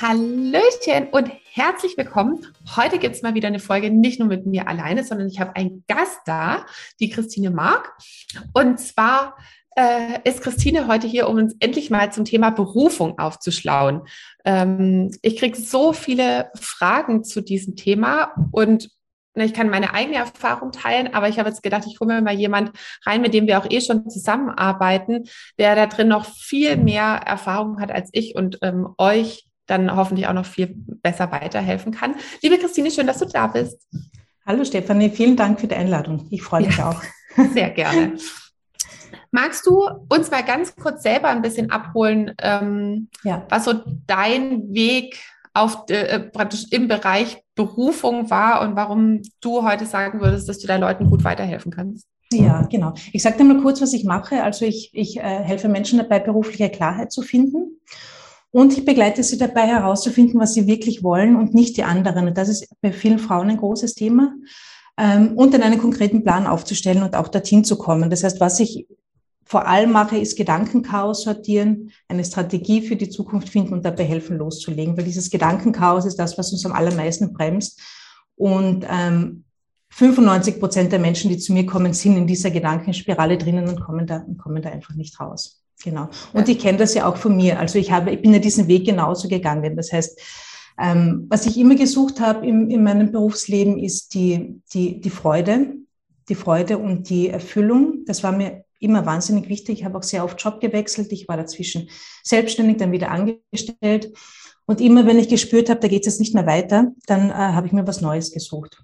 Hallöchen 0.00 1.08
und 1.10 1.28
herzlich 1.52 1.96
willkommen. 1.96 2.46
Heute 2.76 3.00
gibt 3.00 3.16
es 3.16 3.22
mal 3.22 3.34
wieder 3.34 3.48
eine 3.48 3.58
Folge, 3.58 3.90
nicht 3.90 4.20
nur 4.20 4.28
mit 4.28 4.46
mir 4.46 4.68
alleine, 4.68 5.02
sondern 5.02 5.26
ich 5.26 5.40
habe 5.40 5.56
einen 5.56 5.82
Gast 5.88 6.20
da, 6.24 6.66
die 7.00 7.10
Christine 7.10 7.50
Mark. 7.50 7.94
Und 8.52 8.78
zwar 8.78 9.36
äh, 9.74 10.20
ist 10.22 10.40
Christine 10.40 10.86
heute 10.86 11.08
hier, 11.08 11.28
um 11.28 11.36
uns 11.36 11.56
endlich 11.58 11.90
mal 11.90 12.12
zum 12.12 12.24
Thema 12.24 12.50
Berufung 12.50 13.18
aufzuschlauen. 13.18 14.02
Ähm, 14.44 15.10
ich 15.20 15.36
kriege 15.36 15.58
so 15.58 15.92
viele 15.92 16.52
Fragen 16.54 17.24
zu 17.24 17.40
diesem 17.40 17.74
Thema 17.74 18.34
und 18.52 18.90
ich 19.34 19.52
kann 19.52 19.68
meine 19.68 19.94
eigene 19.94 20.18
Erfahrung 20.18 20.70
teilen, 20.70 21.12
aber 21.12 21.28
ich 21.28 21.40
habe 21.40 21.48
jetzt 21.48 21.62
gedacht, 21.62 21.84
ich 21.86 21.98
hole 21.98 22.14
mir 22.14 22.22
mal 22.22 22.34
jemand 22.34 22.70
rein, 23.04 23.20
mit 23.20 23.34
dem 23.34 23.48
wir 23.48 23.58
auch 23.58 23.68
eh 23.68 23.80
schon 23.80 24.08
zusammenarbeiten, 24.08 25.24
der 25.58 25.74
da 25.74 25.86
drin 25.86 26.08
noch 26.08 26.24
viel 26.24 26.76
mehr 26.76 27.20
Erfahrung 27.26 27.80
hat 27.80 27.90
als 27.90 28.10
ich 28.12 28.36
und 28.36 28.58
ähm, 28.62 28.94
euch 28.96 29.47
dann 29.68 29.94
hoffentlich 29.94 30.26
auch 30.26 30.32
noch 30.32 30.46
viel 30.46 30.74
besser 30.74 31.30
weiterhelfen 31.30 31.92
kann. 31.92 32.16
Liebe 32.42 32.58
Christine, 32.58 32.90
schön, 32.90 33.06
dass 33.06 33.18
du 33.18 33.26
da 33.26 33.46
bist. 33.46 33.86
Hallo 34.44 34.64
Stefanie, 34.64 35.10
vielen 35.10 35.36
Dank 35.36 35.60
für 35.60 35.68
die 35.68 35.76
Einladung. 35.76 36.26
Ich 36.30 36.42
freue 36.42 36.66
mich 36.66 36.78
ja, 36.78 36.90
auch. 36.90 37.02
Sehr 37.52 37.70
gerne. 37.70 38.14
Magst 39.30 39.66
du 39.66 39.86
uns 40.08 40.30
mal 40.30 40.42
ganz 40.42 40.74
kurz 40.74 41.02
selber 41.02 41.28
ein 41.28 41.42
bisschen 41.42 41.70
abholen, 41.70 42.34
ähm, 42.40 43.08
ja. 43.24 43.46
was 43.50 43.66
so 43.66 43.74
dein 44.06 44.72
Weg 44.72 45.20
auf 45.52 45.84
äh, 45.90 46.20
praktisch 46.20 46.66
im 46.70 46.88
Bereich 46.88 47.42
Berufung 47.54 48.30
war 48.30 48.62
und 48.62 48.74
warum 48.74 49.20
du 49.40 49.64
heute 49.64 49.84
sagen 49.84 50.20
würdest, 50.20 50.48
dass 50.48 50.58
du 50.60 50.66
da 50.66 50.76
Leuten 50.76 51.10
gut 51.10 51.24
weiterhelfen 51.24 51.70
kannst? 51.70 52.06
Ja, 52.32 52.62
genau. 52.62 52.94
Ich 53.12 53.22
sage 53.22 53.38
dir 53.38 53.44
mal 53.44 53.60
kurz, 53.60 53.80
was 53.80 53.92
ich 53.92 54.04
mache. 54.04 54.42
Also 54.42 54.64
ich, 54.64 54.90
ich 54.92 55.18
äh, 55.18 55.20
helfe 55.20 55.68
Menschen 55.68 55.98
dabei, 55.98 56.20
berufliche 56.20 56.70
Klarheit 56.70 57.12
zu 57.12 57.22
finden. 57.22 57.80
Und 58.50 58.76
ich 58.76 58.84
begleite 58.84 59.22
sie 59.22 59.36
dabei 59.36 59.66
herauszufinden, 59.66 60.40
was 60.40 60.54
sie 60.54 60.66
wirklich 60.66 61.02
wollen 61.02 61.36
und 61.36 61.54
nicht 61.54 61.76
die 61.76 61.84
anderen. 61.84 62.28
Und 62.28 62.38
das 62.38 62.48
ist 62.48 62.68
bei 62.80 62.92
vielen 62.92 63.18
Frauen 63.18 63.50
ein 63.50 63.58
großes 63.58 63.94
Thema. 63.94 64.34
Ähm, 64.96 65.34
und 65.36 65.54
dann 65.54 65.62
einen 65.62 65.78
konkreten 65.78 66.24
Plan 66.24 66.46
aufzustellen 66.46 67.02
und 67.02 67.14
auch 67.14 67.28
dorthin 67.28 67.64
zu 67.64 67.76
kommen. 67.76 68.10
Das 68.10 68.24
heißt, 68.24 68.40
was 68.40 68.58
ich 68.58 68.86
vor 69.44 69.66
allem 69.66 69.92
mache, 69.92 70.18
ist 70.18 70.36
Gedankenchaos 70.36 71.22
sortieren, 71.22 71.90
eine 72.06 72.24
Strategie 72.24 72.82
für 72.82 72.96
die 72.96 73.08
Zukunft 73.08 73.48
finden 73.48 73.72
und 73.72 73.84
dabei 73.84 74.04
helfen, 74.04 74.36
loszulegen. 74.36 74.96
Weil 74.96 75.04
dieses 75.04 75.30
Gedankenchaos 75.30 76.04
ist 76.04 76.16
das, 76.16 76.36
was 76.36 76.52
uns 76.52 76.66
am 76.66 76.72
allermeisten 76.72 77.32
bremst. 77.32 77.80
Und 78.36 78.84
ähm, 78.90 79.44
95 79.90 80.60
Prozent 80.60 80.92
der 80.92 80.98
Menschen, 80.98 81.30
die 81.30 81.38
zu 81.38 81.52
mir 81.52 81.64
kommen, 81.64 81.94
sind 81.94 82.16
in 82.16 82.26
dieser 82.26 82.50
Gedankenspirale 82.50 83.38
drinnen 83.38 83.68
und 83.68 83.80
kommen 83.80 84.06
da, 84.06 84.18
und 84.18 84.36
kommen 84.36 84.62
da 84.62 84.70
einfach 84.70 84.94
nicht 84.94 85.18
raus. 85.18 85.57
Genau. 85.84 86.08
Und 86.32 86.48
ich 86.48 86.58
kenne 86.58 86.78
das 86.78 86.94
ja 86.94 87.06
auch 87.06 87.16
von 87.16 87.36
mir. 87.36 87.58
Also 87.58 87.78
ich 87.78 87.92
habe, 87.92 88.10
ich 88.10 88.22
bin 88.22 88.32
ja 88.32 88.40
diesen 88.40 88.66
Weg 88.68 88.84
genauso 88.86 89.28
gegangen. 89.28 89.76
Das 89.76 89.92
heißt, 89.92 90.20
ähm, 90.78 91.26
was 91.28 91.46
ich 91.46 91.58
immer 91.58 91.74
gesucht 91.74 92.20
habe 92.20 92.46
im, 92.46 92.70
in 92.70 92.82
meinem 92.82 93.12
Berufsleben 93.12 93.78
ist 93.78 94.14
die, 94.14 94.60
die, 94.72 95.00
die 95.00 95.10
Freude, 95.10 95.74
die 96.28 96.34
Freude 96.34 96.78
und 96.78 97.08
die 97.10 97.28
Erfüllung. 97.28 98.04
Das 98.06 98.22
war 98.22 98.32
mir 98.32 98.64
immer 98.80 99.06
wahnsinnig 99.06 99.48
wichtig. 99.48 99.80
Ich 99.80 99.84
habe 99.84 99.98
auch 99.98 100.02
sehr 100.02 100.24
oft 100.24 100.40
Job 100.42 100.60
gewechselt. 100.60 101.12
Ich 101.12 101.28
war 101.28 101.36
dazwischen 101.36 101.88
selbstständig, 102.22 102.76
dann 102.76 102.92
wieder 102.92 103.10
angestellt. 103.10 104.12
Und 104.66 104.80
immer, 104.80 105.06
wenn 105.06 105.18
ich 105.18 105.28
gespürt 105.28 105.70
habe, 105.70 105.80
da 105.80 105.88
geht 105.88 106.06
es 106.06 106.14
jetzt 106.14 106.20
nicht 106.20 106.34
mehr 106.34 106.46
weiter, 106.46 106.92
dann 107.06 107.30
äh, 107.30 107.32
habe 107.32 107.66
ich 107.66 107.72
mir 107.72 107.86
was 107.86 108.00
Neues 108.00 108.32
gesucht. 108.32 108.82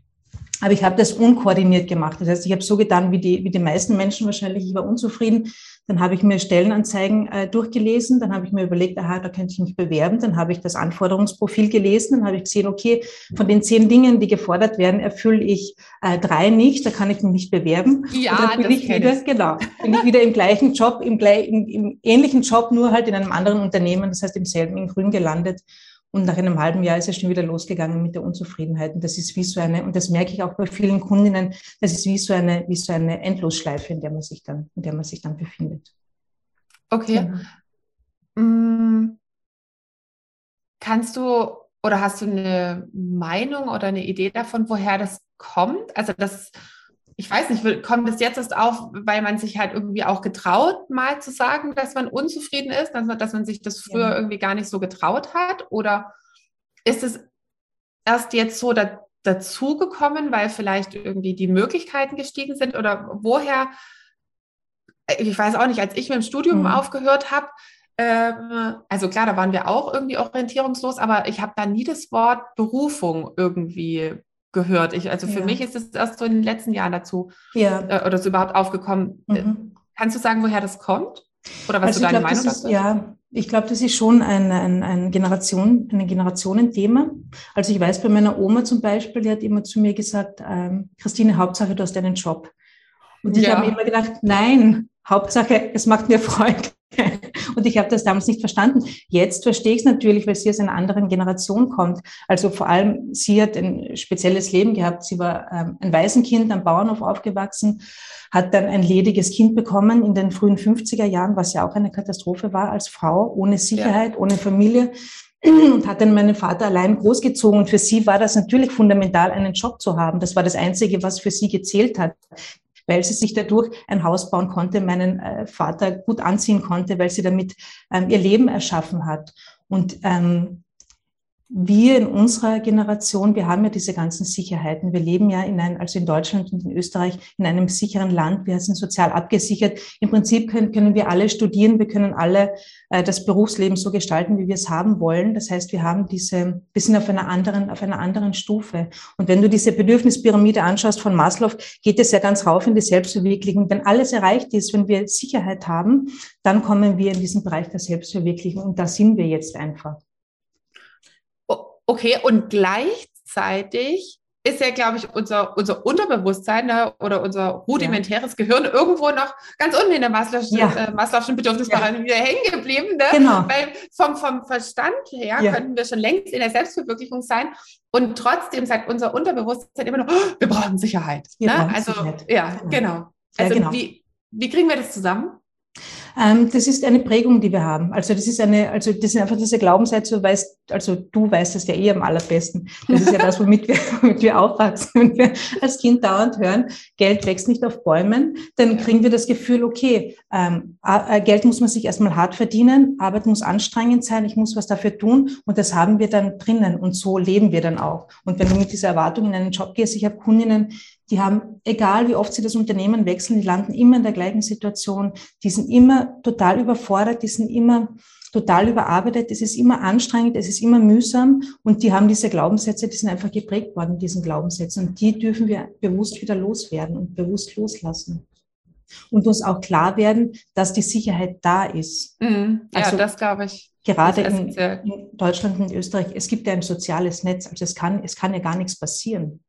Aber 0.61 0.73
ich 0.73 0.83
habe 0.83 0.97
das 0.97 1.13
unkoordiniert 1.13 1.89
gemacht. 1.89 2.21
Das 2.21 2.29
heißt, 2.29 2.47
ich 2.47 2.53
habe 2.53 2.63
so 2.63 2.77
getan 2.77 3.13
wie 3.13 3.19
die, 3.19 3.45
wie 3.45 3.51
die 3.51 3.59
meisten 3.59 3.97
Menschen 3.97 4.25
wahrscheinlich. 4.25 4.65
Ich 4.65 4.75
war 4.75 4.87
unzufrieden 4.87 5.53
dann 5.87 6.01
habe 6.01 6.15
ich 6.15 6.23
mir 6.23 6.39
Stellenanzeigen 6.39 7.29
äh, 7.29 7.49
durchgelesen, 7.49 8.19
dann 8.19 8.33
habe 8.33 8.47
ich 8.47 8.53
mir 8.53 8.65
überlegt, 8.65 8.99
aha, 8.99 9.19
da 9.19 9.29
könnte 9.29 9.53
ich 9.53 9.59
mich 9.59 9.77
bewerben, 9.77 10.19
dann 10.19 10.37
habe 10.37 10.53
ich 10.53 10.61
das 10.61 10.77
Anforderungsprofil 10.77 11.69
gelesen, 11.69 12.19
dann 12.19 12.27
habe 12.27 12.37
ich 12.37 12.45
gesehen, 12.45 12.67
okay, 12.67 13.05
von 13.37 13.47
den 13.47 13.63
zehn 13.63 13.89
Dingen, 13.89 14.19
die 14.19 14.27
gefordert 14.27 14.79
werden, 14.79 15.01
erfülle 15.01 15.45
ich 15.45 15.77
äh, 16.01 16.19
drei 16.19 16.49
nicht, 16.51 16.87
da 16.87 16.91
kann 16.91 17.11
ich 17.11 17.23
mich 17.23 17.33
nicht 17.33 17.51
bewerben. 17.51 18.07
Ja, 18.13 18.33
und 18.33 18.51
dann 18.51 18.63
bin 18.63 18.71
ich 18.71 18.89
wieder, 18.89 19.13
ich. 19.13 19.25
genau, 19.25 19.59
bin 19.83 19.95
ich 19.95 20.05
wieder 20.05 20.23
im 20.23 20.33
gleichen 20.33 20.73
Job, 20.73 21.01
im, 21.03 21.19
im, 21.19 21.69
im 21.69 21.99
ähnlichen 22.03 22.43
Job, 22.43 22.73
nur 22.73 22.91
halt 22.91 23.09
in 23.09 23.15
einem 23.15 23.33
anderen 23.33 23.61
Unternehmen, 23.61 24.09
das 24.09 24.23
heißt 24.23 24.37
im 24.37 24.47
selben 24.47 24.79
in 24.79 24.89
Grün 24.89 25.11
gelandet 25.11 25.61
und 26.15 26.27
nach 26.27 26.37
einem 26.37 26.61
halben 26.61 26.85
Jahr 26.85 26.97
ist 26.97 27.09
es 27.09 27.19
schon 27.19 27.29
wieder 27.29 27.43
losgegangen 27.43 28.01
mit 28.01 28.15
der 28.15 28.23
Unzufriedenheit. 28.23 28.95
Und 28.95 29.03
das 29.03 29.19
ist 29.19 29.35
wie 29.35 29.43
so 29.43 29.61
eine, 29.61 29.83
und 29.83 29.97
das 29.97 30.11
merke 30.11 30.33
ich 30.33 30.45
auch 30.45 30.55
bei 30.55 30.67
vielen 30.67 31.01
Kundinnen, 31.01 31.53
das 31.81 31.91
ist 31.91 32.07
wie 32.07 32.19
so 32.19 32.33
eine, 32.33 32.65
wie 32.69 32.77
so 32.77 32.93
eine 32.93 33.21
Endlosschleife, 33.21 33.93
in 33.93 34.01
der 34.01 34.13
man 34.13 34.23
sich 34.23 34.45
dann, 34.45 34.71
in 34.77 34.83
der 34.83 34.95
man 34.95 35.03
sich 35.03 35.21
dann 35.21 35.37
befindet. 35.37 35.93
Okay. 36.89 37.33
Mm. 38.37 39.19
Kannst 40.79 41.17
du 41.17 41.49
oder 41.83 42.01
hast 42.01 42.23
du 42.23 42.27
eine 42.27 42.89
Meinung 42.93 43.65
oder 43.65 43.89
eine 43.89 44.05
Idee 44.05 44.31
davon, 44.31 44.69
woher 44.69 44.99
das 44.99 45.21
kommt? 45.37 45.97
Also 45.97 46.13
das 46.17 46.53
ich 47.17 47.31
weiß 47.31 47.51
nicht, 47.51 47.83
kommt 47.83 48.09
es 48.09 48.21
jetzt 48.21 48.39
erst 48.39 48.57
auf, 48.57 48.89
weil 48.93 49.23
man 49.23 49.39
sich 49.39 49.59
halt 49.59 49.73
irgendwie 49.73 50.05
auch 50.05 50.21
getraut, 50.21 50.91
mal 50.91 51.21
zu 51.23 51.31
sagen, 51.31 51.75
dass 51.75 51.95
man 51.95 52.09
unzufrieden 52.09 52.73
ist, 52.73 52.93
dass 52.93 53.07
man, 53.07 53.19
dass 53.19 53.33
man 53.33 53.45
sich 53.45 53.63
das 53.63 53.81
früher 53.81 54.11
ja. 54.11 54.17
irgendwie 54.17 54.39
gar 54.39 54.55
nicht 54.55 54.69
so 54.69 54.81
getraut 54.81 55.33
hat? 55.33 55.67
Oder 55.71 56.13
ist 56.85 57.03
es 57.05 57.21
erst 58.05 58.33
jetzt 58.33 58.59
so 58.59 58.73
da, 58.73 59.01
dazugekommen, 59.23 60.33
weil 60.33 60.51
vielleicht 60.51 60.95
irgendwie 60.95 61.35
die 61.35 61.47
Möglichkeiten 61.47 62.17
gestiegen 62.17 62.57
sind? 62.57 62.77
Oder 62.77 63.09
woher, 63.13 63.71
ich 65.19 65.39
weiß 65.39 65.55
auch 65.55 65.69
nicht, 65.69 65.81
als 65.81 65.97
ich 65.97 66.09
mit 66.09 66.17
dem 66.17 66.23
Studium 66.23 66.61
mhm. 66.61 66.67
aufgehört 66.67 67.31
habe, 67.31 67.49
ähm, 67.97 68.77
also 68.89 69.09
klar, 69.09 69.27
da 69.27 69.37
waren 69.37 69.53
wir 69.53 69.69
auch 69.69 69.95
irgendwie 69.95 70.19
orientierungslos, 70.19 70.99
aber 70.99 71.29
ich 71.29 71.41
habe 71.41 71.53
da 71.55 71.65
nie 71.65 71.85
das 71.85 72.11
Wort 72.11 72.43
Berufung 72.57 73.31
irgendwie 73.37 74.24
gehört. 74.55 74.95
Ich, 74.95 75.11
also 75.11 75.27
für 75.27 75.41
ja. 75.41 75.45
mich 75.45 75.61
ist 75.61 75.77
es 75.77 75.89
erst 75.89 76.19
so 76.19 76.25
in 76.25 76.33
den 76.33 76.43
letzten 76.43 76.73
Jahren 76.73 76.93
dazu 76.93 77.31
ja. 77.53 77.81
äh, 77.81 78.07
oder 78.07 78.17
so 78.17 78.31
überhaupt 78.31 78.55
aufgekommen. 78.55 79.23
Äh, 79.29 79.43
mhm. 79.43 79.75
Kannst 79.97 80.17
du 80.17 80.21
sagen, 80.21 80.43
woher 80.43 80.63
das 80.63 80.79
kommt? 80.79 81.23
Oder 81.69 81.83
was 81.83 81.89
also 81.89 82.01
du 82.01 82.07
deine 82.07 82.19
glaub, 82.21 82.31
Meinung 82.31 82.45
dazu 82.45 82.67
ist? 82.67 82.73
Ja, 82.73 83.17
ich 83.31 83.49
glaube, 83.49 83.69
das 83.69 83.83
ist 83.83 83.95
schon 83.95 84.23
ein, 84.23 84.51
ein, 84.51 84.83
ein, 84.83 85.11
Generation, 85.11 85.89
ein 85.93 86.07
Generationenthema. 86.07 87.11
Also 87.55 87.73
ich 87.73 87.81
weiß 87.81 88.01
bei 88.03 88.09
meiner 88.09 88.39
Oma 88.39 88.65
zum 88.65 88.81
Beispiel, 88.81 89.23
die 89.23 89.31
hat 89.31 89.43
immer 89.43 89.65
zu 89.65 89.81
mir 89.81 89.93
gesagt, 89.93 90.41
ähm, 90.49 90.91
Christine, 90.99 91.37
Hauptsache 91.37 91.75
du 91.75 91.83
hast 91.83 91.97
einen 91.97 92.15
Job. 92.15 92.51
Und 93.23 93.37
ich 93.37 93.45
ja. 93.45 93.57
habe 93.57 93.67
mir 93.67 93.73
immer 93.73 93.85
gedacht, 93.85 94.13
nein, 94.23 94.89
Hauptsache 95.09 95.75
es 95.75 95.87
macht 95.87 96.09
mir 96.09 96.19
Freude. 96.21 96.71
Und 97.57 97.67
ich 97.67 97.79
habe 97.79 97.89
das 97.89 98.05
damals 98.05 98.27
nicht 98.27 98.41
verstanden. 98.41 98.85
Jetzt 99.09 99.45
verstehe 99.45 99.73
ich 99.73 99.81
es 99.81 99.85
natürlich, 99.85 100.27
weil 100.27 100.35
sie 100.35 100.51
aus 100.51 100.61
einer 100.61 100.73
anderen 100.73 101.09
Generation 101.09 101.69
kommt. 101.71 102.01
Also 102.29 102.51
vor 102.51 102.69
allem, 102.69 103.13
sie 103.13 103.41
hat 103.43 103.57
ein 103.57 103.97
spezielles 103.97 104.53
Leben 104.53 104.75
gehabt. 104.75 105.05
Sie 105.05 105.19
war 105.19 105.51
ähm, 105.53 105.79
ein 105.81 105.93
Waisenkind 105.93 106.53
am 106.53 106.65
Bauernhof 106.65 107.03
aufgewachsen, 107.03 107.83
hat 108.31 108.55
dann 108.55 108.67
ein 108.67 108.83
lediges 108.83 109.31
Kind 109.31 109.55
bekommen 109.55 110.05
in 110.05 110.15
den 110.15 110.31
frühen 110.31 110.57
50er 110.57 111.05
Jahren, 111.05 111.37
was 111.37 111.53
ja 111.53 111.69
auch 111.69 111.75
eine 111.75 111.91
Katastrophe 111.91 112.53
war 112.53 112.71
als 112.71 112.89
Frau, 112.89 113.33
ohne 113.35 113.59
Sicherheit, 113.59 114.13
ja. 114.13 114.19
ohne 114.19 114.37
Familie 114.37 114.93
und 115.45 115.87
hat 115.87 116.01
dann 116.01 116.15
meinen 116.15 116.35
Vater 116.35 116.67
allein 116.67 116.99
großgezogen. 116.99 117.61
Und 117.61 117.71
für 117.71 117.79
sie 117.79 118.07
war 118.07 118.19
das 118.19 118.35
natürlich 118.35 118.71
fundamental, 118.71 119.31
einen 119.31 119.53
Job 119.53 119.81
zu 119.81 119.97
haben. 119.97 120.21
Das 120.21 120.35
war 120.35 120.43
das 120.43 120.57
Einzige, 120.57 121.03
was 121.03 121.21
für 121.21 121.31
sie 121.31 121.49
gezählt 121.49 121.99
hat 121.99 122.15
weil 122.87 123.05
sie 123.05 123.15
sich 123.15 123.35
dadurch 123.35 123.75
ein 123.87 124.03
Haus 124.03 124.31
bauen 124.31 124.49
konnte, 124.49 124.81
meinen 124.81 125.21
äh, 125.21 125.47
Vater 125.47 125.93
gut 125.93 126.21
anziehen 126.21 126.63
konnte, 126.63 126.99
weil 126.99 127.11
sie 127.11 127.23
damit 127.23 127.55
ähm, 127.93 128.11
ihr 128.11 128.19
Leben 128.19 128.49
erschaffen 128.49 129.07
hat. 129.07 129.33
Und 129.69 129.99
ähm, 130.03 130.64
wir 131.49 131.99
in 131.99 132.07
unserer 132.07 132.61
Generation, 132.61 133.35
wir 133.35 133.47
haben 133.47 133.65
ja 133.65 133.71
diese 133.71 133.93
ganzen 133.93 134.25
Sicherheiten. 134.25 134.93
Wir 134.93 135.01
leben 135.01 135.29
ja 135.31 135.43
in 135.43 135.61
einem, 135.61 135.81
also 135.81 135.99
in 135.99 136.07
Deutschland 136.07 136.53
und 136.53 136.65
in 136.65 136.77
Österreich, 136.77 137.19
in 137.37 137.47
einem 137.47 137.69
sicheren 137.69 138.11
Land. 138.11 138.47
Wir 138.47 138.59
sind 138.61 138.77
sozial 138.77 139.13
abgesichert. 139.13 139.79
Im 140.01 140.11
Prinzip 140.11 140.51
können, 140.51 140.73
können 140.73 140.95
wir 140.95 141.09
alle 141.09 141.29
studieren. 141.29 141.79
Wir 141.79 141.87
können 141.87 142.15
alle 142.15 142.55
äh, 142.89 143.03
das 143.03 143.27
Berufsleben 143.27 143.77
so 143.77 143.91
gestalten, 143.91 144.39
wie 144.39 144.49
wir 144.49 144.55
es 144.55 144.71
haben 144.71 145.01
wollen. 145.01 145.35
Das 145.35 145.51
heißt, 145.51 145.71
wir 145.73 145.83
haben 145.83 146.07
diese, 146.07 146.63
wir 146.73 146.83
sind 146.83 146.97
auf 146.97 147.09
einer 147.09 147.29
anderen, 147.29 147.69
auf 147.69 147.83
einer 147.83 147.99
anderen 147.99 148.33
Stufe. 148.33 148.89
Und 149.19 149.29
wenn 149.29 149.43
du 149.43 149.49
diese 149.49 149.73
Bedürfnispyramide 149.73 150.63
anschaust 150.63 151.01
von 151.01 151.15
Maslow, 151.15 151.51
geht 151.83 151.99
es 151.99 152.11
ja 152.11 152.21
ganz 152.21 152.47
rauf 152.47 152.67
in 152.67 152.75
die 152.75 152.81
Selbstverwirklichung. 152.81 153.69
Wenn 153.69 153.85
alles 153.87 154.13
erreicht 154.13 154.55
ist, 154.55 154.73
wenn 154.73 154.89
wir 154.89 155.07
Sicherheit 155.09 155.69
haben, 155.69 156.09
dann 156.43 156.63
kommen 156.63 156.97
wir 156.97 157.13
in 157.13 157.21
diesen 157.21 157.45
Bereich 157.45 157.69
der 157.69 157.81
Selbstverwirklichung. 157.81 158.65
Und 158.65 158.79
da 158.79 158.87
sind 158.87 159.19
wir 159.19 159.27
jetzt 159.27 159.57
einfach. 159.57 159.97
Okay, 161.87 162.19
und 162.23 162.51
gleichzeitig 162.51 164.21
ist 164.47 164.61
ja, 164.61 164.71
glaube 164.71 164.99
ich, 164.99 165.09
unser, 165.15 165.57
unser 165.57 165.87
Unterbewusstsein 165.87 166.67
ne, 166.67 166.93
oder 167.01 167.23
unser 167.23 167.49
rudimentäres 167.67 168.35
ja. 168.39 168.45
Gehirn 168.45 168.65
irgendwo 168.65 169.09
noch 169.09 169.35
ganz 169.57 169.75
unten 169.75 169.93
in 169.93 170.03
der 170.03 170.11
Maslow'schen, 170.11 170.59
ja. 170.59 170.71
äh, 170.75 170.91
Maslow'schen 170.91 171.35
Bedürfnisspirale 171.35 171.99
ja. 171.99 172.05
wieder 172.05 172.15
hängen 172.17 172.53
geblieben. 172.53 172.99
Ne? 172.99 173.05
Genau. 173.11 173.45
Weil 173.49 173.73
vom, 173.97 174.17
vom 174.17 174.45
Verstand 174.45 174.93
her 175.13 175.39
ja. 175.41 175.53
könnten 175.53 175.75
wir 175.75 175.87
schon 175.87 175.99
längst 175.99 176.35
in 176.35 176.41
der 176.41 176.51
Selbstverwirklichung 176.51 177.23
sein. 177.23 177.55
Und 177.91 178.19
trotzdem 178.19 178.67
sagt 178.67 178.91
unser 178.91 179.15
Unterbewusstsein 179.15 179.87
immer 179.87 179.99
noch, 179.99 180.09
oh, 180.09 180.35
wir 180.39 180.49
brauchen 180.49 180.77
Sicherheit. 180.77 181.27
Ne? 181.39 181.71
Also, 181.75 181.93
Sicherheit. 181.93 182.27
ja, 182.29 182.51
genau. 182.51 182.71
genau. 182.71 183.13
Also, 183.39 183.55
genau. 183.55 183.73
Wie, 183.73 184.05
wie 184.31 184.51
kriegen 184.51 184.69
wir 184.69 184.77
das 184.77 184.93
zusammen? 184.93 185.39
Ähm, 186.17 186.49
das 186.51 186.67
ist 186.67 186.85
eine 186.85 187.01
Prägung, 187.01 187.41
die 187.41 187.51
wir 187.51 187.63
haben. 187.63 187.93
Also 187.93 188.15
das 188.15 188.27
ist 188.27 188.41
eine, 188.41 188.71
also 188.71 188.93
das 188.93 189.15
ist 189.15 189.17
einfach 189.17 189.37
diese 189.37 189.59
Glaubenssätze, 189.59 190.17
du 190.17 190.23
weißt, 190.23 190.59
also 190.71 190.95
du 190.95 191.31
weißt 191.31 191.57
es 191.57 191.67
ja 191.67 191.75
eh 191.75 191.91
am 191.91 192.03
allerbesten. 192.03 192.69
Das 192.89 193.01
ist 193.01 193.13
ja 193.13 193.19
das, 193.19 193.41
womit 193.41 193.67
wir, 193.67 193.77
womit 194.01 194.23
wir 194.23 194.39
aufwachsen. 194.39 194.91
Wenn 194.95 195.17
wir 195.17 195.33
als 195.61 195.79
Kind 195.79 196.05
dauernd 196.05 196.39
hören, 196.39 196.67
Geld 196.97 197.27
wächst 197.27 197.49
nicht 197.49 197.65
auf 197.65 197.83
Bäumen, 197.83 198.37
dann 198.57 198.77
kriegen 198.79 199.03
wir 199.03 199.11
das 199.11 199.27
Gefühl, 199.27 199.65
okay, 199.65 200.17
ähm, 200.33 200.79
äh, 200.85 201.21
Geld 201.21 201.45
muss 201.45 201.61
man 201.61 201.69
sich 201.69 201.85
erstmal 201.85 202.15
hart 202.15 202.35
verdienen, 202.35 202.97
Arbeit 203.01 203.27
muss 203.27 203.43
anstrengend 203.43 204.05
sein, 204.05 204.25
ich 204.25 204.37
muss 204.37 204.57
was 204.57 204.67
dafür 204.67 204.97
tun 204.97 205.31
und 205.47 205.59
das 205.59 205.75
haben 205.75 205.99
wir 205.99 206.09
dann 206.09 206.39
drinnen 206.39 206.77
und 206.77 206.95
so 206.95 207.19
leben 207.19 207.51
wir 207.51 207.61
dann 207.61 207.79
auch. 207.79 208.09
Und 208.25 208.39
wenn 208.39 208.49
du 208.49 208.57
mit 208.57 208.73
dieser 208.73 208.89
Erwartung 208.89 209.27
in 209.27 209.35
einen 209.35 209.51
Job 209.51 209.75
gehst, 209.75 209.97
ich 209.97 210.05
habe 210.05 210.17
Kundinnen, 210.17 210.73
die 211.11 211.21
haben, 211.21 211.61
egal 211.65 212.09
wie 212.09 212.15
oft 212.15 212.33
sie 212.33 212.43
das 212.43 212.57
Unternehmen 212.57 213.05
wechseln, 213.05 213.41
die 213.41 213.47
landen 213.47 213.75
immer 213.75 213.97
in 213.97 214.03
der 214.03 214.13
gleichen 214.13 214.43
Situation. 214.43 215.13
Die 215.43 215.51
sind 215.51 215.71
immer 215.71 216.21
total 216.23 216.61
überfordert, 216.61 217.23
die 217.23 217.29
sind 217.29 217.51
immer 217.51 217.89
total 218.35 218.69
überarbeitet, 218.69 219.31
es 219.31 219.41
ist 219.43 219.57
immer 219.57 219.81
anstrengend, 219.81 220.37
es 220.37 220.49
ist 220.49 220.61
immer 220.61 220.81
mühsam 220.81 221.43
und 221.63 221.85
die 221.85 221.93
haben 221.93 222.09
diese 222.09 222.29
Glaubenssätze, 222.29 222.89
die 222.89 222.97
sind 222.97 223.09
einfach 223.09 223.31
geprägt 223.31 223.77
worden, 223.77 223.99
diesen 223.99 224.23
Glaubenssätzen. 224.23 224.89
Und 224.89 225.01
die 225.01 225.17
dürfen 225.17 225.47
wir 225.47 225.69
bewusst 225.81 226.21
wieder 226.21 226.35
loswerden 226.35 226.97
und 226.97 227.15
bewusst 227.15 227.55
loslassen. 227.55 228.27
Und 229.11 229.27
uns 229.27 229.41
auch 229.41 229.61
klar 229.61 229.97
werden, 229.97 230.33
dass 230.55 230.73
die 230.73 230.83
Sicherheit 230.83 231.39
da 231.43 231.65
ist. 231.65 232.21
Mhm. 232.21 232.69
Ja, 232.75 232.83
also, 232.83 232.97
das 232.97 233.17
glaube 233.17 233.45
ich. 233.45 233.71
Gerade 233.85 234.23
in, 234.23 234.49
in, 234.49 235.09
Deutschland 235.13 235.61
und 235.61 235.73
Österreich, 235.73 236.07
es 236.15 236.27
gibt 236.27 236.47
ja 236.47 236.55
ein 236.55 236.63
soziales 236.63 237.23
Netz, 237.23 237.47
also 237.47 237.65
es 237.65 237.75
kann, 237.75 238.03
es 238.03 238.17
kann 238.17 238.33
ja 238.33 238.41
gar 238.41 238.57
nichts 238.57 238.79
passieren. 238.79 239.41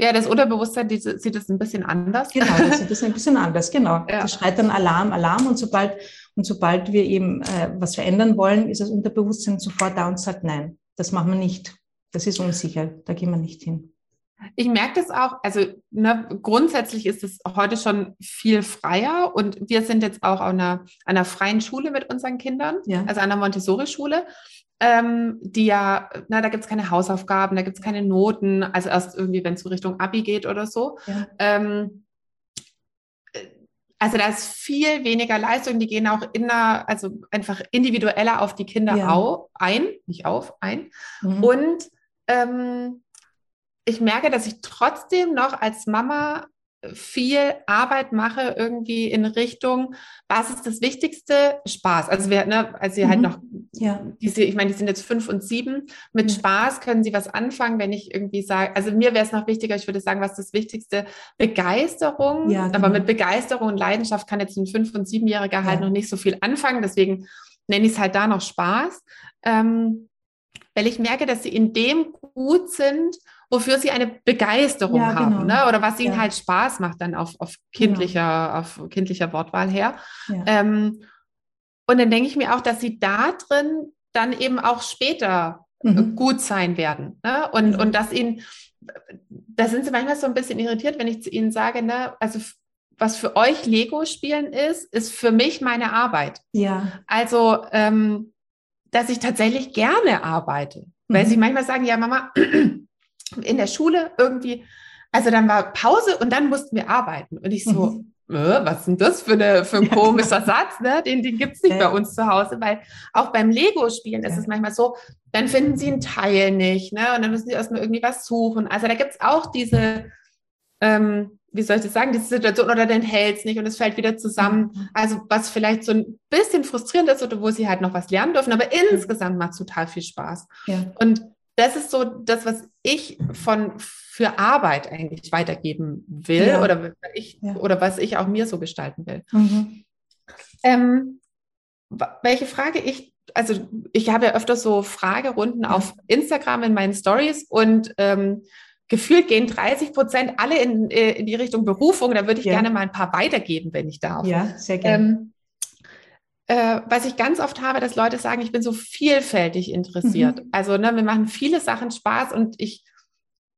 Ja, 0.00 0.12
das 0.12 0.26
Unterbewusstsein 0.26 0.86
die, 0.86 0.98
sieht 0.98 1.34
es 1.34 1.48
ein 1.48 1.58
bisschen 1.58 1.82
anders. 1.82 2.30
Genau, 2.30 2.56
das 2.56 2.78
sieht 2.78 2.90
es 2.90 3.02
ein 3.02 3.12
bisschen 3.12 3.36
anders, 3.36 3.70
genau. 3.70 4.06
Ja. 4.08 4.22
Das 4.22 4.32
schreit 4.32 4.58
dann 4.58 4.70
Alarm, 4.70 5.12
Alarm 5.12 5.48
und 5.48 5.58
sobald, 5.58 5.96
und 6.36 6.44
sobald 6.44 6.92
wir 6.92 7.04
eben 7.04 7.42
äh, 7.42 7.72
was 7.78 7.96
verändern 7.96 8.36
wollen, 8.36 8.68
ist 8.68 8.80
das 8.80 8.90
Unterbewusstsein 8.90 9.58
sofort 9.58 9.98
da 9.98 10.06
und 10.06 10.20
sagt, 10.20 10.44
nein, 10.44 10.78
das 10.96 11.10
machen 11.10 11.32
wir 11.32 11.38
nicht. 11.38 11.74
Das 12.12 12.26
ist 12.28 12.38
unsicher, 12.38 12.86
da 13.04 13.12
gehen 13.12 13.30
wir 13.30 13.36
nicht 13.36 13.62
hin. 13.62 13.92
Ich 14.54 14.68
merke 14.68 15.00
das 15.00 15.10
auch, 15.10 15.38
also 15.42 15.60
ne, 15.90 16.28
grundsätzlich 16.42 17.06
ist 17.06 17.24
es 17.24 17.38
heute 17.56 17.76
schon 17.76 18.14
viel 18.20 18.62
freier 18.62 19.32
und 19.34 19.58
wir 19.68 19.82
sind 19.82 20.02
jetzt 20.02 20.22
auch 20.22 20.40
an 20.40 20.60
einer, 20.60 20.84
einer 21.04 21.24
freien 21.24 21.60
Schule 21.60 21.90
mit 21.90 22.12
unseren 22.12 22.38
Kindern, 22.38 22.76
ja. 22.86 23.04
also 23.06 23.20
an 23.20 23.32
einer 23.32 23.40
Montessori-Schule 23.40 24.24
ähm, 24.80 25.38
die 25.42 25.66
ja, 25.66 26.08
na, 26.28 26.40
da 26.40 26.48
gibt 26.48 26.64
es 26.64 26.70
keine 26.70 26.90
Hausaufgaben, 26.90 27.56
da 27.56 27.62
gibt 27.62 27.78
es 27.78 27.82
keine 27.82 28.02
Noten, 28.02 28.62
also 28.62 28.88
erst 28.88 29.16
irgendwie, 29.16 29.42
wenn 29.42 29.54
es 29.54 29.62
so 29.62 29.68
Richtung 29.68 29.98
Abi 29.98 30.22
geht 30.22 30.46
oder 30.46 30.66
so. 30.66 30.98
Ja. 31.06 31.26
Ähm, 31.38 32.04
äh, 33.32 33.46
also 33.98 34.18
da 34.18 34.28
ist 34.28 34.46
viel 34.46 35.04
weniger 35.04 35.38
Leistung, 35.38 35.80
die 35.80 35.88
gehen 35.88 36.06
auch 36.06 36.22
inner, 36.32 36.88
also 36.88 37.20
einfach 37.30 37.60
individueller 37.72 38.40
auf 38.40 38.54
die 38.54 38.66
Kinder 38.66 38.96
ja. 38.96 39.12
au, 39.12 39.50
ein, 39.54 39.88
nicht 40.06 40.26
auf, 40.26 40.54
ein. 40.60 40.90
Mhm. 41.22 41.42
Und 41.42 41.88
ähm, 42.28 43.02
ich 43.88 44.00
merke, 44.00 44.30
dass 44.30 44.46
ich 44.46 44.60
trotzdem 44.60 45.34
noch 45.34 45.60
als 45.60 45.86
Mama 45.86 46.46
viel 46.92 47.54
Arbeit 47.66 48.12
mache 48.12 48.54
irgendwie 48.56 49.10
in 49.10 49.24
Richtung, 49.24 49.96
was 50.28 50.50
ist 50.50 50.64
das 50.64 50.80
Wichtigste? 50.80 51.60
Spaß. 51.66 52.08
Also 52.08 52.30
wir, 52.30 52.46
ne, 52.46 52.80
als 52.80 52.94
sie 52.94 53.08
halt 53.08 53.18
mhm. 53.18 53.26
halt 53.26 53.42
noch, 53.42 53.42
ja. 53.72 54.06
diese, 54.20 54.42
ich 54.42 54.54
meine, 54.54 54.70
die 54.70 54.76
sind 54.76 54.86
jetzt 54.86 55.04
fünf 55.04 55.28
und 55.28 55.42
sieben. 55.42 55.86
Mit 56.12 56.30
ja. 56.30 56.36
Spaß 56.36 56.80
können 56.80 57.02
sie 57.02 57.12
was 57.12 57.26
anfangen, 57.26 57.80
wenn 57.80 57.92
ich 57.92 58.14
irgendwie 58.14 58.42
sage, 58.42 58.76
also 58.76 58.92
mir 58.92 59.12
wäre 59.12 59.24
es 59.24 59.32
noch 59.32 59.48
wichtiger, 59.48 59.74
ich 59.74 59.88
würde 59.88 60.00
sagen, 60.00 60.20
was 60.20 60.38
ist 60.38 60.38
das 60.38 60.52
Wichtigste? 60.52 61.06
Begeisterung. 61.36 62.48
Ja, 62.48 62.66
genau. 62.66 62.78
Aber 62.78 62.90
mit 62.90 63.06
Begeisterung 63.06 63.68
und 63.68 63.78
Leidenschaft 63.78 64.28
kann 64.28 64.38
jetzt 64.38 64.56
ein 64.56 64.66
fünf- 64.68 64.94
und 64.94 65.08
siebenjähriger 65.08 65.64
halt 65.64 65.80
noch 65.80 65.90
nicht 65.90 66.08
so 66.08 66.16
viel 66.16 66.38
anfangen. 66.40 66.80
Deswegen 66.82 67.26
nenne 67.66 67.86
ich 67.86 67.92
es 67.92 67.98
halt 67.98 68.14
da 68.14 68.28
noch 68.28 68.40
Spaß. 68.40 69.02
Ähm, 69.42 70.08
weil 70.74 70.86
ich 70.86 71.00
merke, 71.00 71.26
dass 71.26 71.42
sie 71.42 71.48
in 71.48 71.72
dem 71.72 72.12
gut 72.34 72.70
sind, 72.70 73.16
wofür 73.50 73.78
sie 73.78 73.90
eine 73.90 74.06
Begeisterung 74.24 75.00
ja, 75.00 75.14
haben, 75.14 75.40
genau. 75.40 75.62
ne? 75.62 75.68
oder 75.68 75.80
was 75.80 76.00
ihnen 76.00 76.14
ja. 76.14 76.20
halt 76.20 76.34
Spaß 76.34 76.80
macht 76.80 77.00
dann 77.00 77.14
auf, 77.14 77.34
auf 77.38 77.56
kindlicher, 77.72 78.48
genau. 78.48 78.58
auf 78.58 78.90
kindlicher 78.90 79.32
Wortwahl 79.32 79.70
her. 79.70 79.96
Ja. 80.28 80.42
Ähm, 80.46 81.02
und 81.86 81.98
dann 81.98 82.10
denke 82.10 82.28
ich 82.28 82.36
mir 82.36 82.54
auch, 82.54 82.60
dass 82.60 82.80
sie 82.80 82.98
da 82.98 83.32
drin 83.32 83.92
dann 84.12 84.38
eben 84.38 84.58
auch 84.58 84.82
später 84.82 85.64
mhm. 85.82 86.14
gut 86.14 86.40
sein 86.40 86.76
werden. 86.76 87.18
Ne? 87.24 87.48
Und, 87.52 87.72
mhm. 87.72 87.80
und 87.80 87.94
dass 87.94 88.12
ihnen, 88.12 88.42
da 89.28 89.68
sind 89.68 89.84
sie 89.84 89.90
manchmal 89.90 90.16
so 90.16 90.26
ein 90.26 90.34
bisschen 90.34 90.58
irritiert, 90.58 90.98
wenn 90.98 91.08
ich 91.08 91.22
zu 91.22 91.30
ihnen 91.30 91.50
sage, 91.50 91.82
ne, 91.82 92.14
also 92.20 92.40
was 92.98 93.16
für 93.16 93.36
euch 93.36 93.64
Lego 93.64 94.04
spielen 94.04 94.52
ist, 94.52 94.92
ist 94.92 95.12
für 95.12 95.30
mich 95.30 95.60
meine 95.60 95.92
Arbeit. 95.92 96.40
Ja. 96.52 96.92
Also, 97.06 97.64
ähm, 97.70 98.32
dass 98.90 99.08
ich 99.08 99.20
tatsächlich 99.20 99.72
gerne 99.72 100.24
arbeite. 100.24 100.80
Mhm. 101.08 101.14
Weil 101.14 101.26
sie 101.26 101.36
manchmal 101.36 101.64
sagen, 101.64 101.84
ja, 101.84 101.96
Mama, 101.96 102.32
in 103.42 103.56
der 103.56 103.66
Schule 103.66 104.12
irgendwie, 104.18 104.64
also 105.12 105.30
dann 105.30 105.48
war 105.48 105.72
Pause 105.72 106.16
und 106.18 106.32
dann 106.32 106.48
mussten 106.48 106.76
wir 106.76 106.88
arbeiten. 106.90 107.38
Und 107.38 107.50
ich 107.50 107.64
so, 107.64 108.02
mhm. 108.28 108.34
äh, 108.34 108.64
was 108.64 108.80
ist 108.80 108.86
denn 108.86 108.98
das 108.98 109.22
für, 109.22 109.32
eine, 109.32 109.64
für 109.64 109.78
ein 109.78 109.90
komischer 109.94 110.42
Satz? 110.42 110.80
Ne? 110.80 111.02
Den, 111.04 111.22
den 111.22 111.38
gibt 111.38 111.56
es 111.56 111.62
nicht 111.62 111.78
ja. 111.78 111.88
bei 111.88 111.96
uns 111.96 112.14
zu 112.14 112.26
Hause, 112.26 112.58
weil 112.60 112.80
auch 113.12 113.32
beim 113.32 113.50
Lego-Spielen 113.50 114.22
ja. 114.22 114.28
ist 114.28 114.38
es 114.38 114.46
manchmal 114.46 114.72
so, 114.72 114.96
dann 115.32 115.48
finden 115.48 115.76
sie 115.76 115.88
einen 115.88 116.00
Teil 116.00 116.50
nicht 116.50 116.92
ne? 116.92 117.06
und 117.16 117.22
dann 117.22 117.30
müssen 117.30 117.46
sie 117.46 117.54
erstmal 117.54 117.80
irgendwie 117.80 118.02
was 118.02 118.26
suchen. 118.26 118.66
Also 118.66 118.86
da 118.86 118.94
gibt 118.94 119.12
es 119.12 119.20
auch 119.20 119.50
diese, 119.50 120.06
ähm, 120.80 121.38
wie 121.52 121.62
soll 121.62 121.76
ich 121.76 121.82
das 121.82 121.94
sagen, 121.94 122.12
diese 122.12 122.26
Situation 122.26 122.70
oder 122.70 122.86
dann 122.86 123.02
hält 123.02 123.38
es 123.38 123.44
nicht 123.44 123.58
und 123.58 123.66
es 123.66 123.78
fällt 123.78 123.96
wieder 123.96 124.18
zusammen. 124.18 124.70
Mhm. 124.74 124.88
Also 124.92 125.20
was 125.28 125.48
vielleicht 125.48 125.84
so 125.84 125.92
ein 125.92 126.18
bisschen 126.28 126.64
frustrierend 126.64 127.08
ist 127.08 127.22
oder 127.22 127.40
wo 127.40 127.50
sie 127.50 127.68
halt 127.68 127.80
noch 127.80 127.94
was 127.94 128.10
lernen 128.10 128.34
dürfen, 128.34 128.52
aber 128.52 128.66
insgesamt 128.90 129.38
macht 129.38 129.52
es 129.52 129.58
total 129.58 129.86
viel 129.86 130.02
Spaß. 130.02 130.46
Ja. 130.66 130.92
Und 131.00 131.22
das 131.58 131.74
ist 131.74 131.90
so 131.90 132.04
das, 132.04 132.46
was 132.46 132.68
ich 132.82 133.18
von 133.32 133.72
für 133.78 134.38
Arbeit 134.38 134.90
eigentlich 134.90 135.32
weitergeben 135.32 136.04
will 136.08 136.46
ja. 136.46 136.62
oder, 136.62 136.92
ich, 137.14 137.38
ja. 137.42 137.56
oder 137.56 137.80
was 137.80 137.98
ich 137.98 138.16
auch 138.16 138.28
mir 138.28 138.46
so 138.46 138.58
gestalten 138.58 139.06
will. 139.06 139.24
Mhm. 139.32 139.84
Ähm, 140.62 141.20
welche 142.22 142.46
Frage 142.46 142.78
ich, 142.78 143.12
also 143.34 143.68
ich 143.92 144.10
habe 144.10 144.26
ja 144.26 144.34
öfter 144.34 144.56
so 144.56 144.82
Fragerunden 144.82 145.62
ja. 145.62 145.70
auf 145.70 145.94
Instagram 146.06 146.62
in 146.62 146.74
meinen 146.74 146.94
Stories 146.94 147.46
und 147.48 147.92
ähm, 147.98 148.42
gefühlt 148.86 149.26
gehen 149.26 149.48
30 149.48 149.92
Prozent 149.92 150.34
alle 150.36 150.62
in, 150.62 150.90
äh, 150.90 151.12
in 151.12 151.26
die 151.26 151.34
Richtung 151.34 151.64
Berufung. 151.64 152.14
Da 152.14 152.26
würde 152.26 152.40
ich 152.40 152.46
gerne 152.46 152.70
mal 152.70 152.80
ein 152.80 152.92
paar 152.92 153.12
weitergeben, 153.12 153.72
wenn 153.72 153.88
ich 153.88 153.98
darf. 154.00 154.26
Ja, 154.26 154.56
sehr 154.58 154.78
gerne. 154.78 155.04
Ähm, 155.04 155.32
äh, 156.48 156.80
was 156.86 157.04
ich 157.04 157.16
ganz 157.16 157.40
oft 157.40 157.60
habe, 157.60 157.78
dass 157.78 157.94
Leute 157.94 158.18
sagen, 158.18 158.40
ich 158.40 158.52
bin 158.52 158.62
so 158.62 158.72
vielfältig 158.72 159.70
interessiert. 159.72 160.44
Mhm. 160.44 160.48
Also 160.50 160.76
ne, 160.78 160.96
wir 160.96 161.02
machen 161.02 161.28
viele 161.28 161.60
Sachen 161.60 161.90
Spaß 161.90 162.32
und 162.32 162.56
ich, 162.58 162.84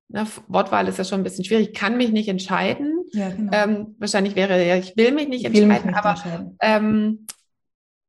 ne, 0.08 0.26
Wortwahl 0.48 0.88
ist 0.88 0.98
ja 0.98 1.04
schon 1.04 1.20
ein 1.20 1.24
bisschen 1.24 1.44
schwierig, 1.44 1.68
ich 1.68 1.74
kann 1.74 1.96
mich 1.96 2.10
nicht 2.10 2.28
entscheiden. 2.28 3.04
Ja, 3.12 3.30
genau. 3.30 3.52
ähm, 3.54 3.96
wahrscheinlich 3.98 4.34
wäre 4.34 4.66
ja, 4.66 4.76
ich 4.76 4.96
will 4.96 5.12
mich 5.12 5.28
nicht 5.28 5.44
entscheiden, 5.44 5.68
mich 5.68 5.84
nicht 5.84 5.96
aber 5.96 6.10
entscheiden. 6.10 6.56
Ähm, 6.60 7.26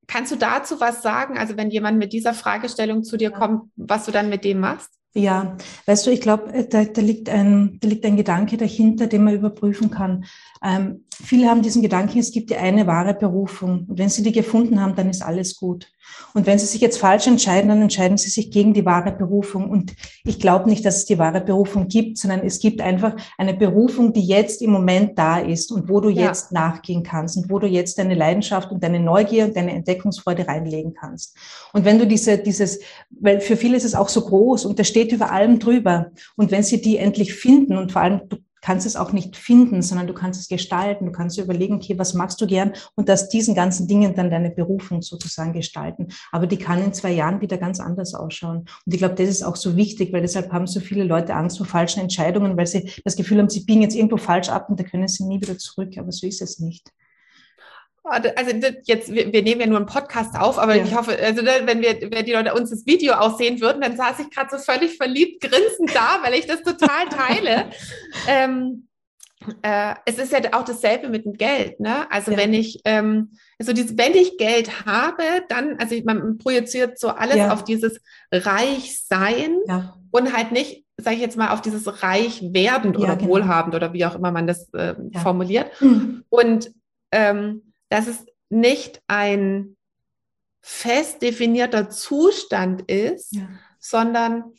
kannst 0.08 0.32
du 0.32 0.36
dazu 0.36 0.80
was 0.82 1.04
sagen? 1.04 1.38
Also 1.38 1.58
wenn 1.58 1.70
jemand 1.70 2.00
mit 2.00 2.12
dieser 2.12 2.34
Fragestellung 2.34 3.04
zu 3.04 3.18
dir 3.18 3.30
kommt, 3.32 3.72
was 3.76 4.06
du 4.06 4.12
dann 4.12 4.30
mit 4.30 4.44
dem 4.44 4.60
machst? 4.60 4.90
Ja, 5.14 5.58
weißt 5.86 6.08
du, 6.08 6.12
ich 6.12 6.22
glaube, 6.22 6.54
äh, 6.54 6.68
da, 6.68 6.86
da, 6.86 7.02
liegt 7.02 7.30
ein, 7.30 7.78
da 7.82 7.88
liegt 7.88 8.06
ein 8.06 8.16
Gedanke 8.16 8.58
dahinter, 8.58 9.08
den 9.08 9.26
man 9.26 9.36
überprüfen 9.36 9.92
kann. 9.92 10.26
Ähm, 10.64 11.06
viele 11.22 11.50
haben 11.50 11.62
diesen 11.62 11.82
Gedanken, 11.82 12.20
es 12.20 12.32
gibt 12.32 12.50
die 12.50 12.58
eine 12.58 12.88
wahre 12.88 13.14
Berufung. 13.14 13.86
Und 13.88 13.98
wenn 13.98 14.10
sie 14.10 14.24
die 14.24 14.32
gefunden 14.32 14.82
haben, 14.82 14.96
dann 14.96 15.10
ist 15.10 15.22
alles 15.22 15.56
gut. 15.56 15.88
Und 16.34 16.46
wenn 16.46 16.60
sie 16.60 16.66
sich 16.66 16.82
jetzt 16.82 16.98
falsch 16.98 17.28
entscheiden, 17.28 17.70
dann 17.70 17.82
entscheiden 17.82 18.18
sie 18.18 18.30
sich 18.30 18.52
gegen 18.52 18.74
die 18.74 18.86
wahre 18.86 19.12
Berufung. 19.12 19.70
Und 19.70 19.94
ich 20.24 20.40
glaube 20.40 20.70
nicht, 20.70 20.86
dass 20.86 20.98
es 20.98 21.06
die 21.06 21.18
wahre 21.18 21.42
Berufung 21.42 21.88
gibt, 21.88 22.18
sondern 22.18 22.42
es 22.42 22.60
gibt 22.60 22.82
einfach 22.82 23.16
eine 23.38 23.54
Berufung, 23.54 24.14
die 24.14 24.26
jetzt 24.26 24.62
im 24.62 24.72
Moment 24.72 25.18
da 25.18 25.40
ist 25.40 25.72
und 25.72 25.90
wo 25.90 26.00
du 26.00 26.10
ja. 26.10 26.28
jetzt 26.28 26.52
nachgehen 26.52 27.04
kannst 27.04 27.38
und 27.38 27.50
wo 27.50 27.60
du 27.60 27.68
jetzt 27.68 27.98
deine 27.98 28.16
Leidenschaft 28.16 28.72
und 28.72 28.84
deine 28.84 29.00
Neugier 29.00 29.46
und 29.46 29.56
deine 29.56 29.72
Entdeckungsfreude 29.72 30.48
reinlegen 30.48 30.94
kannst. 30.94 31.36
Und 31.74 31.86
wenn 31.86 32.00
du 32.00 32.08
diese, 32.08 32.38
dieses, 32.38 32.80
weil 33.10 33.42
für 33.42 33.58
viele 33.58 33.78
ist 33.78 33.86
es 33.86 33.96
auch 33.96 34.10
so 34.10 34.22
groß 34.22 34.66
und 34.66 34.80
das 34.80 34.88
steht 34.88 35.12
über 35.12 35.32
allem 35.32 35.60
drüber. 35.60 36.12
Und 36.36 36.52
wenn 36.52 36.64
sie 36.64 36.82
die 36.82 36.98
endlich 36.98 37.34
finden 37.34 37.78
und 37.78 37.92
vor 37.92 38.02
allem 38.02 38.22
du 38.30 38.38
kannst 38.62 38.86
es 38.86 38.96
auch 38.96 39.12
nicht 39.12 39.36
finden, 39.36 39.82
sondern 39.82 40.08
du 40.08 40.14
kannst 40.14 40.40
es 40.40 40.48
gestalten. 40.48 41.06
Du 41.06 41.12
kannst 41.12 41.38
überlegen, 41.38 41.76
okay, 41.76 41.98
was 41.98 42.14
magst 42.14 42.40
du 42.42 42.48
gern 42.48 42.74
und 42.96 43.10
aus 43.10 43.30
diesen 43.30 43.56
ganzen 43.56 43.88
Dingen 43.88 44.16
dann 44.16 44.30
deine 44.30 44.52
Berufung 44.52 45.02
sozusagen 45.02 45.54
gestalten. 45.54 46.08
Aber 46.32 46.48
die 46.48 46.58
kann 46.58 46.84
in 46.84 46.94
zwei 46.94 47.12
Jahren 47.12 47.42
wieder 47.42 47.58
ganz 47.58 47.80
anders 47.80 48.14
ausschauen. 48.14 48.60
Und 48.86 48.94
ich 48.94 49.00
glaube, 49.00 49.16
das 49.16 49.30
ist 49.30 49.44
auch 49.44 49.56
so 49.56 49.76
wichtig, 49.76 50.14
weil 50.14 50.22
deshalb 50.22 50.52
haben 50.52 50.68
so 50.68 50.80
viele 50.80 51.04
Leute 51.04 51.34
Angst 51.34 51.58
vor 51.58 51.66
falschen 51.66 52.02
Entscheidungen, 52.02 52.58
weil 52.58 52.68
sie 52.68 52.92
das 53.04 53.16
Gefühl 53.16 53.40
haben, 53.40 53.50
sie 53.50 53.66
biegen 53.66 53.82
jetzt 53.82 53.96
irgendwo 53.96 54.18
falsch 54.18 54.50
ab 54.50 54.70
und 54.70 54.80
da 54.80 54.84
können 54.84 55.08
sie 55.08 55.26
nie 55.26 55.42
wieder 55.42 55.58
zurück. 55.58 55.98
Aber 55.98 56.12
so 56.12 56.28
ist 56.28 56.42
es 56.42 56.60
nicht. 56.60 56.92
Also 58.04 58.52
jetzt, 58.84 59.14
wir, 59.14 59.32
wir, 59.32 59.44
nehmen 59.44 59.62
ja 59.62 59.68
nur 59.68 59.78
einen 59.78 59.86
Podcast 59.86 60.36
auf, 60.36 60.58
aber 60.58 60.76
ja. 60.76 60.84
ich 60.84 60.96
hoffe, 60.96 61.18
also 61.22 61.44
ne, 61.44 61.52
wenn 61.66 61.82
wir, 61.82 62.12
wenn 62.12 62.26
die 62.26 62.34
Leute 62.34 62.54
uns 62.54 62.72
das 62.72 62.86
Video 62.88 63.14
aussehen 63.14 63.62
würden, 63.62 63.82
dann 63.82 63.96
saß 63.96 64.20
ich 64.20 64.32
gerade 64.32 64.50
so 64.50 64.58
völlig 64.58 64.98
verliebt 64.98 65.42
grinsend 65.42 65.94
da, 65.94 66.20
weil 66.24 66.34
ich 66.34 66.48
das 66.48 66.64
total 66.64 67.08
teile. 67.10 67.70
ähm, 68.28 68.88
äh, 69.62 69.96
es 70.06 70.18
ist 70.18 70.32
ja 70.32 70.40
auch 70.54 70.66
dasselbe 70.66 71.10
mit 71.10 71.26
dem 71.26 71.34
Geld, 71.34 71.80
ne? 71.80 72.10
Also 72.12 72.32
ja. 72.32 72.38
wenn 72.38 72.54
ich, 72.54 72.82
ähm, 72.86 73.32
also 73.60 73.74
dieses, 73.74 73.98
wenn 73.98 74.14
ich 74.14 74.38
Geld 74.38 74.86
habe, 74.86 75.24
dann, 75.50 75.78
also 75.78 75.96
man 76.04 76.38
projiziert 76.38 77.00
so 77.00 77.10
alles 77.10 77.38
ja. 77.38 77.54
auf 77.54 77.64
dieses 77.64 78.02
Reichsein 78.32 79.58
ja. 79.68 79.96
und 80.12 80.36
halt 80.36 80.52
nicht, 80.52 80.86
sage 80.98 81.16
ich 81.16 81.22
jetzt 81.22 81.38
mal, 81.38 81.50
auf 81.50 81.62
dieses 81.62 82.04
Reichwerden 82.04 82.96
oder 82.96 83.16
genau. 83.16 83.32
wohlhabend 83.32 83.76
oder 83.76 83.94
wie 83.94 84.06
auch 84.06 84.16
immer 84.16 84.32
man 84.32 84.48
das 84.48 84.72
äh, 84.74 84.96
formuliert. 85.22 85.70
Mhm. 85.82 86.24
Und 86.30 86.72
ähm, 87.12 87.71
dass 87.92 88.08
es 88.08 88.26
nicht 88.50 89.02
ein 89.08 89.76
fest 90.62 91.22
definierter 91.22 91.90
Zustand 91.90 92.90
ist, 92.90 93.34
ja. 93.36 93.48
sondern 93.80 94.54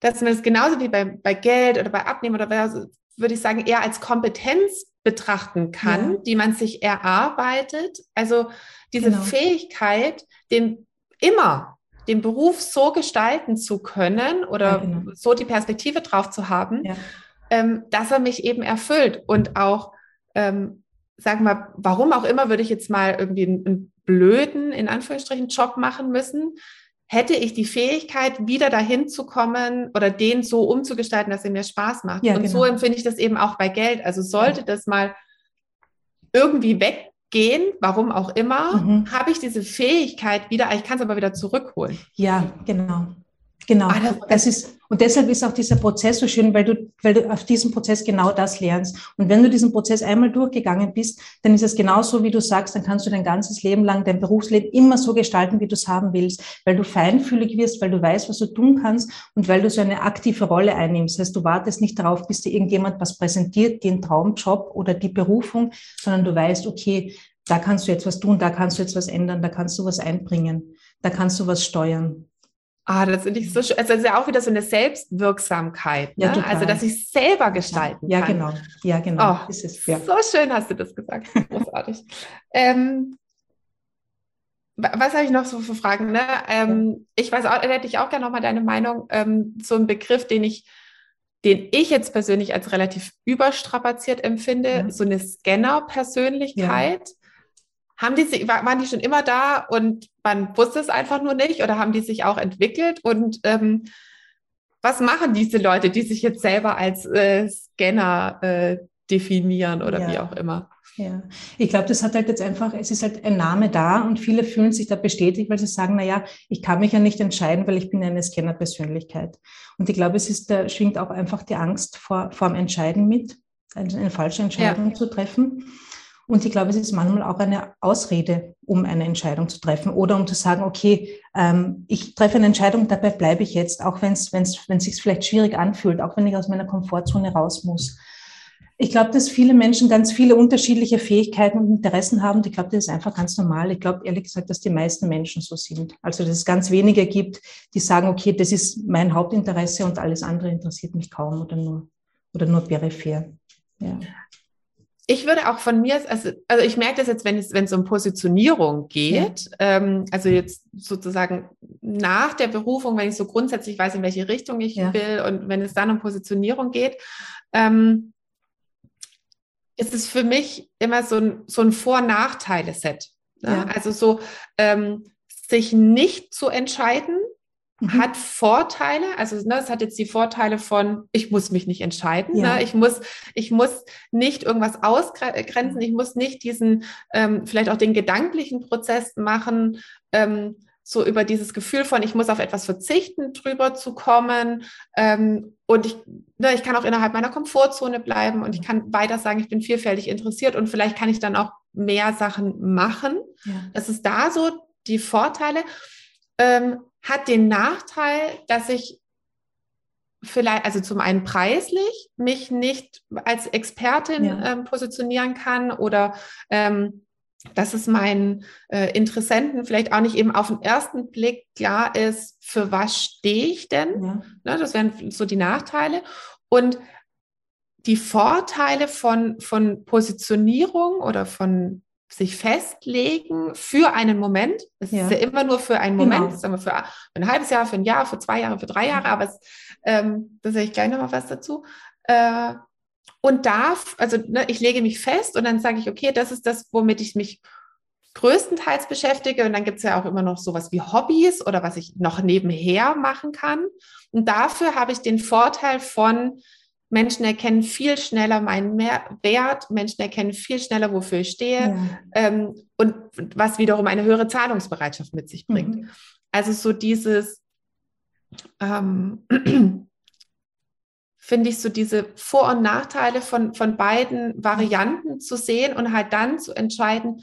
dass 0.00 0.20
man 0.20 0.32
es 0.32 0.42
genauso 0.42 0.78
wie 0.78 0.88
bei, 0.88 1.04
bei 1.04 1.34
Geld 1.34 1.78
oder 1.78 1.88
bei 1.88 2.04
Abnehmen 2.04 2.34
oder 2.34 2.46
bei, 2.46 2.68
würde 3.16 3.34
ich 3.34 3.40
sagen, 3.40 3.64
eher 3.66 3.80
als 3.80 4.00
Kompetenz 4.00 4.92
betrachten 5.02 5.72
kann, 5.72 6.12
ja. 6.12 6.18
die 6.18 6.36
man 6.36 6.54
sich 6.54 6.82
erarbeitet. 6.82 7.98
Also 8.14 8.50
diese 8.92 9.10
genau. 9.10 9.22
Fähigkeit, 9.22 10.24
den 10.50 10.86
immer 11.18 11.78
den 12.08 12.20
Beruf 12.20 12.60
so 12.60 12.92
gestalten 12.92 13.56
zu 13.56 13.78
können 13.78 14.44
oder 14.44 14.66
ja, 14.66 14.76
genau. 14.76 15.12
so 15.14 15.32
die 15.32 15.46
Perspektive 15.46 16.02
drauf 16.02 16.30
zu 16.30 16.50
haben, 16.50 16.82
ähm, 17.48 17.84
dass 17.90 18.10
er 18.10 18.18
mich 18.18 18.44
eben 18.44 18.62
erfüllt 18.62 19.22
und 19.26 19.56
auch 19.56 19.92
ähm, 20.34 20.84
sag 21.16 21.40
mal, 21.40 21.68
warum 21.76 22.12
auch 22.12 22.24
immer 22.24 22.48
würde 22.48 22.62
ich 22.62 22.68
jetzt 22.68 22.90
mal 22.90 23.16
irgendwie 23.18 23.46
einen, 23.46 23.66
einen 23.66 23.92
blöden, 24.04 24.72
in 24.72 24.88
Anführungsstrichen, 24.88 25.48
Job 25.48 25.76
machen 25.76 26.10
müssen, 26.10 26.54
hätte 27.08 27.34
ich 27.34 27.54
die 27.54 27.64
Fähigkeit, 27.64 28.46
wieder 28.46 28.68
dahin 28.68 29.08
zu 29.08 29.26
kommen 29.26 29.90
oder 29.94 30.10
den 30.10 30.42
so 30.42 30.64
umzugestalten, 30.64 31.30
dass 31.30 31.44
er 31.44 31.52
mir 31.52 31.62
Spaß 31.62 32.04
macht. 32.04 32.24
Ja, 32.24 32.34
und 32.34 32.42
genau. 32.42 32.52
so 32.52 32.64
empfinde 32.64 32.96
ich 32.96 33.04
das 33.04 33.18
eben 33.18 33.36
auch 33.36 33.56
bei 33.56 33.68
Geld. 33.68 34.04
Also 34.04 34.22
sollte 34.22 34.60
ja. 34.60 34.66
das 34.66 34.86
mal 34.86 35.14
irgendwie 36.32 36.80
weggehen, 36.80 37.72
warum 37.80 38.10
auch 38.10 38.34
immer, 38.34 38.76
mhm. 38.76 39.12
habe 39.12 39.30
ich 39.30 39.38
diese 39.38 39.62
Fähigkeit 39.62 40.50
wieder, 40.50 40.68
ich 40.74 40.82
kann 40.82 40.96
es 40.96 41.02
aber 41.02 41.16
wieder 41.16 41.32
zurückholen. 41.32 41.98
Ja, 42.14 42.52
genau. 42.64 43.06
Genau, 43.66 43.88
ah, 43.88 44.14
das 44.28 44.46
ist, 44.46 44.76
und 44.88 45.00
deshalb 45.00 45.28
ist 45.28 45.42
auch 45.42 45.52
dieser 45.52 45.76
Prozess 45.76 46.20
so 46.20 46.28
schön, 46.28 46.54
weil 46.54 46.64
du, 46.64 46.92
weil 47.02 47.14
du 47.14 47.28
auf 47.28 47.44
diesem 47.44 47.72
Prozess 47.72 48.04
genau 48.04 48.30
das 48.30 48.60
lernst. 48.60 48.96
Und 49.16 49.28
wenn 49.28 49.42
du 49.42 49.50
diesen 49.50 49.72
Prozess 49.72 50.02
einmal 50.02 50.30
durchgegangen 50.30 50.92
bist, 50.94 51.20
dann 51.42 51.54
ist 51.54 51.62
es 51.62 51.74
genauso, 51.74 52.22
wie 52.22 52.30
du 52.30 52.40
sagst, 52.40 52.76
dann 52.76 52.84
kannst 52.84 53.06
du 53.06 53.10
dein 53.10 53.24
ganzes 53.24 53.64
Leben 53.64 53.84
lang, 53.84 54.04
dein 54.04 54.20
Berufsleben 54.20 54.70
immer 54.70 54.96
so 54.96 55.14
gestalten, 55.14 55.58
wie 55.58 55.66
du 55.66 55.74
es 55.74 55.88
haben 55.88 56.12
willst, 56.12 56.60
weil 56.64 56.76
du 56.76 56.84
feinfühlig 56.84 57.56
wirst, 57.56 57.80
weil 57.80 57.90
du 57.90 58.00
weißt, 58.00 58.28
was 58.28 58.38
du 58.38 58.46
tun 58.46 58.80
kannst 58.80 59.10
und 59.34 59.48
weil 59.48 59.62
du 59.62 59.70
so 59.70 59.80
eine 59.80 60.02
aktive 60.02 60.44
Rolle 60.44 60.76
einnimmst. 60.76 61.18
Das 61.18 61.26
heißt, 61.26 61.36
du 61.36 61.42
wartest 61.42 61.80
nicht 61.80 61.98
darauf, 61.98 62.28
bis 62.28 62.42
dir 62.42 62.52
irgendjemand 62.52 63.00
was 63.00 63.18
präsentiert, 63.18 63.82
den 63.82 64.00
Traumjob 64.00 64.70
oder 64.74 64.94
die 64.94 65.08
Berufung, 65.08 65.72
sondern 66.00 66.24
du 66.24 66.34
weißt, 66.34 66.68
okay, 66.68 67.16
da 67.46 67.58
kannst 67.58 67.88
du 67.88 67.92
jetzt 67.92 68.06
was 68.06 68.20
tun, 68.20 68.38
da 68.38 68.50
kannst 68.50 68.78
du 68.78 68.82
jetzt 68.82 68.94
was 68.94 69.08
ändern, 69.08 69.42
da 69.42 69.48
kannst 69.48 69.78
du 69.78 69.84
was 69.84 69.98
einbringen, 69.98 70.76
da 71.02 71.10
kannst 71.10 71.40
du 71.40 71.46
was 71.46 71.64
steuern. 71.64 72.28
Ah, 72.88 73.04
das 73.04 73.24
finde 73.24 73.40
ich 73.40 73.52
so 73.52 73.62
schön. 73.62 73.76
Also 73.78 73.94
das 73.94 73.98
ist 73.98 74.06
ja 74.06 74.20
auch 74.20 74.28
wieder 74.28 74.40
so 74.40 74.48
eine 74.48 74.62
Selbstwirksamkeit. 74.62 76.16
Ne? 76.16 76.26
Ja, 76.26 76.44
also, 76.44 76.64
dass 76.64 76.84
ich 76.84 77.10
selber 77.10 77.50
gestalten 77.50 78.08
ja, 78.08 78.20
kann. 78.20 78.38
Ja, 78.38 78.50
genau. 78.50 78.60
Ja, 78.84 79.00
genau. 79.00 79.32
Oh, 79.32 79.50
ist 79.50 79.64
es, 79.64 79.84
ja. 79.86 79.98
So 79.98 80.14
schön 80.30 80.52
hast 80.52 80.70
du 80.70 80.74
das 80.74 80.94
gesagt. 80.94 81.26
Großartig. 81.50 82.04
ähm, 82.54 83.18
was 84.76 85.14
habe 85.14 85.24
ich 85.24 85.30
noch 85.30 85.46
so 85.46 85.58
für 85.58 85.74
Fragen? 85.74 86.12
Ne? 86.12 86.20
Ähm, 86.48 87.08
ich 87.16 87.32
weiß 87.32 87.46
auch, 87.46 87.60
da 87.60 87.68
hätte 87.68 87.88
ich 87.88 87.98
auch 87.98 88.08
gerne 88.08 88.24
nochmal 88.24 88.42
deine 88.42 88.60
Meinung. 88.60 89.06
Ähm, 89.10 89.58
so 89.60 89.74
ein 89.74 89.88
Begriff, 89.88 90.28
den 90.28 90.44
ich, 90.44 90.64
den 91.44 91.68
ich 91.72 91.90
jetzt 91.90 92.12
persönlich 92.12 92.54
als 92.54 92.70
relativ 92.70 93.10
überstrapaziert 93.24 94.22
empfinde, 94.22 94.70
ja. 94.70 94.90
so 94.90 95.02
eine 95.02 95.18
Scanner-Persönlichkeit. 95.18 97.10
Haben 97.96 98.14
die, 98.14 98.46
waren 98.46 98.78
die 98.78 98.86
schon 98.86 99.00
immer 99.00 99.22
da 99.22 99.66
und 99.70 100.06
man 100.26 100.56
wusste 100.56 100.80
es 100.80 100.88
einfach 100.88 101.22
nur 101.22 101.34
nicht 101.34 101.62
oder 101.62 101.78
haben 101.78 101.92
die 101.92 102.00
sich 102.00 102.24
auch 102.24 102.36
entwickelt? 102.36 102.98
Und 103.04 103.38
ähm, 103.44 103.84
was 104.82 104.98
machen 104.98 105.34
diese 105.34 105.58
Leute, 105.58 105.88
die 105.88 106.02
sich 106.02 106.20
jetzt 106.20 106.42
selber 106.42 106.76
als 106.76 107.06
äh, 107.06 107.48
Scanner 107.48 108.40
äh, 108.42 108.78
definieren 109.08 109.82
oder 109.82 110.00
ja. 110.00 110.10
wie 110.10 110.18
auch 110.18 110.32
immer? 110.32 110.68
Ja, 110.96 111.22
ich 111.58 111.68
glaube, 111.68 111.86
das 111.86 112.02
hat 112.02 112.16
halt 112.16 112.26
jetzt 112.26 112.42
einfach, 112.42 112.74
es 112.74 112.90
ist 112.90 113.04
halt 113.04 113.24
ein 113.24 113.36
Name 113.36 113.68
da 113.68 114.00
und 114.00 114.18
viele 114.18 114.42
fühlen 114.42 114.72
sich 114.72 114.88
da 114.88 114.96
bestätigt, 114.96 115.48
weil 115.48 115.60
sie 115.60 115.68
sagen, 115.68 115.94
na 115.94 116.02
ja, 116.02 116.24
ich 116.48 116.60
kann 116.60 116.80
mich 116.80 116.90
ja 116.90 116.98
nicht 116.98 117.20
entscheiden, 117.20 117.66
weil 117.68 117.76
ich 117.76 117.90
bin 117.90 118.02
eine 118.02 118.22
Scanner-Persönlichkeit. 118.22 119.38
Und 119.78 119.88
ich 119.88 119.94
glaube, 119.94 120.16
es 120.16 120.28
ist, 120.28 120.50
da 120.50 120.68
schwingt 120.68 120.98
auch 120.98 121.10
einfach 121.10 121.44
die 121.44 121.54
Angst 121.54 121.98
vor, 121.98 122.32
vor 122.32 122.48
dem 122.48 122.56
Entscheiden 122.56 123.06
mit, 123.06 123.36
eine, 123.76 123.96
eine 123.96 124.10
falsche 124.10 124.42
Entscheidung 124.42 124.88
ja. 124.88 124.94
zu 124.94 125.06
treffen. 125.06 125.66
Und 126.28 126.44
ich 126.44 126.50
glaube, 126.50 126.70
es 126.70 126.76
ist 126.76 126.92
manchmal 126.92 127.22
auch 127.22 127.38
eine 127.38 127.74
Ausrede, 127.80 128.56
um 128.64 128.84
eine 128.84 129.04
Entscheidung 129.04 129.48
zu 129.48 129.60
treffen 129.60 129.92
oder 129.92 130.16
um 130.16 130.26
zu 130.26 130.34
sagen, 130.34 130.64
okay, 130.64 131.20
ähm, 131.34 131.84
ich 131.86 132.16
treffe 132.16 132.36
eine 132.36 132.46
Entscheidung, 132.46 132.88
dabei 132.88 133.10
bleibe 133.10 133.44
ich 133.44 133.54
jetzt, 133.54 133.82
auch 133.84 134.02
wenn 134.02 134.12
es 134.12 134.30
sich 134.84 135.02
vielleicht 135.02 135.24
schwierig 135.24 135.56
anfühlt, 135.56 136.00
auch 136.00 136.16
wenn 136.16 136.26
ich 136.26 136.36
aus 136.36 136.48
meiner 136.48 136.66
Komfortzone 136.66 137.32
raus 137.32 137.62
muss. 137.62 137.96
Ich 138.78 138.90
glaube, 138.90 139.10
dass 139.10 139.30
viele 139.30 139.54
Menschen 139.54 139.88
ganz 139.88 140.12
viele 140.12 140.36
unterschiedliche 140.36 140.98
Fähigkeiten 140.98 141.58
und 141.58 141.70
Interessen 141.70 142.22
haben. 142.22 142.42
Ich 142.44 142.52
glaube, 142.52 142.68
das 142.70 142.86
ist 142.86 142.90
einfach 142.90 143.14
ganz 143.14 143.38
normal. 143.38 143.70
Ich 143.70 143.80
glaube 143.80 144.02
ehrlich 144.04 144.24
gesagt, 144.24 144.50
dass 144.50 144.60
die 144.60 144.68
meisten 144.68 145.08
Menschen 145.08 145.40
so 145.40 145.56
sind. 145.56 145.94
Also, 146.02 146.24
dass 146.24 146.36
es 146.36 146.44
ganz 146.44 146.70
wenige 146.70 147.06
gibt, 147.06 147.40
die 147.72 147.80
sagen, 147.80 148.08
okay, 148.08 148.34
das 148.34 148.52
ist 148.52 148.86
mein 148.86 149.14
Hauptinteresse 149.14 149.86
und 149.86 149.98
alles 149.98 150.22
andere 150.22 150.50
interessiert 150.50 150.94
mich 150.94 151.10
kaum 151.10 151.40
oder 151.40 151.56
nur, 151.56 151.88
oder 152.34 152.44
nur 152.46 152.62
peripher. 152.62 153.32
Ja 153.78 153.98
ich 155.08 155.26
würde 155.26 155.48
auch 155.48 155.58
von 155.58 155.80
mir, 155.80 156.00
also, 156.10 156.32
also 156.48 156.64
ich 156.64 156.76
merke 156.76 156.96
das 156.96 157.06
jetzt, 157.06 157.24
wenn 157.24 157.38
es, 157.38 157.52
wenn 157.52 157.64
es 157.64 157.72
um 157.72 157.84
Positionierung 157.84 158.88
geht, 158.88 159.42
ja. 159.42 159.76
ähm, 159.76 160.04
also 160.10 160.28
jetzt 160.28 160.64
sozusagen 160.76 161.48
nach 161.80 162.34
der 162.34 162.48
Berufung, 162.48 162.96
wenn 162.96 163.08
ich 163.08 163.16
so 163.16 163.26
grundsätzlich 163.26 163.78
weiß, 163.78 163.94
in 163.94 164.02
welche 164.02 164.28
Richtung 164.28 164.60
ich 164.60 164.74
ja. 164.74 164.92
will 164.92 165.22
und 165.26 165.48
wenn 165.48 165.62
es 165.62 165.74
dann 165.74 165.90
um 165.90 166.00
Positionierung 166.00 166.72
geht, 166.72 166.96
ähm, 167.52 168.12
ist 169.76 169.94
es 169.94 170.08
für 170.08 170.24
mich 170.24 170.70
immer 170.80 171.04
so 171.04 171.16
ein, 171.16 171.42
so 171.46 171.62
ein 171.62 171.70
Vor-Nachteile-Set. 171.70 173.10
Ne? 173.42 173.50
Ja. 173.50 173.64
Also 173.74 173.92
so 173.92 174.20
ähm, 174.58 175.04
sich 175.28 175.72
nicht 175.72 176.34
zu 176.34 176.48
entscheiden, 176.48 177.16
Mhm. 177.80 177.92
hat 177.92 178.16
Vorteile, 178.16 179.04
also 179.18 179.36
ne, 179.46 179.58
es 179.58 179.68
hat 179.68 179.82
jetzt 179.82 179.98
die 179.98 180.06
Vorteile 180.06 180.58
von, 180.58 181.08
ich 181.12 181.30
muss 181.30 181.50
mich 181.50 181.66
nicht 181.66 181.82
entscheiden, 181.82 182.36
ja. 182.36 182.54
ne? 182.54 182.62
ich 182.62 182.72
muss, 182.72 183.00
ich 183.34 183.50
muss 183.50 183.84
nicht 184.10 184.44
irgendwas 184.44 184.82
ausgrenzen, 184.82 185.80
ich 185.80 185.92
muss 185.92 186.14
nicht 186.14 186.42
diesen, 186.42 186.84
ähm, 187.12 187.46
vielleicht 187.46 187.68
auch 187.68 187.76
den 187.76 187.92
gedanklichen 187.92 188.60
Prozess 188.60 189.16
machen, 189.16 189.82
ähm, 190.12 190.56
so 190.88 191.04
über 191.04 191.24
dieses 191.24 191.52
Gefühl 191.52 191.84
von, 191.84 192.04
ich 192.04 192.14
muss 192.14 192.28
auf 192.28 192.38
etwas 192.38 192.64
verzichten, 192.64 193.32
drüber 193.32 193.74
zu 193.74 193.92
kommen. 193.92 194.64
Ähm, 194.96 195.56
und 195.66 195.84
ich, 195.84 195.96
ne, 196.38 196.54
ich 196.54 196.62
kann 196.62 196.76
auch 196.76 196.84
innerhalb 196.84 197.12
meiner 197.12 197.28
Komfortzone 197.28 197.98
bleiben 197.98 198.44
und 198.44 198.54
ich 198.54 198.62
kann 198.62 198.92
weiter 198.92 199.18
sagen, 199.18 199.40
ich 199.40 199.48
bin 199.48 199.60
vielfältig 199.60 200.06
interessiert 200.06 200.54
und 200.54 200.68
vielleicht 200.68 200.96
kann 200.96 201.08
ich 201.08 201.18
dann 201.18 201.34
auch 201.34 201.50
mehr 201.72 202.12
Sachen 202.12 202.72
machen. 202.72 203.18
Ja. 203.44 203.54
Das 203.74 203.88
ist 203.88 204.06
da 204.06 204.30
so 204.30 204.48
die 204.86 205.00
Vorteile. 205.00 205.64
Ähm, 206.38 206.78
hat 207.08 207.28
den 207.28 207.48
Nachteil, 207.48 208.20
dass 208.48 208.68
ich 208.68 209.00
vielleicht, 210.22 210.64
also 210.64 210.80
zum 210.80 211.00
einen 211.00 211.24
preislich, 211.24 212.10
mich 212.16 212.50
nicht 212.50 213.02
als 213.24 213.46
Expertin 213.46 214.24
ja. 214.24 214.52
ähm, 214.52 214.64
positionieren 214.64 215.34
kann 215.34 215.70
oder 215.70 216.14
ähm, 216.50 217.06
dass 217.54 217.74
es 217.74 217.86
meinen 217.86 218.44
äh, 218.68 218.90
Interessenten 218.96 219.64
vielleicht 219.64 219.92
auch 219.92 220.00
nicht 220.00 220.16
eben 220.16 220.34
auf 220.34 220.48
den 220.48 220.62
ersten 220.62 221.10
Blick 221.10 221.46
klar 221.54 221.94
ist, 221.94 222.36
für 222.40 222.72
was 222.72 222.96
stehe 222.96 223.46
ich 223.46 223.68
denn? 223.68 224.02
Ja. 224.02 224.22
Ne, 224.44 224.58
das 224.58 224.74
wären 224.74 225.10
so 225.10 225.24
die 225.26 225.36
Nachteile. 225.36 226.02
Und 226.48 226.78
die 227.86 227.96
Vorteile 227.96 228.88
von, 228.88 229.40
von 229.40 229.84
Positionierung 229.84 231.00
oder 231.00 231.24
von 231.24 231.82
sich 232.08 232.36
festlegen 232.36 233.54
für 233.54 233.92
einen 233.92 234.18
Moment. 234.18 234.62
Es 234.78 234.92
ja. 234.92 235.04
ist 235.04 235.10
ja 235.10 235.18
immer 235.18 235.44
nur 235.44 235.58
für 235.58 235.80
einen 235.80 235.96
Moment, 235.96 236.22
genau. 236.22 236.34
ist 236.34 236.44
immer 236.44 236.58
für 236.58 236.72
ein 237.14 237.30
halbes 237.30 237.50
Jahr, 237.50 237.66
für 237.66 237.76
ein 237.76 237.84
Jahr, 237.84 238.06
für 238.06 238.18
zwei 238.18 238.40
Jahre, 238.40 238.58
für 238.58 238.66
drei 238.66 238.88
Jahre, 238.88 239.08
aber 239.08 239.24
es, 239.24 239.38
ähm, 239.84 240.38
da 240.42 240.52
sage 240.52 240.66
ich 240.66 240.72
gleich 240.72 240.90
nochmal 240.90 241.12
was 241.12 241.26
dazu. 241.26 241.64
Äh, 242.04 242.54
und 243.20 243.44
darf, 243.44 243.96
also 243.98 244.18
ne, 244.18 244.44
ich 244.46 244.60
lege 244.60 244.82
mich 244.82 245.00
fest 245.00 245.36
und 245.36 245.44
dann 245.44 245.58
sage 245.58 245.78
ich, 245.78 245.88
okay, 245.88 246.12
das 246.12 246.30
ist 246.30 246.46
das, 246.46 246.68
womit 246.70 247.00
ich 247.00 247.16
mich 247.16 247.40
größtenteils 248.14 248.88
beschäftige. 248.88 249.44
Und 249.44 249.52
dann 249.52 249.64
gibt 249.64 249.78
es 249.78 249.82
ja 249.82 250.00
auch 250.00 250.04
immer 250.06 250.22
noch 250.22 250.38
sowas 250.38 250.72
wie 250.72 250.80
Hobbys 250.80 251.44
oder 251.44 251.62
was 251.62 251.76
ich 251.76 251.96
noch 251.96 252.22
nebenher 252.22 252.94
machen 252.94 253.32
kann. 253.32 253.66
Und 254.10 254.26
dafür 254.26 254.74
habe 254.74 254.92
ich 254.92 255.00
den 255.00 255.18
Vorteil 255.18 255.80
von, 255.80 256.40
Menschen 256.88 257.24
erkennen 257.24 257.62
viel 257.62 257.98
schneller 257.98 258.40
meinen 258.40 258.78
Wert, 258.78 259.70
Menschen 259.70 260.00
erkennen 260.00 260.32
viel 260.32 260.58
schneller, 260.58 260.92
wofür 260.92 261.18
ich 261.18 261.30
stehe 261.30 261.60
ja. 261.60 261.98
ähm, 262.14 262.54
und 262.76 262.94
was 263.34 263.58
wiederum 263.58 263.86
eine 263.86 264.04
höhere 264.04 264.28
Zahlungsbereitschaft 264.28 265.12
mit 265.14 265.28
sich 265.28 265.46
bringt. 265.46 265.76
Mhm. 265.76 265.90
Also 266.30 266.52
so 266.52 266.72
dieses, 266.72 267.42
ähm, 268.60 269.26
finde 271.18 271.50
ich, 271.50 271.58
so 271.58 271.68
diese 271.68 272.06
Vor- 272.14 272.50
und 272.50 272.62
Nachteile 272.62 273.20
von, 273.20 273.54
von 273.54 273.76
beiden 273.76 274.32
Varianten 274.42 275.18
zu 275.18 275.36
sehen 275.36 275.76
und 275.76 275.92
halt 275.92 276.12
dann 276.12 276.38
zu 276.38 276.54
entscheiden, 276.54 277.22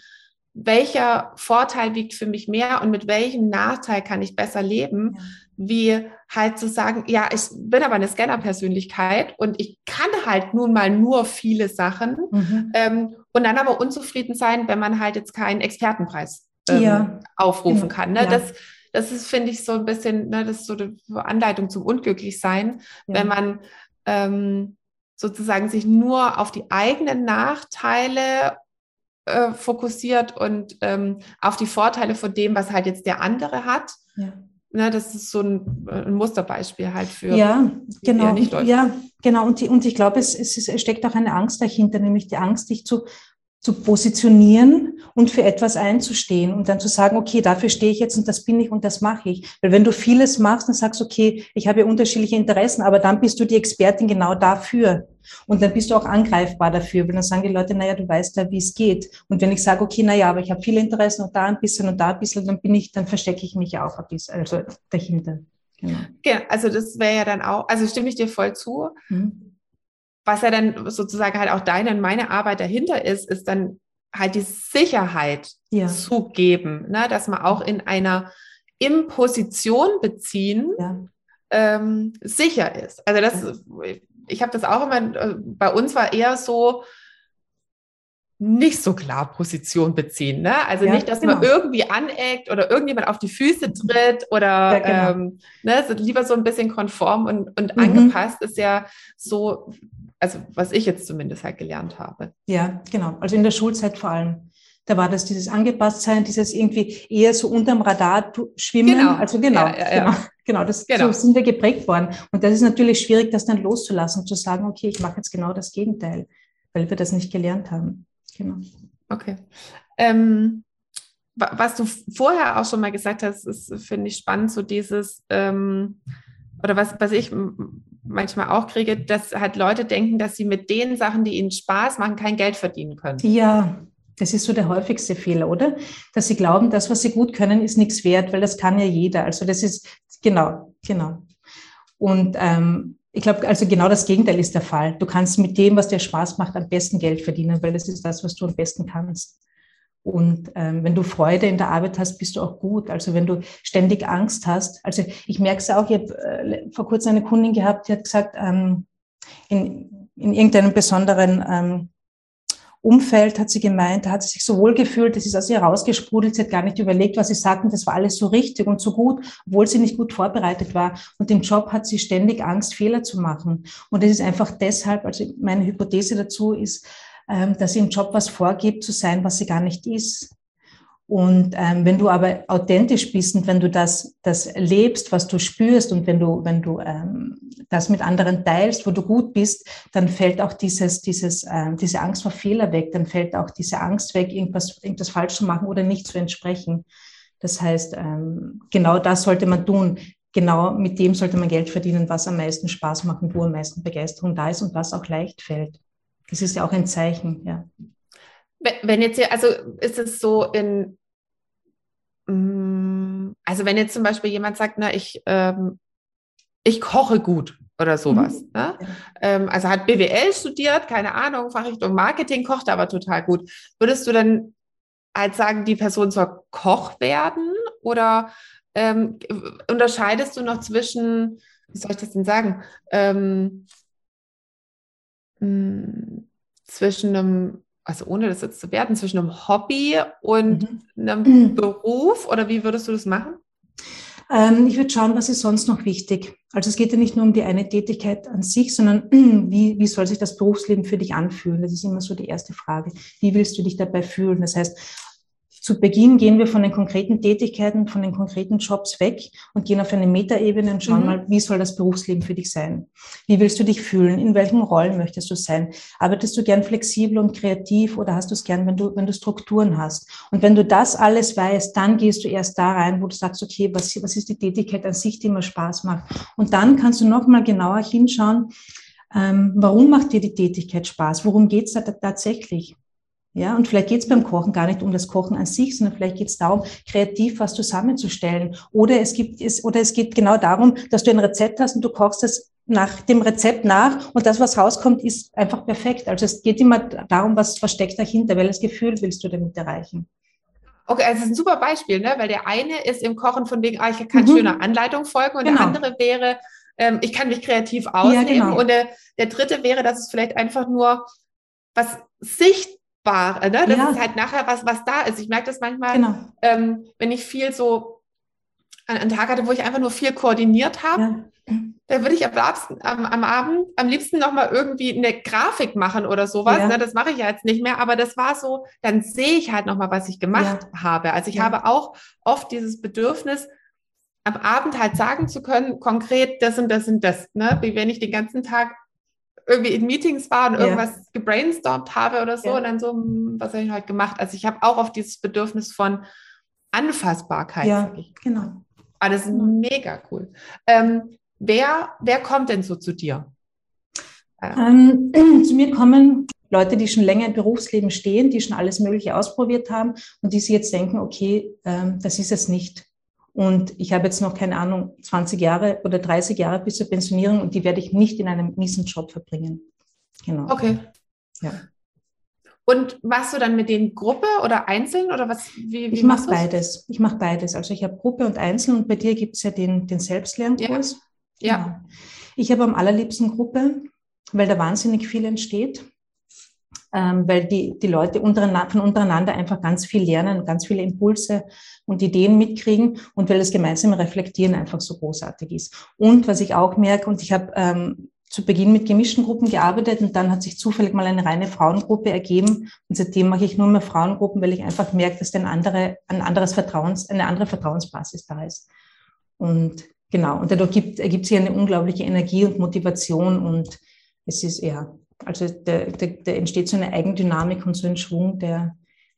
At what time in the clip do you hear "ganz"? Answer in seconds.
389.62-389.86, 390.46-390.68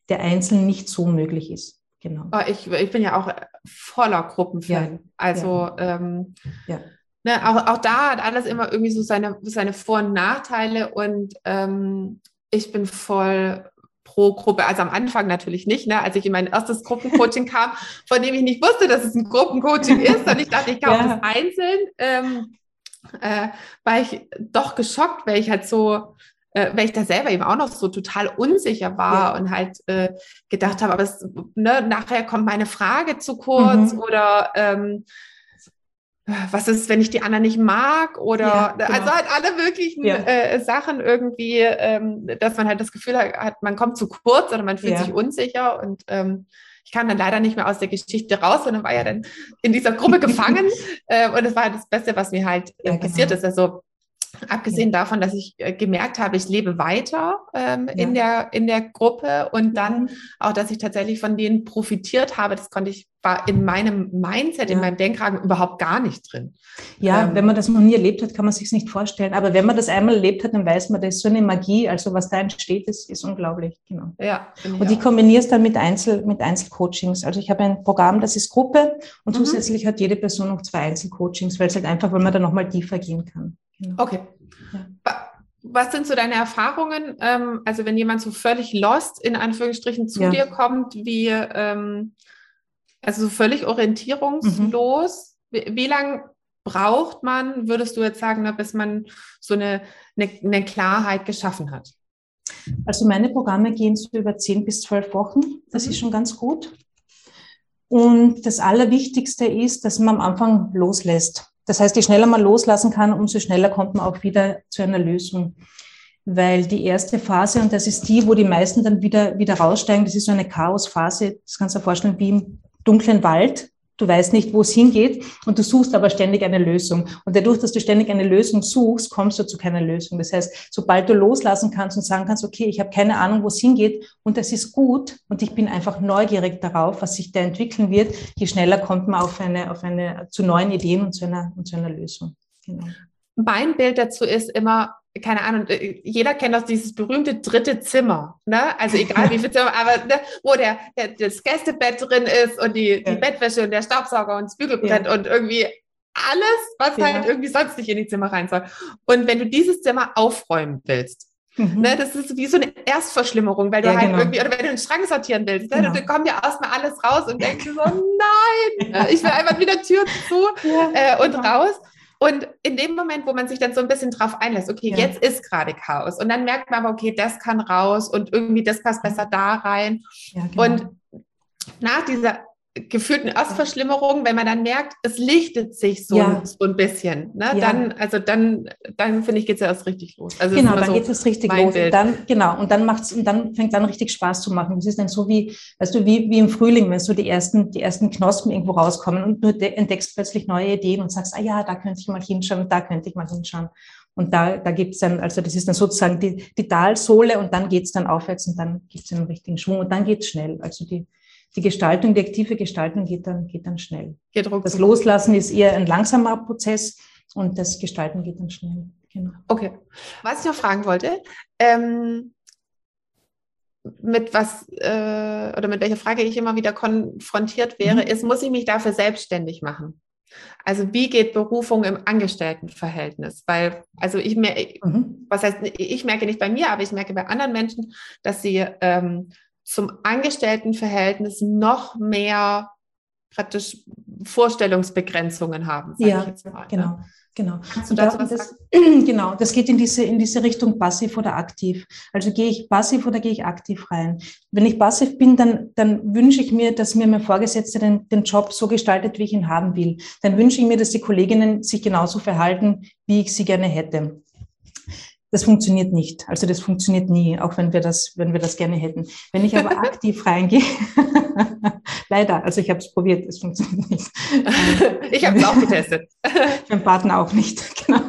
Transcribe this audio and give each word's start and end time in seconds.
der 0.10 0.20
einzeln 0.20 0.66
nicht 0.66 0.90
so 0.90 1.06
möglich 1.06 1.52
ist. 1.52 1.82
Genau. 2.02 2.26
Oh, 2.32 2.42
ich, 2.48 2.72
ich 2.72 2.92
bin 2.92 3.02
ja 3.02 3.18
auch 3.18 3.34
voller 3.68 4.24
Gruppenfan. 4.24 4.94
Ja, 4.94 5.00
also 5.18 5.48
ja. 5.48 5.96
Ähm, 5.96 6.36
ja. 6.68 6.80
Ne, 7.24 7.50
auch, 7.50 7.68
auch 7.68 7.78
da 7.80 8.12
hat 8.12 8.24
alles 8.24 8.46
immer 8.46 8.72
irgendwie 8.72 8.92
so 8.92 9.02
seine, 9.02 9.38
seine 9.42 9.74
Vor- 9.74 9.98
und 9.98 10.14
Nachteile 10.14 10.94
und 10.94 11.34
ähm, 11.44 12.22
ich 12.52 12.72
bin 12.72 12.86
voll 12.86 13.68
pro 14.04 14.36
Gruppe, 14.36 14.66
also 14.66 14.84
am 14.84 14.90
Anfang 14.90 15.26
natürlich 15.26 15.66
nicht, 15.66 15.88
ne, 15.88 16.02
als 16.02 16.16
ich 16.16 16.28
in 16.28 16.32
mein 16.32 16.46
erstes 16.46 16.84
Gruppencoaching 16.84 17.46
kam, 17.48 17.72
von 18.08 18.22
dem 18.22 18.36
ich 18.36 18.44
nicht 18.44 18.64
wusste, 18.64 18.88
dass 18.88 19.04
es 19.04 19.16
ein 19.16 19.28
Gruppencoaching 19.28 20.00
ist 20.02 20.30
und 20.30 20.40
ich 20.40 20.50
dachte, 20.50 20.72
ich 20.72 20.82
kaufe 20.82 21.04
ja. 21.04 21.18
das 21.18 21.36
einzeln. 21.36 21.80
Ähm, 21.98 22.58
äh, 23.22 23.50
war 23.84 24.02
ich 24.02 24.28
doch 24.40 24.76
geschockt, 24.76 25.26
weil 25.28 25.40
ich 25.40 25.50
halt 25.50 25.66
so, 25.68 26.16
äh, 26.52 26.72
weil 26.76 26.86
ich 26.86 26.94
da 26.94 27.04
selber 27.04 27.32
eben 27.32 27.44
auch 27.44 27.56
noch 27.56 27.70
so 27.70 27.88
total 27.88 28.28
unsicher 28.28 28.98
war 28.98 29.34
ja. 29.34 29.40
und 29.40 29.52
halt 29.52 29.78
äh, 29.88 30.14
gedacht 30.50 30.82
habe, 30.82 30.94
aber 30.94 31.04
es, 31.04 31.26
ne, 31.56 31.82
nachher 31.82 32.24
kommt 32.24 32.46
meine 32.46 32.66
Frage 32.66 33.18
zu 33.18 33.38
kurz 33.38 33.94
mhm. 33.94 34.00
oder 34.00 34.52
ähm, 34.56 35.06
was 36.26 36.68
ist, 36.68 36.90
wenn 36.90 37.02
ich 37.02 37.12
die 37.12 37.22
anderen 37.22 37.44
nicht 37.44 37.60
mag 37.60 38.18
oder 38.18 38.48
ja, 38.48 38.72
genau. 38.72 38.90
also 38.90 39.12
halt 39.12 39.26
alle 39.32 39.64
möglichen 39.64 40.06
ja. 40.06 40.16
äh, 40.16 40.60
Sachen 40.60 41.00
irgendwie, 41.00 41.60
ähm, 41.60 42.28
dass 42.40 42.58
man 42.58 42.68
halt 42.68 42.82
das 42.82 42.92
Gefühl 42.92 43.16
hat, 43.16 43.62
man 43.62 43.76
kommt 43.76 43.98
zu 43.98 44.08
kurz 44.08 44.52
oder 44.52 44.64
man 44.64 44.80
fühlt 44.80 44.94
ja. 44.94 45.04
sich 45.04 45.14
unsicher 45.14 45.80
und 45.80 46.04
ähm, 46.08 46.48
ich 46.86 46.92
kam 46.92 47.08
dann 47.08 47.18
leider 47.18 47.40
nicht 47.40 47.56
mehr 47.56 47.68
aus 47.68 47.80
der 47.80 47.88
Geschichte 47.88 48.40
raus, 48.40 48.64
sondern 48.64 48.84
war 48.84 48.94
ja 48.94 49.04
dann 49.04 49.26
in 49.64 49.74
dieser 49.74 49.92
Gruppe 49.92 50.20
gefangen. 50.20 50.70
äh, 51.08 51.30
und 51.30 51.44
das 51.44 51.56
war 51.56 51.72
das 51.72 51.88
Beste, 51.90 52.16
was 52.16 52.32
mir 52.32 52.46
halt 52.46 52.74
äh, 52.84 52.96
passiert 52.98 53.30
genau. 53.30 53.40
ist. 53.40 53.44
Also 53.44 53.82
Abgesehen 54.50 54.92
davon, 54.92 55.22
dass 55.22 55.34
ich 55.34 55.56
äh, 55.58 55.74
gemerkt 55.74 56.20
habe, 56.20 56.38
ich 56.38 56.48
lebe 56.50 56.78
weiter 56.78 57.40
ähm, 57.54 57.88
ja. 57.88 57.94
in, 57.94 58.14
der, 58.14 58.48
in 58.52 58.68
der 58.68 58.82
Gruppe 58.82 59.50
und 59.52 59.76
dann 59.76 60.10
auch, 60.40 60.54
dass 60.54 60.72
ich 60.72 60.78
tatsächlich 60.78 61.20
von 61.20 61.38
denen 61.38 61.66
profitiert 61.66 62.38
habe, 62.38 62.56
das 62.56 62.70
konnte 62.70 62.92
ich, 62.92 63.08
war 63.22 63.48
in 63.48 63.66
meinem 63.66 64.10
Mindset, 64.12 64.70
ja. 64.70 64.76
in 64.76 64.82
meinem 64.82 64.98
Denkragen 64.98 65.44
überhaupt 65.44 65.80
gar 65.80 66.00
nicht 66.00 66.32
drin. 66.32 66.54
Ja, 67.00 67.24
ähm, 67.24 67.36
wenn 67.36 67.46
man 67.46 67.56
das 67.56 67.68
noch 67.68 67.82
nie 67.82 67.96
erlebt 67.96 68.22
hat, 68.22 68.34
kann 68.34 68.46
man 68.46 68.54
sich 68.54 68.72
nicht 68.72 68.90
vorstellen. 68.90 69.34
Aber 69.34 69.54
wenn 69.54 69.66
man 69.66 69.76
das 69.76 69.90
einmal 69.90 70.16
erlebt 70.16 70.44
hat, 70.44 70.54
dann 70.54 70.66
weiß 70.66 70.90
man, 70.92 71.02
das 71.02 71.16
ist 71.16 71.22
so 71.22 71.30
eine 71.30 71.42
Magie. 71.42 71.90
Also 71.90 72.14
was 72.14 72.30
da 72.30 72.40
entsteht, 72.40 72.88
ist, 72.88 73.10
ist 73.10 73.24
unglaublich. 73.24 73.78
Genau. 73.90 74.14
Ja, 74.20 74.54
und 74.80 74.90
die 74.90 75.00
kombinierst 75.00 75.52
dann 75.52 75.64
mit, 75.64 75.76
Einzel, 75.76 76.24
mit 76.26 76.40
Einzelcoachings. 76.40 77.24
Also 77.24 77.40
ich 77.40 77.50
habe 77.50 77.64
ein 77.64 77.84
Programm, 77.84 78.22
das 78.22 78.36
ist 78.36 78.50
Gruppe 78.50 79.00
und 79.24 79.34
mhm. 79.34 79.44
zusätzlich 79.44 79.86
hat 79.88 80.00
jede 80.00 80.16
Person 80.16 80.50
noch 80.50 80.62
zwei 80.62 80.80
Einzelcoachings, 80.80 81.60
weil 81.60 81.68
es 81.68 81.76
halt 81.76 81.86
einfach, 81.86 82.12
weil 82.12 82.22
man 82.22 82.32
da 82.32 82.40
nochmal 82.40 82.70
tiefer 82.70 83.00
gehen 83.00 83.26
kann. 83.26 83.58
Genau. 83.80 84.04
Okay. 84.04 84.20
Ja. 84.74 85.32
Was 85.64 85.92
sind 85.92 86.06
so 86.06 86.16
deine 86.16 86.36
Erfahrungen? 86.36 87.18
Ähm, 87.20 87.62
also 87.66 87.86
wenn 87.86 87.98
jemand 87.98 88.22
so 88.22 88.32
völlig 88.32 88.74
lost 88.74 89.24
in 89.24 89.36
Anführungsstrichen 89.36 90.08
zu 90.08 90.22
ja. 90.22 90.30
dir 90.30 90.46
kommt, 90.46 90.94
wie 90.94 91.28
ähm, 91.28 92.14
also 93.02 93.24
so 93.24 93.30
völlig 93.30 93.66
orientierungslos, 93.66 95.38
mhm. 95.52 95.58
wie, 95.58 95.76
wie 95.76 95.88
lange 95.88 96.24
braucht 96.64 97.24
man, 97.24 97.68
würdest 97.68 97.98
du 97.98 98.04
jetzt 98.04 98.20
sagen, 98.20 98.52
bis 98.58 98.74
man 98.74 99.06
so 99.40 99.54
eine, 99.54 99.82
eine, 100.18 100.30
eine 100.44 100.66
Klarheit 100.66 101.26
geschaffen 101.26 101.72
hat? 101.72 101.92
Also 102.86 103.08
meine 103.08 103.30
Programme 103.30 103.74
gehen 103.74 103.96
so 103.96 104.10
über 104.12 104.38
zehn 104.38 104.66
bis 104.66 104.82
zwölf 104.82 105.14
Wochen. 105.14 105.42
Das 105.72 105.86
mhm. 105.86 105.92
ist 105.92 106.00
schon 106.00 106.12
ganz 106.12 106.36
gut. 106.38 106.76
Und 107.88 108.46
das 108.46 108.60
Allerwichtigste 108.60 109.46
ist, 109.46 109.86
dass 109.86 110.00
man 110.00 110.16
am 110.16 110.22
Anfang 110.22 110.72
loslässt. 110.74 111.52
Das 111.66 111.80
heißt, 111.80 111.96
je 111.96 112.02
schneller 112.02 112.28
man 112.28 112.42
loslassen 112.42 112.92
kann, 112.92 113.14
umso 113.14 113.40
schneller 113.40 113.70
kommt 113.70 113.96
man 113.96 114.06
auch 114.06 114.24
wieder 114.24 114.60
zu 114.70 114.84
einer 114.84 115.00
Lösung. 115.00 115.56
Weil 116.26 116.66
die 116.66 116.86
erste 116.86 117.20
Phase, 117.20 117.60
und 117.60 117.72
das 117.72 117.88
ist 117.88 118.08
die, 118.08 118.26
wo 118.28 118.34
die 118.34 118.44
meisten 118.44 118.84
dann 118.84 119.02
wieder, 119.02 119.38
wieder 119.38 119.56
raussteigen, 119.56 120.06
das 120.06 120.16
ist 120.16 120.26
so 120.26 120.32
eine 120.32 120.48
Chaosphase, 120.48 121.40
das 121.44 121.58
kannst 121.58 121.76
du 121.76 121.80
dir 121.80 121.84
vorstellen, 121.84 122.20
wie 122.20 122.30
im 122.30 122.60
dunklen 122.84 123.22
Wald. 123.24 123.70
Du 123.98 124.08
weißt 124.08 124.34
nicht, 124.34 124.54
wo 124.54 124.62
es 124.62 124.72
hingeht 124.72 125.24
und 125.46 125.58
du 125.58 125.64
suchst 125.64 125.96
aber 125.96 126.10
ständig 126.10 126.44
eine 126.44 126.58
Lösung. 126.58 127.08
Und 127.26 127.36
dadurch, 127.36 127.60
dass 127.60 127.72
du 127.72 127.80
ständig 127.80 128.10
eine 128.10 128.24
Lösung 128.24 128.62
suchst, 128.62 129.10
kommst 129.10 129.40
du 129.40 129.46
zu 129.46 129.58
keiner 129.58 129.82
Lösung. 129.82 130.18
Das 130.18 130.34
heißt, 130.34 130.70
sobald 130.72 131.10
du 131.10 131.14
loslassen 131.14 131.72
kannst 131.72 131.98
und 131.98 132.04
sagen 132.04 132.26
kannst, 132.26 132.44
okay, 132.44 132.66
ich 132.66 132.80
habe 132.80 132.90
keine 132.90 133.18
Ahnung, 133.18 133.44
wo 133.44 133.48
es 133.48 133.60
hingeht 133.60 134.06
und 134.24 134.38
das 134.38 134.52
ist 134.52 134.72
gut 134.72 135.18
und 135.30 135.42
ich 135.42 135.52
bin 135.52 135.68
einfach 135.68 136.00
neugierig 136.00 136.62
darauf, 136.62 137.02
was 137.02 137.16
sich 137.16 137.32
da 137.32 137.40
entwickeln 137.40 137.90
wird, 137.90 138.16
je 138.38 138.48
schneller 138.48 138.78
kommt 138.78 139.08
man 139.08 139.22
auf 139.22 139.40
eine, 139.40 139.72
auf 139.72 139.84
eine, 139.84 140.28
zu 140.30 140.44
neuen 140.44 140.72
Ideen 140.72 141.02
und 141.02 141.14
zu 141.14 141.26
einer, 141.26 141.52
und 141.56 141.68
zu 141.68 141.78
einer 141.78 141.90
Lösung. 141.90 142.36
Genau. 142.66 142.86
Mein 143.36 143.76
Bild 143.76 143.98
dazu 143.98 144.24
ist 144.24 144.50
immer, 144.50 144.96
keine 145.22 145.42
Ahnung, 145.44 145.68
äh, 145.68 146.00
jeder 146.04 146.34
kennt 146.34 146.56
auch 146.56 146.64
dieses 146.64 146.94
berühmte 146.94 147.36
dritte 147.36 147.80
Zimmer, 147.80 148.40
ne? 148.46 148.80
Also 148.80 148.98
egal 148.98 149.30
wie 149.30 149.40
viel 149.40 149.52
Zimmer, 149.52 149.74
aber 149.74 150.06
ne, 150.06 150.20
wo 150.44 150.54
der, 150.56 150.78
der, 150.98 151.10
das 151.10 151.44
Gästebett 151.44 152.02
drin 152.02 152.24
ist 152.24 152.62
und 152.62 152.76
die, 152.76 152.90
ja. 152.90 153.00
die 153.00 153.16
Bettwäsche 153.16 153.64
und 153.64 153.72
der 153.72 153.82
Staubsauger 153.82 154.38
und 154.38 154.46
das 154.46 154.58
Bügelbrett 154.58 155.06
ja. 155.06 155.14
und 155.14 155.28
irgendwie 155.28 155.66
alles, 156.14 156.76
was 156.80 156.98
ja. 156.98 157.14
halt 157.14 157.26
irgendwie 157.26 157.50
sonst 157.50 157.78
nicht 157.78 157.90
in 157.90 157.98
die 157.98 158.08
Zimmer 158.08 158.32
rein 158.32 158.48
soll. 158.48 158.64
Und 159.06 159.28
wenn 159.28 159.40
du 159.40 159.46
dieses 159.46 159.82
Zimmer 159.82 160.12
aufräumen 160.16 160.82
willst, 160.86 161.30
Mhm. 161.58 161.82
Ne, 161.82 161.96
das 161.96 162.14
ist 162.16 162.36
wie 162.36 162.48
so 162.48 162.58
eine 162.58 162.74
Erstverschlimmerung, 162.86 163.72
weil 163.72 163.82
du 163.82 163.88
ja, 163.88 163.96
halt 163.96 164.08
genau. 164.08 164.20
irgendwie, 164.20 164.42
oder 164.42 164.52
wenn 164.52 164.60
du 164.60 164.70
einen 164.70 164.78
Schrank 164.78 165.06
sortieren 165.08 165.48
willst, 165.48 165.72
ne, 165.72 165.78
genau. 165.78 165.94
dann 165.94 166.06
kommt 166.06 166.28
ja 166.28 166.42
erstmal 166.44 166.72
alles 166.72 167.02
raus 167.02 167.32
und 167.32 167.42
denkst 167.42 167.66
so, 167.66 167.72
nein, 167.76 169.08
ich 169.10 169.24
will 169.24 169.30
einfach 169.30 169.58
wieder 169.58 169.82
Tür 169.82 170.04
zu 170.28 170.48
ja, 170.64 171.16
äh, 171.16 171.24
und 171.24 171.32
genau. 171.32 171.48
raus. 171.48 171.80
Und 172.20 172.48
in 172.64 172.78
dem 172.78 172.96
Moment, 172.96 173.26
wo 173.26 173.34
man 173.34 173.48
sich 173.48 173.60
dann 173.60 173.74
so 173.74 173.82
ein 173.82 173.88
bisschen 173.88 174.12
drauf 174.12 174.36
einlässt, 174.40 174.70
okay, 174.70 174.92
ja. 174.92 174.98
jetzt 174.98 175.22
ist 175.22 175.50
gerade 175.50 175.74
Chaos. 175.74 176.20
Und 176.20 176.30
dann 176.30 176.46
merkt 176.46 176.72
man 176.72 176.86
aber, 176.86 176.94
okay, 176.94 177.14
das 177.16 177.40
kann 177.40 177.60
raus 177.60 178.10
und 178.10 178.34
irgendwie 178.34 178.64
das 178.64 178.82
passt 178.82 179.04
besser 179.04 179.26
da 179.26 179.56
rein. 179.56 180.04
Ja, 180.32 180.48
genau. 180.48 180.64
Und 180.64 180.88
nach 181.80 182.06
dieser 182.06 182.40
gefühlten 182.76 183.30
Erstverschlimmerung, 183.30 184.26
wenn 184.26 184.36
man 184.36 184.46
dann 184.46 184.64
merkt, 184.64 184.96
es 185.02 185.18
lichtet 185.18 185.76
sich 185.76 186.06
so, 186.06 186.18
ja. 186.18 186.42
so 186.44 186.66
ein 186.66 186.76
bisschen, 186.76 187.32
ne? 187.34 187.46
Ja. 187.46 187.60
dann, 187.60 187.94
also 187.94 188.20
dann, 188.20 188.70
dann 188.98 189.24
finde 189.24 189.40
ich, 189.40 189.46
geht 189.46 189.56
es 189.56 189.62
ja 189.62 189.68
erst 189.68 189.86
richtig 189.86 190.18
los. 190.18 190.36
Also 190.40 190.56
genau, 190.56 190.76
dann 190.76 190.88
so 190.88 190.94
geht 190.94 191.08
es 191.08 191.26
richtig 191.26 191.54
los. 191.54 191.74
Und 191.74 191.92
dann, 191.92 192.18
genau, 192.28 192.60
und 192.60 192.70
dann 192.70 192.86
macht's, 192.86 193.14
und 193.14 193.24
dann 193.24 193.56
fängt 193.56 193.74
dann 193.74 193.86
richtig 193.86 194.12
Spaß 194.12 194.42
zu 194.42 194.54
machen. 194.54 194.76
Das 194.76 194.86
ist 194.88 195.00
dann 195.00 195.08
so 195.08 195.30
wie, 195.30 195.56
weißt 195.80 195.96
du, 195.96 196.06
wie, 196.06 196.30
wie 196.30 196.38
im 196.38 196.50
Frühling, 196.50 196.90
wenn 196.90 197.00
so 197.00 197.14
die 197.14 197.30
ersten, 197.30 197.72
die 197.72 197.82
ersten 197.82 198.10
Knospen 198.10 198.52
irgendwo 198.52 198.74
rauskommen 198.74 199.24
und 199.24 199.42
du 199.42 199.50
entdeckst 199.50 200.14
plötzlich 200.14 200.48
neue 200.48 200.74
Ideen 200.74 201.02
und 201.02 201.14
sagst, 201.14 201.34
ah 201.34 201.42
ja, 201.42 201.64
da 201.64 201.76
könnte 201.76 202.02
ich 202.02 202.08
mal 202.10 202.22
hinschauen, 202.22 202.68
da 202.68 202.82
könnte 202.82 203.08
ich 203.08 203.16
mal 203.16 203.28
hinschauen. 203.28 203.70
Und 204.16 204.34
da, 204.34 204.58
da 204.58 204.72
gibt 204.72 204.96
es 204.96 205.00
dann, 205.00 205.20
also 205.22 205.40
das 205.42 205.56
ist 205.56 205.68
dann 205.68 205.76
sozusagen 205.76 206.20
die, 206.20 206.44
die 206.58 206.68
Talsohle 206.68 207.40
und 207.40 207.54
dann 207.54 207.70
geht 207.70 207.84
es 207.84 207.92
dann 207.94 208.08
aufwärts 208.08 208.48
und 208.48 208.58
dann 208.58 208.82
gibt 208.90 209.06
es 209.06 209.14
einen 209.14 209.28
richtigen 209.28 209.58
Schwung 209.58 209.80
und 209.80 209.92
dann 209.92 210.06
geht 210.06 210.22
es 210.22 210.30
schnell. 210.30 210.58
Also 210.62 210.86
die, 210.86 211.06
die 211.56 211.62
Gestaltung, 211.62 212.14
die 212.14 212.22
aktive 212.22 212.56
Gestaltung 212.56 213.06
geht 213.06 213.28
dann, 213.28 213.48
geht 213.48 213.66
dann 213.66 213.78
schnell. 213.78 214.18
Geht 214.32 214.50
das 214.52 214.78
Loslassen 214.78 215.34
ist 215.34 215.52
eher 215.52 215.74
ein 215.74 215.86
langsamer 215.86 216.38
Prozess 216.46 216.98
und 217.34 217.58
das 217.58 217.80
Gestalten 217.80 218.24
geht 218.24 218.40
dann 218.40 218.50
schnell. 218.50 218.90
Genau. 219.14 219.32
Okay. 219.48 219.72
Was 220.24 220.42
ich 220.42 220.46
noch 220.46 220.56
fragen 220.56 220.86
wollte, 220.86 221.24
ähm, 221.60 222.34
mit 224.02 224.34
was 224.34 224.68
äh, 224.70 225.54
oder 225.56 225.68
mit 225.68 225.80
welcher 225.80 225.96
Frage 225.96 226.24
ich 226.24 226.36
immer 226.36 226.56
wieder 226.56 226.74
konfrontiert 226.74 227.80
wäre, 227.80 228.02
mhm. 228.02 228.12
ist, 228.12 228.24
muss 228.24 228.44
ich 228.44 228.52
mich 228.52 228.66
dafür 228.66 228.94
selbstständig 228.94 229.62
machen? 229.62 230.02
Also 230.66 230.92
wie 230.92 231.10
geht 231.10 231.34
Berufung 231.34 231.84
im 231.84 232.00
Angestelltenverhältnis? 232.04 233.44
Weil, 233.46 233.84
also 233.98 234.18
ich 234.18 234.36
merke, 234.36 234.80
mhm. 234.84 235.28
was 235.30 235.44
heißt, 235.44 235.58
ich 235.78 236.04
merke 236.04 236.26
nicht 236.26 236.40
bei 236.40 236.50
mir, 236.50 236.72
aber 236.72 236.84
ich 236.84 236.92
merke 236.92 237.14
bei 237.14 237.28
anderen 237.28 237.54
Menschen, 237.54 237.94
dass 238.24 238.42
sie 238.42 238.66
ähm, 238.82 239.30
zum 239.66 239.92
Angestelltenverhältnis 240.04 241.42
noch 241.42 241.96
mehr 241.96 242.72
praktisch 243.34 243.78
Vorstellungsbegrenzungen 244.24 245.68
haben. 245.68 245.96
Ja, 245.98 246.20
mal, 246.46 246.62
ne? 246.62 246.66
genau. 246.70 246.88
Ne? 246.88 247.06
Genau. 247.38 247.60
Da, 247.90 248.16
das, 248.16 248.56
genau, 248.72 249.36
das 249.36 249.52
geht 249.52 249.68
in 249.68 249.78
diese, 249.78 250.04
in 250.04 250.18
diese 250.18 250.42
Richtung 250.42 250.80
passiv 250.80 251.18
oder 251.18 251.36
aktiv. 251.36 251.86
Also 252.14 252.32
gehe 252.32 252.48
ich 252.48 252.70
passiv 252.70 253.06
oder 253.06 253.20
gehe 253.20 253.34
ich 253.34 253.44
aktiv 253.44 253.92
rein? 253.92 254.20
Wenn 254.52 254.66
ich 254.66 254.80
passiv 254.80 255.18
bin, 255.18 255.36
dann, 255.36 255.72
dann 255.76 256.16
wünsche 256.16 256.42
ich 256.42 256.54
mir, 256.54 256.74
dass 256.74 256.96
mir 256.96 257.08
mein 257.08 257.20
Vorgesetzter 257.20 257.80
den, 257.80 258.08
den 258.08 258.24
Job 258.24 258.54
so 258.54 258.70
gestaltet, 258.70 259.20
wie 259.20 259.24
ich 259.24 259.34
ihn 259.34 259.50
haben 259.50 259.76
will. 259.76 259.98
Dann 260.22 260.38
wünsche 260.38 260.62
ich 260.62 260.68
mir, 260.68 260.78
dass 260.78 260.92
die 260.92 261.02
Kolleginnen 261.02 261.62
sich 261.62 261.82
genauso 261.82 262.20
verhalten, 262.20 262.84
wie 263.06 263.20
ich 263.20 263.36
sie 263.36 263.44
gerne 263.44 263.68
hätte. 263.68 264.22
Das 265.36 265.44
funktioniert 265.44 265.92
nicht. 265.92 266.30
Also 266.30 266.48
das 266.48 266.62
funktioniert 266.62 267.10
nie, 267.10 267.38
auch 267.38 267.58
wenn 267.58 267.74
wir 267.74 267.82
das, 267.82 268.14
wenn 268.16 268.32
wir 268.32 268.40
das 268.40 268.56
gerne 268.56 268.78
hätten. 268.78 269.06
Wenn 269.34 269.44
ich 269.44 269.58
aber 269.58 269.72
aktiv 269.80 270.26
reingehe, 270.26 270.62
leider, 272.10 272.42
also 272.46 272.62
ich 272.62 272.70
habe 272.70 272.80
es 272.80 272.94
probiert, 272.94 273.28
es 273.28 273.40
funktioniert 273.40 273.90
nicht. 273.90 274.10
ich 275.12 275.26
habe 275.26 275.38
es 275.38 275.44
auch 275.44 275.60
getestet. 275.60 276.10
mein 276.70 276.82
Partner 276.82 277.20
auch 277.20 277.34
nicht. 277.34 277.62
Genau. 277.86 278.00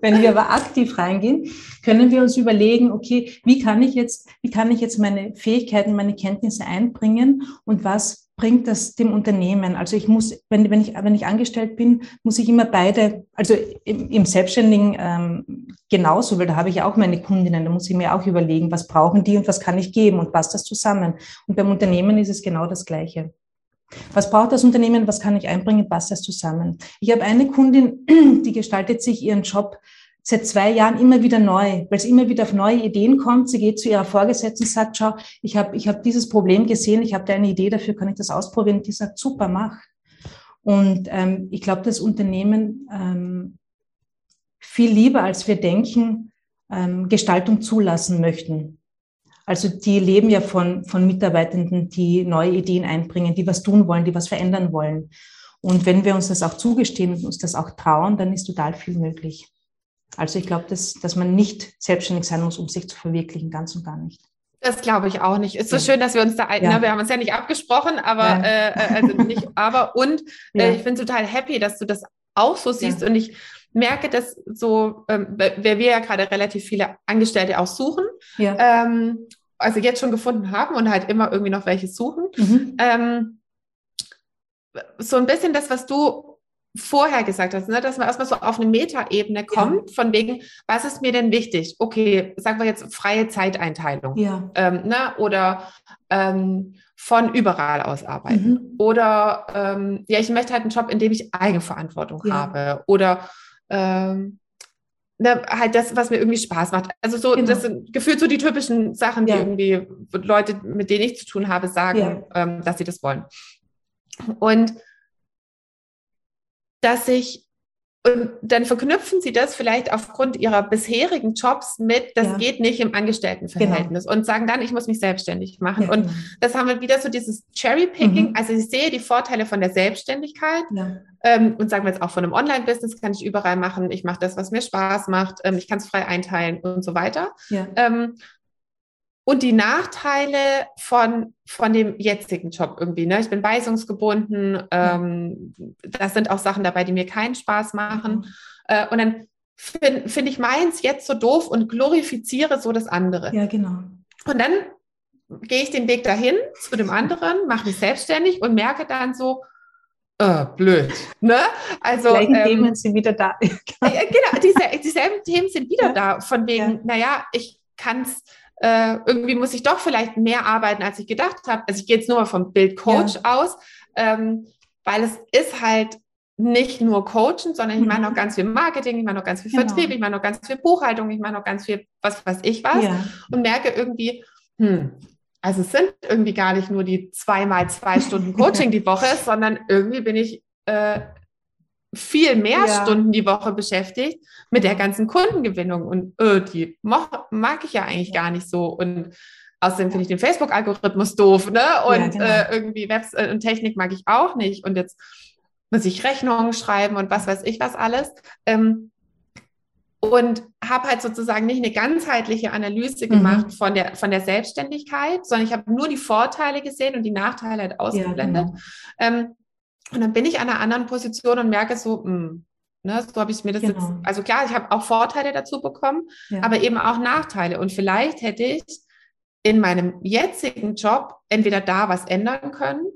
Wenn 0.00 0.20
wir 0.20 0.30
aber 0.30 0.50
aktiv 0.50 0.98
reingehen, 0.98 1.48
können 1.84 2.10
wir 2.10 2.22
uns 2.22 2.36
überlegen, 2.36 2.90
okay, 2.90 3.32
wie 3.44 3.60
kann 3.60 3.82
ich 3.82 3.94
jetzt, 3.94 4.28
wie 4.42 4.50
kann 4.50 4.72
ich 4.72 4.80
jetzt 4.80 4.98
meine 4.98 5.36
Fähigkeiten, 5.36 5.94
meine 5.94 6.16
Kenntnisse 6.16 6.66
einbringen 6.66 7.44
und 7.64 7.84
was 7.84 8.25
bringt 8.36 8.68
das 8.68 8.94
dem 8.94 9.12
Unternehmen? 9.12 9.76
Also 9.76 9.96
ich 9.96 10.08
muss, 10.08 10.38
wenn, 10.50 10.68
wenn, 10.70 10.82
ich, 10.82 10.94
wenn 10.94 11.14
ich 11.14 11.26
angestellt 11.26 11.76
bin, 11.76 12.02
muss 12.22 12.38
ich 12.38 12.48
immer 12.48 12.66
beide, 12.66 13.24
also 13.34 13.54
im, 13.84 14.10
im 14.10 14.26
Selbstständigen 14.26 14.96
ähm, 14.98 15.66
genauso, 15.90 16.38
weil 16.38 16.46
da 16.46 16.56
habe 16.56 16.68
ich 16.68 16.82
auch 16.82 16.96
meine 16.96 17.22
Kundinnen, 17.22 17.64
da 17.64 17.70
muss 17.70 17.88
ich 17.88 17.96
mir 17.96 18.14
auch 18.14 18.26
überlegen, 18.26 18.70
was 18.70 18.86
brauchen 18.86 19.24
die 19.24 19.36
und 19.36 19.48
was 19.48 19.60
kann 19.60 19.78
ich 19.78 19.92
geben 19.92 20.18
und 20.18 20.32
passt 20.32 20.52
das 20.52 20.64
zusammen. 20.64 21.14
Und 21.46 21.56
beim 21.56 21.70
Unternehmen 21.70 22.18
ist 22.18 22.28
es 22.28 22.42
genau 22.42 22.66
das 22.66 22.84
Gleiche. 22.84 23.32
Was 24.12 24.30
braucht 24.30 24.52
das 24.52 24.64
Unternehmen? 24.64 25.06
Was 25.06 25.20
kann 25.20 25.36
ich 25.36 25.48
einbringen? 25.48 25.88
Passt 25.88 26.10
das 26.10 26.22
zusammen? 26.22 26.78
Ich 27.00 27.12
habe 27.12 27.22
eine 27.22 27.46
Kundin, 27.48 28.06
die 28.44 28.52
gestaltet 28.52 29.02
sich 29.02 29.22
ihren 29.22 29.42
Job 29.42 29.78
seit 30.28 30.44
zwei 30.44 30.72
Jahren 30.72 30.98
immer 30.98 31.22
wieder 31.22 31.38
neu, 31.38 31.86
weil 31.88 32.00
sie 32.00 32.10
immer 32.10 32.28
wieder 32.28 32.42
auf 32.42 32.52
neue 32.52 32.82
Ideen 32.82 33.16
kommt. 33.16 33.48
Sie 33.48 33.60
geht 33.60 33.78
zu 33.78 33.88
ihrer 33.88 34.04
Vorgesetzten 34.04 34.64
und 34.64 34.70
sagt, 34.70 34.96
schau, 34.96 35.14
ich 35.40 35.56
habe 35.56 35.76
ich 35.76 35.86
hab 35.86 36.02
dieses 36.02 36.28
Problem 36.28 36.66
gesehen, 36.66 37.02
ich 37.02 37.14
habe 37.14 37.24
da 37.24 37.34
eine 37.34 37.48
Idee 37.48 37.70
dafür, 37.70 37.94
kann 37.94 38.08
ich 38.08 38.16
das 38.16 38.30
ausprobieren? 38.30 38.82
Die 38.82 38.90
sagt, 38.90 39.20
super, 39.20 39.46
mach. 39.46 39.78
Und 40.62 41.08
ähm, 41.12 41.46
ich 41.52 41.60
glaube, 41.60 41.82
das 41.82 42.00
Unternehmen 42.00 42.88
ähm, 42.92 43.58
viel 44.58 44.90
lieber, 44.90 45.22
als 45.22 45.46
wir 45.46 45.60
denken, 45.60 46.32
ähm, 46.72 47.08
Gestaltung 47.08 47.62
zulassen 47.62 48.20
möchten. 48.20 48.80
Also 49.44 49.68
die 49.68 50.00
leben 50.00 50.28
ja 50.28 50.40
von, 50.40 50.84
von 50.86 51.06
Mitarbeitenden, 51.06 51.88
die 51.88 52.24
neue 52.24 52.50
Ideen 52.50 52.84
einbringen, 52.84 53.36
die 53.36 53.46
was 53.46 53.62
tun 53.62 53.86
wollen, 53.86 54.04
die 54.04 54.14
was 54.14 54.26
verändern 54.26 54.72
wollen. 54.72 55.10
Und 55.60 55.86
wenn 55.86 56.04
wir 56.04 56.16
uns 56.16 56.26
das 56.26 56.42
auch 56.42 56.54
zugestehen 56.54 57.14
und 57.14 57.24
uns 57.24 57.38
das 57.38 57.54
auch 57.54 57.76
trauen, 57.76 58.16
dann 58.16 58.32
ist 58.32 58.46
total 58.46 58.74
viel 58.74 58.98
möglich. 58.98 59.52
Also 60.16 60.38
ich 60.38 60.46
glaube, 60.46 60.66
dass, 60.68 60.94
dass 60.94 61.16
man 61.16 61.34
nicht 61.34 61.74
selbstständig 61.82 62.26
sein 62.26 62.42
muss, 62.42 62.58
um 62.58 62.68
sich 62.68 62.88
zu 62.88 62.96
verwirklichen, 62.96 63.50
ganz 63.50 63.74
und 63.76 63.84
gar 63.84 63.96
nicht. 63.96 64.20
Das 64.60 64.80
glaube 64.80 65.08
ich 65.08 65.20
auch 65.20 65.38
nicht. 65.38 65.56
Ist 65.56 65.70
so 65.70 65.78
schön, 65.78 66.00
dass 66.00 66.14
wir 66.14 66.22
uns 66.22 66.36
da, 66.36 66.52
ja. 66.54 66.74
ne, 66.74 66.82
wir 66.82 66.90
haben 66.90 66.98
uns 66.98 67.10
ja 67.10 67.16
nicht 67.16 67.32
abgesprochen, 67.32 67.98
aber 67.98 68.42
äh, 68.44 68.70
äh, 68.70 68.94
also 68.94 69.22
nicht, 69.22 69.46
aber 69.54 69.94
und 69.94 70.22
äh, 70.54 70.74
ich 70.74 70.82
bin 70.82 70.96
total 70.96 71.24
happy, 71.24 71.58
dass 71.58 71.78
du 71.78 71.84
das 71.84 72.02
auch 72.34 72.56
so 72.56 72.72
siehst 72.72 73.02
ja. 73.02 73.06
und 73.06 73.14
ich 73.14 73.36
merke, 73.72 74.08
dass 74.08 74.36
so, 74.46 75.04
ähm, 75.08 75.34
wer 75.36 75.78
wir 75.78 75.86
ja 75.86 75.98
gerade 75.98 76.30
relativ 76.30 76.64
viele 76.64 76.96
Angestellte 77.06 77.58
auch 77.58 77.66
suchen, 77.66 78.04
ja. 78.38 78.56
ähm, 78.58 79.28
also 79.58 79.78
jetzt 79.80 80.00
schon 80.00 80.10
gefunden 80.10 80.50
haben 80.50 80.74
und 80.74 80.90
halt 80.90 81.08
immer 81.10 81.30
irgendwie 81.30 81.50
noch 81.50 81.66
welche 81.66 81.86
suchen. 81.86 82.28
Mhm. 82.36 82.76
Ähm, 82.78 83.40
so 84.98 85.16
ein 85.16 85.26
bisschen 85.26 85.52
das, 85.52 85.70
was 85.70 85.86
du 85.86 86.35
vorher 86.76 87.22
gesagt 87.24 87.54
hast, 87.54 87.68
ne, 87.68 87.80
dass 87.80 87.98
man 87.98 88.06
erstmal 88.06 88.26
so 88.26 88.36
auf 88.36 88.60
eine 88.60 88.68
Metaebene 88.68 89.44
kommt, 89.44 89.90
ja. 89.90 89.94
von 89.94 90.12
wegen, 90.12 90.42
was 90.66 90.84
ist 90.84 91.02
mir 91.02 91.12
denn 91.12 91.32
wichtig? 91.32 91.76
Okay, 91.78 92.34
sagen 92.36 92.58
wir 92.58 92.66
jetzt 92.66 92.94
freie 92.94 93.28
Zeiteinteilung. 93.28 94.16
Ja. 94.16 94.50
Ähm, 94.54 94.82
ne, 94.84 95.14
oder 95.18 95.68
ähm, 96.10 96.74
von 96.96 97.34
überall 97.34 97.82
aus 97.82 98.04
arbeiten. 98.04 98.50
Mhm. 98.50 98.74
Oder 98.78 99.46
ähm, 99.54 100.04
ja, 100.08 100.18
ich 100.18 100.30
möchte 100.30 100.52
halt 100.52 100.62
einen 100.62 100.70
Job, 100.70 100.90
in 100.90 100.98
dem 100.98 101.12
ich 101.12 101.34
Eigenverantwortung 101.34 102.22
ja. 102.24 102.34
habe. 102.34 102.84
Oder 102.86 103.28
ähm, 103.68 104.38
ne, 105.18 105.42
halt 105.48 105.74
das, 105.74 105.94
was 105.94 106.10
mir 106.10 106.16
irgendwie 106.16 106.38
Spaß 106.38 106.72
macht. 106.72 106.90
Also 107.02 107.18
so, 107.18 107.32
genau. 107.32 107.46
das 107.46 107.62
sind 107.62 107.92
gefühlt 107.92 108.18
so 108.18 108.26
die 108.26 108.38
typischen 108.38 108.94
Sachen, 108.94 109.26
die 109.26 109.32
irgendwie 109.32 109.86
Leute, 110.12 110.60
mit 110.64 110.90
denen 110.90 111.04
ich 111.04 111.18
zu 111.18 111.26
tun 111.26 111.48
habe, 111.48 111.68
sagen, 111.68 112.24
ähm, 112.34 112.62
dass 112.62 112.78
sie 112.78 112.84
das 112.84 113.02
wollen. 113.02 113.24
Und 114.38 114.72
dass 116.80 117.08
ich 117.08 117.46
und 118.06 118.30
dann 118.40 118.64
verknüpfen 118.64 119.20
sie 119.20 119.32
das 119.32 119.56
vielleicht 119.56 119.92
aufgrund 119.92 120.36
ihrer 120.36 120.62
bisherigen 120.62 121.34
Jobs 121.34 121.80
mit, 121.80 122.12
das 122.14 122.28
ja. 122.28 122.36
geht 122.36 122.60
nicht 122.60 122.78
im 122.78 122.94
Angestelltenverhältnis 122.94 124.04
genau. 124.04 124.16
und 124.16 124.24
sagen 124.24 124.46
dann, 124.46 124.62
ich 124.62 124.72
muss 124.72 124.86
mich 124.86 125.00
selbstständig 125.00 125.58
machen. 125.60 125.84
Ja, 125.84 125.92
und 125.92 126.02
genau. 126.02 126.14
das 126.40 126.54
haben 126.54 126.68
wir 126.68 126.80
wieder 126.80 127.00
so 127.00 127.08
dieses 127.08 127.44
Cherry-Picking. 127.52 128.28
Mhm. 128.28 128.34
Also 128.36 128.52
ich 128.52 128.68
sehe 128.68 128.90
die 128.90 129.00
Vorteile 129.00 129.44
von 129.44 129.60
der 129.60 129.70
Selbstständigkeit 129.70 130.62
ja. 130.70 130.98
ähm, 131.24 131.56
und 131.58 131.68
sagen 131.68 131.84
wir 131.84 131.90
jetzt 131.90 132.00
auch 132.00 132.10
von 132.10 132.22
einem 132.22 132.32
Online-Business 132.32 133.00
kann 133.00 133.10
ich 133.10 133.24
überall 133.24 133.56
machen. 133.56 133.90
Ich 133.90 134.04
mache 134.04 134.20
das, 134.20 134.36
was 134.36 134.52
mir 134.52 134.62
Spaß 134.62 135.08
macht. 135.08 135.40
Ähm, 135.42 135.58
ich 135.58 135.66
kann 135.66 135.78
es 135.78 135.88
frei 135.88 136.06
einteilen 136.06 136.60
und 136.60 136.84
so 136.84 136.94
weiter. 136.94 137.32
Ähm, 137.74 138.14
und 139.28 139.42
die 139.42 139.52
Nachteile 139.52 140.68
von, 140.78 141.34
von 141.44 141.72
dem 141.72 141.98
jetzigen 141.98 142.50
Job 142.50 142.76
irgendwie. 142.78 143.06
Ne? 143.06 143.18
Ich 143.18 143.28
bin 143.28 143.42
weisungsgebunden. 143.42 144.62
Ähm, 144.70 145.52
das 145.82 146.14
sind 146.14 146.30
auch 146.30 146.38
Sachen 146.38 146.62
dabei, 146.62 146.84
die 146.84 146.92
mir 146.92 147.06
keinen 147.06 147.34
Spaß 147.34 147.74
machen. 147.74 148.18
Mhm. 148.18 148.24
Äh, 148.68 148.86
und 148.88 148.98
dann 148.98 149.26
finde 149.56 150.08
find 150.08 150.28
ich 150.28 150.38
meins 150.38 150.82
jetzt 150.82 151.08
so 151.08 151.14
doof 151.14 151.48
und 151.48 151.68
glorifiziere 151.68 152.60
so 152.60 152.70
das 152.70 152.86
andere. 152.86 153.34
Ja, 153.34 153.46
genau. 153.46 153.80
Und 154.26 154.40
dann 154.40 154.52
gehe 155.42 155.64
ich 155.64 155.70
den 155.70 155.88
Weg 155.88 156.04
dahin 156.04 156.36
zu 156.60 156.76
dem 156.76 156.88
anderen, 156.88 157.48
mache 157.48 157.66
mich 157.66 157.78
selbstständig 157.78 158.42
und 158.42 158.54
merke 158.54 158.86
dann 158.86 159.12
so, 159.12 159.42
äh, 160.18 160.46
blöd. 160.56 160.94
Ne? 161.20 161.40
Also, 161.80 162.16
die 162.16 162.26
ähm, 162.26 162.44
Themen 162.44 162.74
sind 162.76 162.94
wieder 162.94 163.12
da. 163.12 163.34
genau, 163.40 164.40
diese, 164.40 164.78
dieselben 164.78 165.24
Themen 165.24 165.48
sind 165.48 165.68
wieder 165.68 165.88
ja. 165.88 165.92
da. 165.92 166.20
Von 166.20 166.46
wegen, 166.46 166.70
ja. 166.70 166.80
naja, 166.84 167.26
ich 167.32 167.58
kann 167.76 168.02
es, 168.02 168.22
äh, 168.56 168.96
irgendwie 169.06 169.34
muss 169.34 169.54
ich 169.54 169.62
doch 169.62 169.78
vielleicht 169.78 170.16
mehr 170.16 170.46
arbeiten, 170.46 170.82
als 170.82 170.98
ich 170.98 171.06
gedacht 171.06 171.46
habe. 171.46 171.64
Also 171.66 171.80
ich 171.80 171.86
gehe 171.86 171.96
jetzt 171.96 172.08
nur 172.08 172.18
mal 172.18 172.26
vom 172.26 172.52
Bild 172.52 172.76
Coach 172.76 173.14
ja. 173.16 173.20
aus, 173.24 173.56
ähm, 173.96 174.46
weil 174.84 175.02
es 175.02 175.18
ist 175.32 175.60
halt 175.60 175.98
nicht 176.38 176.80
nur 176.80 177.04
Coachen, 177.04 177.54
sondern 177.54 177.80
ich 177.80 177.86
mache 177.86 178.02
noch 178.02 178.10
mhm. 178.10 178.14
ganz 178.14 178.34
viel 178.34 178.44
Marketing, 178.44 178.98
ich 178.98 179.04
mache 179.04 179.14
noch 179.14 179.24
ganz 179.24 179.42
viel 179.42 179.50
genau. 179.50 179.66
Vertrieb, 179.66 179.90
ich 179.90 179.98
mache 179.98 180.10
noch 180.10 180.22
ganz 180.22 180.46
viel 180.46 180.56
Buchhaltung, 180.56 181.10
ich 181.10 181.18
mache 181.18 181.32
noch 181.32 181.44
ganz 181.44 181.64
viel 181.64 181.86
was 182.02 182.24
weiß 182.24 182.40
ich 182.42 182.62
was 182.62 182.84
und 183.30 183.40
merke 183.40 183.70
irgendwie, 183.70 184.22
hm, 184.58 184.92
also 185.40 185.62
es 185.62 185.72
sind 185.72 185.94
irgendwie 186.06 186.34
gar 186.34 186.52
nicht 186.52 186.70
nur 186.70 186.84
die 186.84 187.10
zweimal 187.10 187.70
zwei 187.70 188.00
Stunden 188.00 188.32
Coaching 188.36 188.70
die 188.70 188.84
Woche, 188.84 189.06
sondern 189.24 189.60
irgendwie 189.68 190.02
bin 190.02 190.16
ich 190.16 190.42
äh, 190.66 191.00
viel 191.96 192.36
mehr 192.36 192.66
ja. 192.66 192.82
Stunden 192.82 193.12
die 193.12 193.26
Woche 193.26 193.52
beschäftigt 193.52 194.24
mit 194.50 194.64
der 194.64 194.74
ganzen 194.74 195.06
Kundengewinnung 195.06 195.82
und 195.82 196.20
äh, 196.20 196.42
die 196.42 196.78
mag, 196.82 197.64
ich 197.64 197.72
ja 197.72 197.84
eigentlich 197.84 198.12
gar 198.12 198.30
nicht 198.30 198.48
so 198.48 198.66
und 198.66 199.14
Außerdem 199.58 199.90
finde 199.90 200.02
ich 200.02 200.08
den 200.08 200.18
Facebook-Algorithmus 200.18 201.16
doof, 201.16 201.50
ne? 201.50 201.62
Und 201.88 201.94
ja, 201.94 202.08
genau. 202.08 202.24
äh, 202.24 202.54
irgendwie 202.54 202.90
Webs 202.90 203.14
äh, 203.14 203.30
und 203.30 203.40
Technik 203.40 203.74
mag 203.74 203.90
ich 203.90 204.02
auch 204.04 204.36
nicht. 204.36 204.66
Und 204.66 204.76
jetzt 204.76 205.00
muss 205.70 205.86
ich 205.86 206.04
Rechnungen 206.04 206.52
schreiben 206.52 206.96
und 206.96 207.10
was 207.10 207.26
weiß 207.26 207.42
ich 207.44 207.58
was 207.58 207.74
alles. 207.74 208.12
Ähm, 208.44 208.90
und 210.00 210.42
habe 210.62 210.88
halt 210.88 211.02
sozusagen 211.02 211.46
nicht 211.46 211.64
eine 211.64 211.72
ganzheitliche 211.72 212.52
Analyse 212.52 213.06
mhm. 213.06 213.10
gemacht 213.10 213.46
mhm. 213.46 213.52
von, 213.52 213.74
der, 213.74 213.96
von 213.96 214.10
der 214.10 214.20
Selbstständigkeit, 214.20 215.26
sondern 215.26 215.46
ich 215.46 215.52
habe 215.52 215.72
nur 215.72 215.88
die 215.88 215.96
Vorteile 215.96 216.60
gesehen 216.62 216.94
und 216.94 217.02
die 217.02 217.10
Nachteile 217.10 217.62
halt 217.62 217.80
ausgeblendet. 217.80 218.46
Ja, 218.98 219.08
genau. 219.08 219.20
ähm, 219.20 219.36
und 219.92 220.00
dann 220.00 220.12
bin 220.12 220.24
ich 220.24 220.40
an 220.40 220.48
einer 220.48 220.60
anderen 220.60 220.86
Position 220.86 221.38
und 221.38 221.48
merke 221.48 221.76
so, 221.76 221.98
mh, 221.98 222.04
hm, 222.04 222.46
ne, 222.82 223.06
so 223.12 223.20
habe 223.20 223.30
ich 223.30 223.44
mir 223.44 223.52
das 223.52 223.62
genau. 223.62 223.74
jetzt, 223.74 223.92
also 224.04 224.22
klar, 224.22 224.44
ich 224.46 224.54
habe 224.54 224.70
auch 224.70 224.82
Vorteile 224.82 225.32
dazu 225.32 225.60
bekommen, 225.60 226.08
ja. 226.28 226.42
aber 226.42 226.60
eben 226.60 226.78
auch 226.78 226.98
Nachteile. 226.98 227.60
Und 227.60 227.72
vielleicht 227.72 228.22
hätte 228.22 228.42
ich 228.42 228.64
in 229.42 229.60
meinem 229.60 230.00
jetzigen 230.02 230.74
Job 230.74 231.14
entweder 231.28 231.60
da 231.60 231.88
was 231.88 232.04
ändern 232.06 232.50
können 232.50 232.86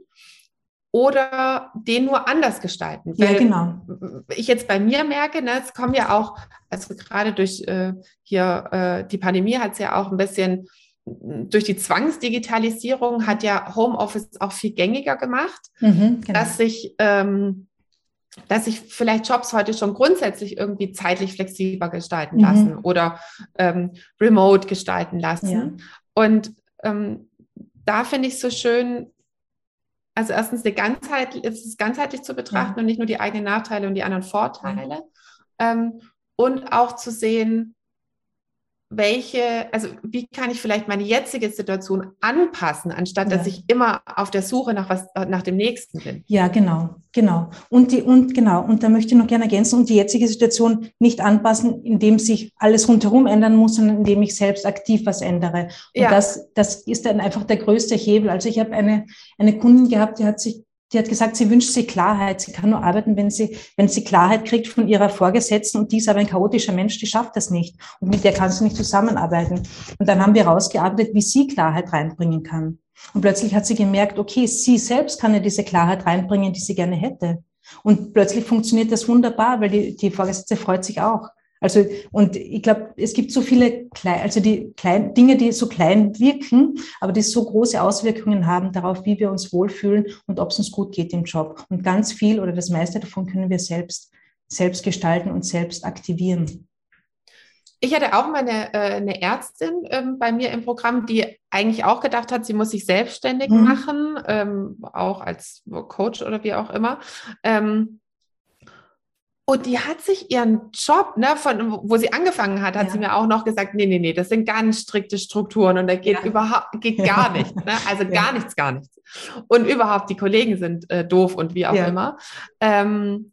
oder 0.92 1.70
den 1.74 2.06
nur 2.06 2.28
anders 2.28 2.60
gestalten. 2.60 3.14
Ja, 3.16 3.32
genau. 3.34 3.80
Ich 4.34 4.48
jetzt 4.48 4.66
bei 4.66 4.80
mir 4.80 5.04
merke, 5.04 5.42
ne, 5.42 5.62
es 5.64 5.72
kommen 5.72 5.94
ja 5.94 6.18
auch, 6.18 6.36
also 6.68 6.94
gerade 6.96 7.32
durch 7.32 7.62
äh, 7.68 7.92
hier 8.22 8.68
äh, 8.72 9.06
die 9.06 9.18
Pandemie 9.18 9.58
hat 9.58 9.72
es 9.72 9.78
ja 9.78 9.94
auch 9.94 10.10
ein 10.10 10.16
bisschen 10.16 10.66
durch 11.20 11.64
die 11.64 11.76
Zwangsdigitalisierung 11.76 13.26
hat 13.26 13.42
ja 13.42 13.74
Homeoffice 13.74 14.40
auch 14.40 14.52
viel 14.52 14.72
gängiger 14.72 15.16
gemacht, 15.16 15.60
mhm, 15.80 16.20
genau. 16.20 16.38
dass 16.38 16.56
sich 16.56 16.94
ähm, 16.98 17.66
dass 18.48 18.66
sich 18.66 18.80
vielleicht 18.80 19.28
Jobs 19.28 19.52
heute 19.52 19.74
schon 19.74 19.94
grundsätzlich 19.94 20.56
irgendwie 20.56 20.92
zeitlich 20.92 21.34
flexibler 21.34 21.88
gestalten 21.88 22.36
mhm. 22.36 22.42
lassen 22.42 22.78
oder 22.78 23.18
ähm, 23.58 23.92
remote 24.20 24.68
gestalten 24.68 25.18
lassen. 25.18 25.50
Ja. 25.50 25.70
Und 26.14 26.52
ähm, 26.84 27.28
da 27.84 28.04
finde 28.04 28.28
ich 28.28 28.38
so 28.38 28.50
schön, 28.50 29.12
also 30.14 30.32
erstens 30.32 30.64
eine 30.64 30.74
Ganzheit, 30.74 31.34
es 31.44 31.76
ganzheitlich 31.76 32.22
zu 32.22 32.34
betrachten 32.34 32.74
ja. 32.76 32.80
und 32.80 32.86
nicht 32.86 32.98
nur 32.98 33.06
die 33.06 33.20
eigenen 33.20 33.44
Nachteile 33.44 33.88
und 33.88 33.94
die 33.94 34.02
anderen 34.04 34.22
Vorteile. 34.22 35.02
Ähm, 35.58 36.00
und 36.36 36.72
auch 36.72 36.96
zu 36.96 37.10
sehen, 37.10 37.74
welche, 38.92 39.72
also 39.72 39.88
wie 40.02 40.26
kann 40.26 40.50
ich 40.50 40.60
vielleicht 40.60 40.88
meine 40.88 41.04
jetzige 41.04 41.48
Situation 41.50 42.08
anpassen, 42.20 42.90
anstatt 42.90 43.30
ja. 43.30 43.36
dass 43.36 43.46
ich 43.46 43.62
immer 43.68 44.02
auf 44.04 44.32
der 44.32 44.42
Suche 44.42 44.74
nach 44.74 44.90
was, 44.90 45.06
nach 45.28 45.42
dem 45.42 45.56
nächsten 45.56 46.00
bin. 46.00 46.24
Ja, 46.26 46.48
genau, 46.48 46.96
genau. 47.12 47.50
Und 47.68 47.92
die, 47.92 48.02
und 48.02 48.34
genau, 48.34 48.64
und 48.64 48.82
da 48.82 48.88
möchte 48.88 49.14
ich 49.14 49.18
noch 49.18 49.28
gerne 49.28 49.44
ergänzen 49.44 49.78
und 49.78 49.88
die 49.88 49.94
jetzige 49.94 50.26
Situation 50.26 50.88
nicht 50.98 51.20
anpassen, 51.20 51.84
indem 51.84 52.18
sich 52.18 52.52
alles 52.56 52.88
rundherum 52.88 53.28
ändern 53.28 53.54
muss, 53.54 53.76
sondern 53.76 53.98
indem 53.98 54.22
ich 54.22 54.34
selbst 54.34 54.66
aktiv 54.66 55.02
was 55.06 55.22
ändere. 55.22 55.68
Und 55.94 56.02
ja. 56.02 56.10
das, 56.10 56.52
das 56.54 56.82
ist 56.82 57.06
dann 57.06 57.20
einfach 57.20 57.44
der 57.44 57.58
größte 57.58 57.94
Hebel. 57.94 58.28
Also 58.28 58.48
ich 58.48 58.58
habe 58.58 58.72
eine, 58.72 59.06
eine 59.38 59.56
Kundin 59.56 59.88
gehabt, 59.88 60.18
die 60.18 60.24
hat 60.24 60.40
sich 60.40 60.64
die 60.92 60.98
hat 60.98 61.08
gesagt, 61.08 61.36
sie 61.36 61.50
wünscht 61.50 61.70
sich 61.70 61.86
Klarheit. 61.86 62.40
Sie 62.40 62.52
kann 62.52 62.70
nur 62.70 62.82
arbeiten, 62.82 63.16
wenn 63.16 63.30
sie, 63.30 63.56
wenn 63.76 63.88
sie 63.88 64.02
Klarheit 64.02 64.44
kriegt 64.44 64.66
von 64.66 64.88
ihrer 64.88 65.08
Vorgesetzten. 65.08 65.78
Und 65.78 65.92
die 65.92 65.98
ist 65.98 66.08
aber 66.08 66.18
ein 66.18 66.26
chaotischer 66.26 66.72
Mensch, 66.72 66.98
die 66.98 67.06
schafft 67.06 67.36
das 67.36 67.50
nicht. 67.50 67.76
Und 68.00 68.10
mit 68.10 68.24
der 68.24 68.32
kann 68.32 68.50
sie 68.50 68.64
nicht 68.64 68.76
zusammenarbeiten. 68.76 69.62
Und 69.98 70.08
dann 70.08 70.20
haben 70.20 70.34
wir 70.34 70.46
rausgearbeitet, 70.46 71.14
wie 71.14 71.22
sie 71.22 71.46
Klarheit 71.46 71.92
reinbringen 71.92 72.42
kann. 72.42 72.78
Und 73.14 73.20
plötzlich 73.20 73.54
hat 73.54 73.66
sie 73.66 73.76
gemerkt, 73.76 74.18
okay, 74.18 74.46
sie 74.46 74.78
selbst 74.78 75.20
kann 75.20 75.32
ja 75.32 75.40
diese 75.40 75.64
Klarheit 75.64 76.06
reinbringen, 76.06 76.52
die 76.52 76.60
sie 76.60 76.74
gerne 76.74 76.96
hätte. 76.96 77.42
Und 77.82 78.12
plötzlich 78.12 78.44
funktioniert 78.44 78.90
das 78.90 79.08
wunderbar, 79.08 79.60
weil 79.60 79.70
die, 79.70 79.96
die 79.96 80.10
Vorgesetzte 80.10 80.56
freut 80.56 80.84
sich 80.84 81.00
auch. 81.00 81.28
Also, 81.60 81.84
und 82.10 82.36
ich 82.36 82.62
glaube, 82.62 82.94
es 82.96 83.12
gibt 83.12 83.32
so 83.32 83.42
viele 83.42 83.86
klein, 83.90 84.20
also 84.22 84.40
die 84.40 84.72
kleinen 84.76 85.12
Dinge, 85.12 85.36
die 85.36 85.52
so 85.52 85.68
klein 85.68 86.18
wirken, 86.18 86.78
aber 87.00 87.12
die 87.12 87.20
so 87.20 87.44
große 87.44 87.80
Auswirkungen 87.80 88.46
haben 88.46 88.72
darauf, 88.72 89.04
wie 89.04 89.18
wir 89.18 89.30
uns 89.30 89.52
wohlfühlen 89.52 90.06
und 90.26 90.40
ob 90.40 90.50
es 90.50 90.58
uns 90.58 90.70
gut 90.70 90.94
geht 90.94 91.12
im 91.12 91.24
Job. 91.24 91.64
Und 91.68 91.82
ganz 91.82 92.12
viel 92.12 92.40
oder 92.40 92.52
das 92.52 92.70
meiste 92.70 92.98
davon 92.98 93.26
können 93.26 93.50
wir 93.50 93.58
selbst, 93.58 94.10
selbst 94.48 94.82
gestalten 94.82 95.30
und 95.30 95.44
selbst 95.44 95.84
aktivieren. 95.84 96.66
Ich 97.82 97.94
hatte 97.94 98.14
auch 98.14 98.28
mal 98.28 98.40
eine, 98.40 98.74
äh, 98.74 98.96
eine 98.96 99.22
Ärztin 99.22 99.84
ähm, 99.90 100.18
bei 100.18 100.32
mir 100.32 100.50
im 100.50 100.64
Programm, 100.64 101.06
die 101.06 101.38
eigentlich 101.50 101.84
auch 101.84 102.00
gedacht 102.00 102.30
hat, 102.30 102.44
sie 102.44 102.52
muss 102.52 102.70
sich 102.70 102.84
selbstständig 102.84 103.48
mhm. 103.48 103.64
machen, 103.64 104.18
ähm, 104.26 104.78
auch 104.92 105.22
als 105.22 105.62
Coach 105.88 106.20
oder 106.22 106.44
wie 106.44 106.52
auch 106.52 106.68
immer. 106.70 107.00
Ähm, 107.42 107.99
und 109.44 109.66
die 109.66 109.78
hat 109.78 110.00
sich 110.00 110.30
ihren 110.30 110.70
Job, 110.72 111.16
ne, 111.16 111.34
von 111.36 111.80
wo 111.82 111.96
sie 111.96 112.12
angefangen 112.12 112.62
hat, 112.62 112.76
hat 112.76 112.86
ja. 112.86 112.92
sie 112.92 112.98
mir 112.98 113.16
auch 113.16 113.26
noch 113.26 113.44
gesagt, 113.44 113.74
nee, 113.74 113.86
nee, 113.86 113.98
nee, 113.98 114.12
das 114.12 114.28
sind 114.28 114.46
ganz 114.46 114.82
strikte 114.82 115.18
Strukturen 115.18 115.78
und 115.78 115.88
da 115.88 115.96
geht 115.96 116.18
ja. 116.18 116.24
überhaupt 116.24 116.80
geht 116.80 116.98
gar 116.98 117.32
nichts, 117.32 117.54
ne? 117.54 117.72
Also 117.88 118.02
ja. 118.10 118.10
gar 118.10 118.32
nichts, 118.32 118.54
gar 118.54 118.72
nichts. 118.72 119.00
Und 119.48 119.66
überhaupt 119.66 120.08
die 120.08 120.16
Kollegen 120.16 120.56
sind 120.56 120.88
äh, 120.90 121.04
doof 121.06 121.34
und 121.34 121.54
wie 121.54 121.66
auch 121.66 121.74
immer. 121.74 122.16
Ähm, 122.60 123.32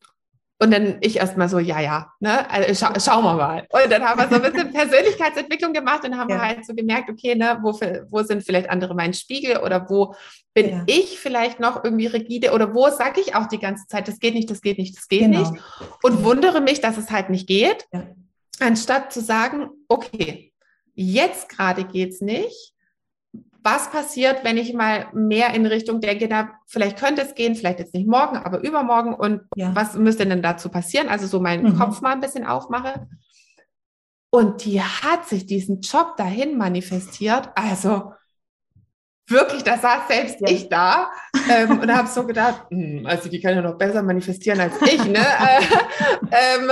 und 0.60 0.72
dann 0.72 0.98
ich 1.02 1.17
erstmal 1.17 1.50
so, 1.50 1.60
ja, 1.60 1.80
ja, 1.80 2.12
ne, 2.20 2.50
also 2.50 2.74
scha 2.74 3.00
schauen 3.00 3.24
wir 3.24 3.34
mal. 3.36 3.67
Und 3.70 3.91
dann 3.91 4.04
haben 4.04 4.20
wir 4.20 4.28
so 4.28 4.43
ein 4.43 4.52
bisschen 4.52 4.74
Persönlichkeitsentwicklung 4.74 5.72
gemacht 5.72 6.04
und 6.04 6.17
haben 6.17 6.30
ja. 6.30 6.39
halt 6.39 6.65
so 6.65 6.74
gemerkt, 6.74 7.10
okay, 7.10 7.36
ne, 7.36 7.60
wo, 7.62 7.74
wo 8.10 8.24
sind 8.24 8.43
vielleicht 8.43 8.70
andere 8.70 8.96
mein 8.96 9.13
Spiegel 9.13 9.58
oder 9.58 9.88
wo 9.89 10.15
bin 10.56 10.70
ja. 10.70 10.84
ich 10.88 11.20
vielleicht 11.20 11.60
noch 11.60 11.84
irgendwie 11.84 12.08
rigide 12.08 12.52
oder 12.52 12.74
wo 12.74 12.89
sage 12.89 13.22
ich 13.22 13.36
auch 13.36 13.46
die 13.46 13.60
ganze 13.60 13.86
Zeit, 13.86 14.08
das 14.08 14.20
geht 14.20 14.34
nicht, 14.34 14.50
das 14.50 14.62
geht 14.62 14.80
nicht, 14.80 14.98
das 14.98 15.08
geht 15.08 15.22
genau. 15.22 15.52
nicht 15.52 15.62
und 16.02 16.24
wundere 16.24 16.62
mich, 16.62 16.82
dass 16.82 16.98
es 16.98 17.12
halt 17.12 17.30
nicht 17.30 17.48
geht, 17.48 17.86
ja. 17.93 18.08
anstatt 18.60 19.13
zu 19.13 19.22
sagen, 19.22 19.70
okay, 19.88 20.52
jetzt 20.96 21.50
gerade 21.50 21.84
geht's 21.84 22.22
nicht, 22.22 22.74
was 23.68 23.92
passiert, 23.92 24.46
wenn 24.46 24.56
ich 24.56 24.74
mal 24.74 25.08
mehr 25.14 25.54
in 25.54 25.66
Richtung 25.66 26.00
denke, 26.00 26.30
da 26.30 26.52
vielleicht 26.68 26.98
könnte 26.98 27.22
es 27.22 27.36
gehen, 27.36 27.54
vielleicht 27.54 27.80
jetzt 27.80 27.94
nicht 27.94 28.08
morgen, 28.08 28.38
aber 28.38 28.64
übermorgen 28.64 29.14
und 29.14 29.42
ja. 29.56 29.76
was 29.76 29.96
müsste 29.96 30.26
denn 30.26 30.42
dazu 30.42 30.70
passieren? 30.70 31.10
Also 31.10 31.28
so 31.28 31.42
meinen 31.42 31.74
mhm. 31.74 31.78
Kopf 31.78 32.00
mal 32.00 32.14
ein 32.14 32.22
bisschen 32.22 32.46
aufmache. 32.46 33.10
Und 34.30 34.64
die 34.64 34.82
hat 34.82 35.28
sich 35.28 35.46
diesen 35.46 35.82
Job 35.82 36.16
dahin 36.16 36.58
manifestiert. 36.58 37.50
Also 37.56 38.14
wirklich, 39.28 39.64
da 39.64 39.78
saß 39.78 40.08
selbst 40.08 40.40
ja. 40.40 40.48
ich 40.48 40.70
da 40.70 41.12
ähm, 41.50 41.80
und 41.82 41.94
habe 41.94 42.08
so 42.08 42.26
gedacht, 42.26 42.68
hm, 42.70 43.06
also 43.06 43.28
die 43.28 43.42
kann 43.42 43.54
ja 43.54 43.62
noch 43.62 43.78
besser 43.78 44.02
manifestieren 44.02 44.62
als 44.62 44.82
ich. 44.82 45.04
Ne? 45.04 45.20
ähm, 46.32 46.72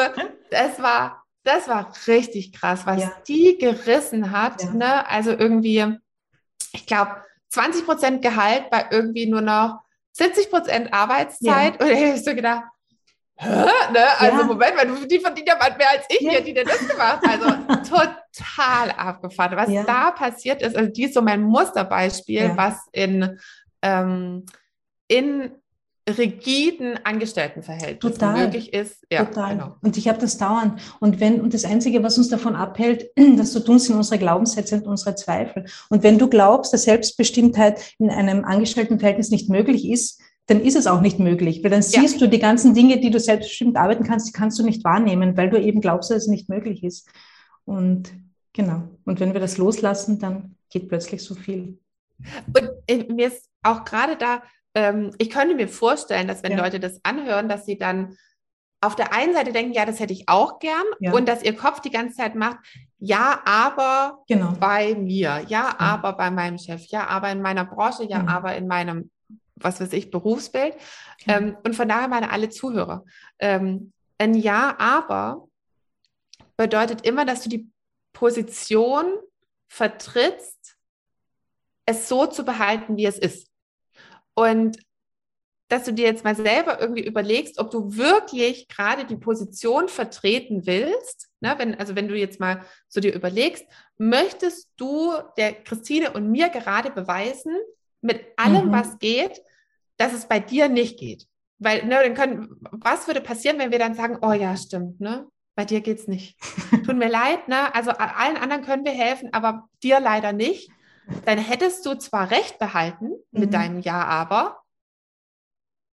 das 0.50 0.82
war 0.82 1.26
das 1.44 1.68
war 1.68 1.92
richtig 2.08 2.54
krass, 2.54 2.86
was 2.86 3.02
ja. 3.02 3.12
die 3.28 3.58
gerissen 3.60 4.32
hat. 4.32 4.64
Ja. 4.64 4.74
Ne? 4.74 5.10
Also 5.10 5.32
irgendwie 5.32 6.00
ich 6.76 6.86
glaube, 6.86 7.12
20 7.50 7.86
Prozent 7.86 8.22
Gehalt 8.22 8.70
bei 8.70 8.86
irgendwie 8.92 9.26
nur 9.26 9.42
noch 9.42 9.82
70 10.14 10.50
Prozent 10.50 10.94
Arbeitszeit. 10.94 11.80
Ja. 11.80 11.86
Und 11.86 11.92
ich 11.92 12.06
habe 12.06 12.18
so 12.18 12.36
gedacht, 12.36 12.64
Hä? 13.38 13.66
Ne? 13.92 14.20
Also 14.20 14.38
ja. 14.38 14.44
Moment 14.44 14.76
mal, 14.78 15.08
die 15.08 15.20
verdient 15.20 15.48
ja 15.50 15.56
bald 15.56 15.78
mehr 15.78 15.90
als 15.90 16.06
ich, 16.10 16.22
ja. 16.22 16.40
die 16.40 16.54
denn 16.54 16.66
das 16.66 16.88
gemacht 16.88 17.20
Also 17.28 17.46
total 17.90 18.92
abgefahren. 18.92 19.58
Was 19.58 19.70
ja. 19.70 19.84
da 19.84 20.12
passiert 20.12 20.62
ist, 20.62 20.76
also 20.76 20.90
die 20.90 21.04
ist 21.04 21.14
so 21.14 21.22
mein 21.22 21.42
Musterbeispiel, 21.42 22.54
was 22.56 22.88
in, 22.94 23.38
ähm, 23.82 24.46
in 25.10 25.52
rigiden 26.08 27.00
Angestelltenverhältnis 27.04 28.20
möglich 28.22 28.74
ist. 28.74 29.06
Ja, 29.12 29.26
Total. 29.26 29.54
Genau. 29.54 29.76
Und 29.82 29.98
ich 29.98 30.08
habe 30.08 30.20
das 30.20 30.38
dauernd. 30.38 30.80
Und 31.00 31.20
wenn, 31.20 31.42
und 31.42 31.54
das 31.54 31.66
Einzige, 31.66 32.04
was 32.04 32.18
uns 32.18 32.30
davon 32.30 32.56
abhält, 32.56 33.10
das 33.38 33.52
zu 33.52 33.60
tun, 33.60 33.80
sind 33.80 33.96
unsere 33.96 34.20
Glaubenssätze 34.20 34.76
und 34.76 34.88
unsere 34.88 35.16
Zweifel. 35.16 35.66
Und 35.90 36.04
wenn 36.04 36.20
du 36.20 36.30
glaubst, 36.30 36.74
dass 36.74 36.84
Selbstbestimmtheit 36.84 37.96
in 37.98 38.10
einem 38.10 38.46
Angestelltenverhältnis 38.46 39.32
nicht 39.32 39.50
möglich 39.50 39.90
ist, 39.90 40.22
dann 40.48 40.62
ist 40.62 40.76
es 40.76 40.86
auch 40.86 41.02
nicht 41.02 41.18
möglich, 41.18 41.64
weil 41.64 41.72
dann 41.72 41.82
siehst 41.82 42.16
ja. 42.16 42.20
du 42.20 42.30
die 42.30 42.40
ganzen 42.40 42.76
Dinge, 42.76 43.00
die 43.00 43.10
du 43.10 43.20
selbstbestimmt 43.20 43.78
arbeiten 43.78 44.04
kannst, 44.04 44.28
die 44.28 44.32
kannst 44.32 44.60
du 44.60 44.64
nicht 44.64 44.84
wahrnehmen, 44.84 45.36
weil 45.38 45.50
du 45.50 45.60
eben 45.60 45.82
glaubst, 45.82 46.12
dass 46.12 46.18
es 46.24 46.28
nicht 46.28 46.50
möglich 46.50 46.84
ist. 46.84 47.10
Und 47.66 48.14
genau. 48.54 48.84
Und 49.06 49.20
wenn 49.20 49.34
wir 49.34 49.40
das 49.40 49.58
loslassen, 49.58 50.20
dann 50.20 50.56
geht 50.70 50.88
plötzlich 50.88 51.24
so 51.24 51.34
viel. 51.34 51.80
Und 52.48 52.70
äh, 52.88 53.12
mir 53.12 53.28
ist 53.28 53.50
auch 53.64 53.84
gerade 53.84 54.16
da 54.18 54.44
ähm, 54.76 55.12
ich 55.18 55.30
könnte 55.30 55.56
mir 55.56 55.68
vorstellen, 55.68 56.28
dass 56.28 56.44
wenn 56.44 56.52
ja. 56.52 56.64
Leute 56.64 56.80
das 56.80 57.00
anhören, 57.04 57.50
dass 57.50 57.66
sie 57.66 57.78
dann 57.78 58.18
auf 58.82 58.96
der 58.96 59.14
einen 59.14 59.34
Seite 59.34 59.52
denken, 59.52 59.74
ja, 59.74 59.86
das 59.86 60.00
hätte 60.00 60.14
ich 60.14 60.28
auch 60.28 60.60
gern 60.60 60.84
ja. 61.00 61.14
und 61.14 61.28
dass 61.28 61.42
ihr 61.42 61.56
Kopf 61.56 61.80
die 61.80 61.90
ganze 61.90 62.18
Zeit 62.18 62.36
macht, 62.36 62.60
ja, 63.00 63.42
aber 63.46 64.24
genau. 64.28 64.54
bei 64.60 64.94
mir, 64.94 65.20
ja, 65.20 65.40
ja, 65.48 65.76
aber 65.80 66.14
bei 66.14 66.30
meinem 66.30 66.58
Chef, 66.58 66.86
ja, 66.88 67.08
aber 67.08 67.32
in 67.32 67.42
meiner 67.42 67.66
Branche, 67.66 68.04
ja, 68.04 68.20
mhm. 68.20 68.28
aber 68.28 68.56
in 68.56 68.68
meinem, 68.68 69.10
was 69.56 69.80
weiß 69.80 69.94
ich, 69.94 70.12
Berufsbild. 70.12 70.76
Ähm, 71.28 71.58
und 71.64 71.76
von 71.76 71.88
daher 71.88 72.08
meine 72.08 72.32
alle 72.32 72.50
Zuhörer. 72.50 73.06
Ähm, 73.40 73.94
ein 74.18 74.36
Ja, 74.36 74.76
aber 74.78 75.48
bedeutet 76.58 77.06
immer, 77.06 77.26
dass 77.26 77.42
du 77.42 77.50
die 77.50 77.70
Position 78.14 79.06
vertrittst, 79.68 80.78
es 81.86 82.08
so 82.08 82.26
zu 82.28 82.46
behalten, 82.46 82.98
wie 82.98 83.06
es 83.06 83.18
ist. 83.18 83.50
Und 84.36 84.78
dass 85.68 85.84
du 85.86 85.94
dir 85.94 86.06
jetzt 86.06 86.24
mal 86.24 86.36
selber 86.36 86.80
irgendwie 86.80 87.04
überlegst, 87.04 87.58
ob 87.58 87.72
du 87.72 87.96
wirklich 87.96 88.68
gerade 88.68 89.06
die 89.06 89.16
Position 89.16 89.88
vertreten 89.88 90.68
willst. 90.68 91.30
Ne? 91.40 91.56
Wenn, 91.58 91.76
also 91.76 91.96
wenn 91.96 92.08
du 92.08 92.16
jetzt 92.16 92.40
mal 92.40 92.64
so 92.88 93.02
dir 93.02 93.14
überlegst, 93.14 93.66
möchtest 93.98 94.70
du 94.78 95.14
der 95.38 95.54
Christine 95.54 96.12
und 96.12 96.30
mir 96.30 96.50
gerade 96.50 96.92
beweisen, 96.92 97.56
mit 98.02 98.24
allem, 98.38 98.68
mhm. 98.68 98.72
was 98.72 99.00
geht, 99.00 99.42
dass 99.98 100.14
es 100.14 100.28
bei 100.28 100.40
dir 100.40 100.70
nicht 100.70 101.00
geht. 101.00 101.28
Weil, 101.58 101.86
ne, 101.86 102.00
dann 102.04 102.14
können, 102.14 102.58
was 102.72 103.08
würde 103.08 103.22
passieren, 103.22 103.58
wenn 103.58 103.72
wir 103.72 103.80
dann 103.80 103.96
sagen, 103.96 104.20
oh 104.22 104.34
ja, 104.34 104.56
stimmt, 104.58 105.00
ne? 105.00 105.26
Bei 105.56 105.64
dir 105.64 105.80
geht's 105.80 106.06
nicht. 106.06 106.38
Tut 106.86 106.98
mir 106.98 107.10
leid, 107.10 107.48
ne? 107.48 107.74
Also 107.74 107.92
allen 107.92 108.38
anderen 108.38 108.64
können 108.64 108.86
wir 108.86 108.92
helfen, 108.92 109.30
aber 109.32 109.68
dir 109.82 110.00
leider 110.00 110.34
nicht 110.34 110.70
dann 111.26 111.38
hättest 111.38 111.86
du 111.86 111.96
zwar 111.96 112.32
recht 112.32 112.60
behalten 112.60 113.12
mit 113.32 113.50
mhm. 113.50 113.52
deinem 113.52 113.80
Ja, 113.80 114.04
aber, 114.06 114.62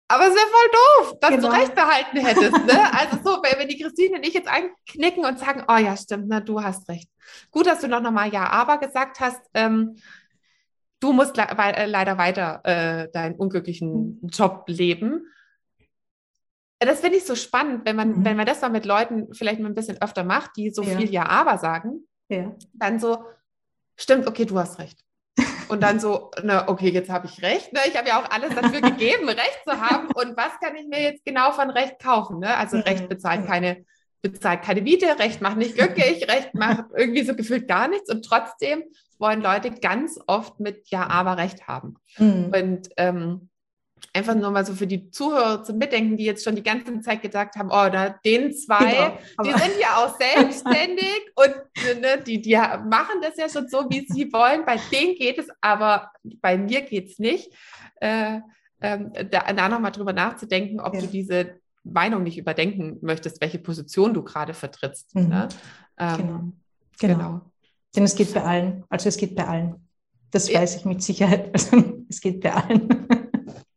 aber 0.10 0.28
es 0.28 0.36
wäre 0.36 0.48
voll 0.48 0.72
doof, 0.72 1.20
dass 1.20 1.30
genau. 1.32 1.50
du 1.50 1.56
recht 1.56 1.76
behalten 1.76 2.18
hättest. 2.18 2.66
Ne? 2.66 2.92
Also 2.94 3.18
so, 3.24 3.42
wenn 3.42 3.68
die 3.68 3.82
Christine 3.82 4.18
und 4.18 4.26
ich 4.26 4.34
jetzt 4.34 4.48
einknicken 4.48 5.26
und 5.26 5.40
sagen, 5.40 5.64
oh 5.68 5.78
ja, 5.78 5.98
stimmt, 5.98 6.26
na, 6.28 6.40
du 6.40 6.62
hast 6.62 6.88
recht. 6.90 7.10
Gut, 7.52 7.68
dass 7.68 7.82
du 7.82 7.88
noch 7.88 8.02
mal 8.12 8.32
Ja, 8.32 8.50
aber 8.50 8.78
gesagt 8.78 9.20
hast. 9.20 9.42
Ähm, 9.54 9.98
du 11.00 11.14
musst 11.14 11.38
le 11.38 11.44
äh, 11.44 11.86
leider 11.86 12.18
weiter 12.18 12.62
äh, 12.64 13.12
deinen 13.12 13.36
unglücklichen 13.36 14.20
mhm. 14.22 14.30
Job 14.30 14.66
leben. 14.68 15.28
Das 16.80 17.02
finde 17.02 17.18
ich 17.18 17.26
so 17.26 17.36
spannend, 17.36 17.86
wenn 17.86 17.96
man, 17.96 18.20
mhm. 18.20 18.26
wenn 18.26 18.38
man 18.38 18.46
das 18.46 18.62
mal 18.62 18.70
mit 18.70 18.86
Leuten 18.86 19.34
vielleicht 19.34 19.60
mal 19.60 19.68
ein 19.68 19.76
bisschen 19.76 20.02
öfter 20.02 20.24
macht, 20.24 20.52
die 20.58 20.70
so 20.70 20.84
ja. 20.84 20.98
viel 20.98 21.10
Ja, 21.10 21.26
aber 21.26 21.58
sagen, 21.58 22.08
ja. 22.30 22.56
dann 22.74 23.00
so, 23.00 23.24
stimmt, 23.98 24.28
okay, 24.28 24.46
du 24.46 24.58
hast 24.58 24.80
recht. 24.80 25.00
Und 25.68 25.84
dann 25.84 26.00
so, 26.00 26.32
na, 26.44 26.68
okay, 26.68 26.90
jetzt 26.90 27.10
habe 27.10 27.28
ich 27.28 27.42
recht. 27.42 27.74
Ne? 27.74 27.80
Ich 27.88 27.98
habe 27.98 28.08
ja 28.08 28.22
auch 28.22 28.30
alles 28.32 28.56
dafür 28.56 28.82
gegeben, 28.82 29.28
Recht 29.28 29.60
zu 29.68 29.80
haben. 29.80 30.08
Und 30.08 30.38
was 30.38 30.60
kann 30.62 30.76
ich 30.76 30.88
mir 30.88 31.02
jetzt 31.02 31.26
genau 31.26 31.52
von 31.52 31.70
Recht 31.70 32.00
kaufen? 32.00 32.40
Ne? 32.40 32.56
Also 32.56 32.78
Recht 32.78 33.10
bezahlt 33.10 33.46
keine, 33.46 33.86
bezahlt 34.22 34.62
keine 34.62 34.82
Miete, 34.82 35.20
Recht 35.20 35.42
macht 35.42 35.58
nicht 35.58 35.76
glücklich, 35.76 36.28
Recht 36.30 36.54
macht 36.54 36.86
irgendwie 36.96 37.24
so 37.24 37.36
gefühlt 37.36 37.68
gar 37.68 37.88
nichts. 37.88 38.10
Und 38.10 38.24
trotzdem 38.24 38.84
wollen 39.20 39.42
Leute 39.42 39.72
ganz 39.72 40.20
oft 40.28 40.60
mit 40.60 40.90
Ja, 40.90 41.08
aber 41.08 41.38
Recht 41.38 41.68
haben. 41.68 41.96
Mhm. 42.18 42.54
Und 42.56 42.90
ähm, 42.98 43.50
einfach 44.14 44.36
nur 44.36 44.52
mal 44.52 44.66
so 44.66 44.74
für 44.74 44.88
die 44.88 45.10
Zuhörer 45.12 45.64
zum 45.64 45.78
Mitdenken, 45.78 46.18
die 46.18 46.26
jetzt 46.26 46.44
schon 46.44 46.56
die 46.56 46.64
ganze 46.64 47.00
Zeit 47.02 47.22
gesagt 47.22 47.56
haben, 47.56 47.70
oh, 47.70 47.90
da 47.92 48.16
den 48.26 48.54
zwei, 48.54 49.20
genau, 49.38 49.44
die 49.44 49.52
sind 49.52 49.80
ja 49.80 49.98
auch 49.98 50.18
selbstständig 50.18 51.22
und 51.36 52.02
ne, 52.02 52.22
die, 52.26 52.42
die 52.42 52.56
machen 52.56 53.22
das 53.22 53.38
ja 53.38 53.50
schon 53.50 53.68
so, 53.68 53.86
wie 53.90 54.06
sie 54.08 54.32
wollen. 54.34 54.66
Bei 54.66 54.78
denen 54.92 55.16
geht 55.16 55.38
es, 55.38 55.48
aber 55.62 56.12
bei 56.42 56.58
mir 56.58 56.82
geht 56.82 57.10
es 57.10 57.20
nicht. 57.20 57.52
Äh, 58.00 58.40
ähm, 58.82 59.12
da, 59.32 59.52
da 59.54 59.70
nochmal 59.70 59.92
drüber 59.92 60.14
nachzudenken, 60.14 60.80
ob 60.80 60.94
ja. 60.94 61.02
du 61.02 61.08
diese 61.08 61.60
Meinung 61.84 62.24
nicht 62.24 62.38
überdenken 62.38 62.98
möchtest, 63.02 63.42
welche 63.42 63.60
Position 63.60 64.14
du 64.14 64.24
gerade 64.24 64.54
vertrittst. 64.54 65.16
Mhm. 65.16 65.28
Ne? 65.28 65.48
Ähm, 65.98 66.18
genau. 66.18 66.28
genau. 67.00 67.18
genau. 67.18 67.42
Denn 67.96 68.04
es 68.04 68.16
geht 68.16 68.34
bei 68.34 68.44
allen. 68.44 68.84
Also 68.90 69.10
es 69.10 69.18
geht 69.18 69.36
bei 69.36 69.48
allen. 69.48 69.88
Das 70.32 70.54
weiß 70.54 70.76
ich 70.76 70.86
mit 70.86 71.02
Sicherheit. 71.02 71.50
Also 71.54 72.04
es 72.10 72.22
geht 72.22 72.42
bei 72.42 72.54
allen. 72.54 73.27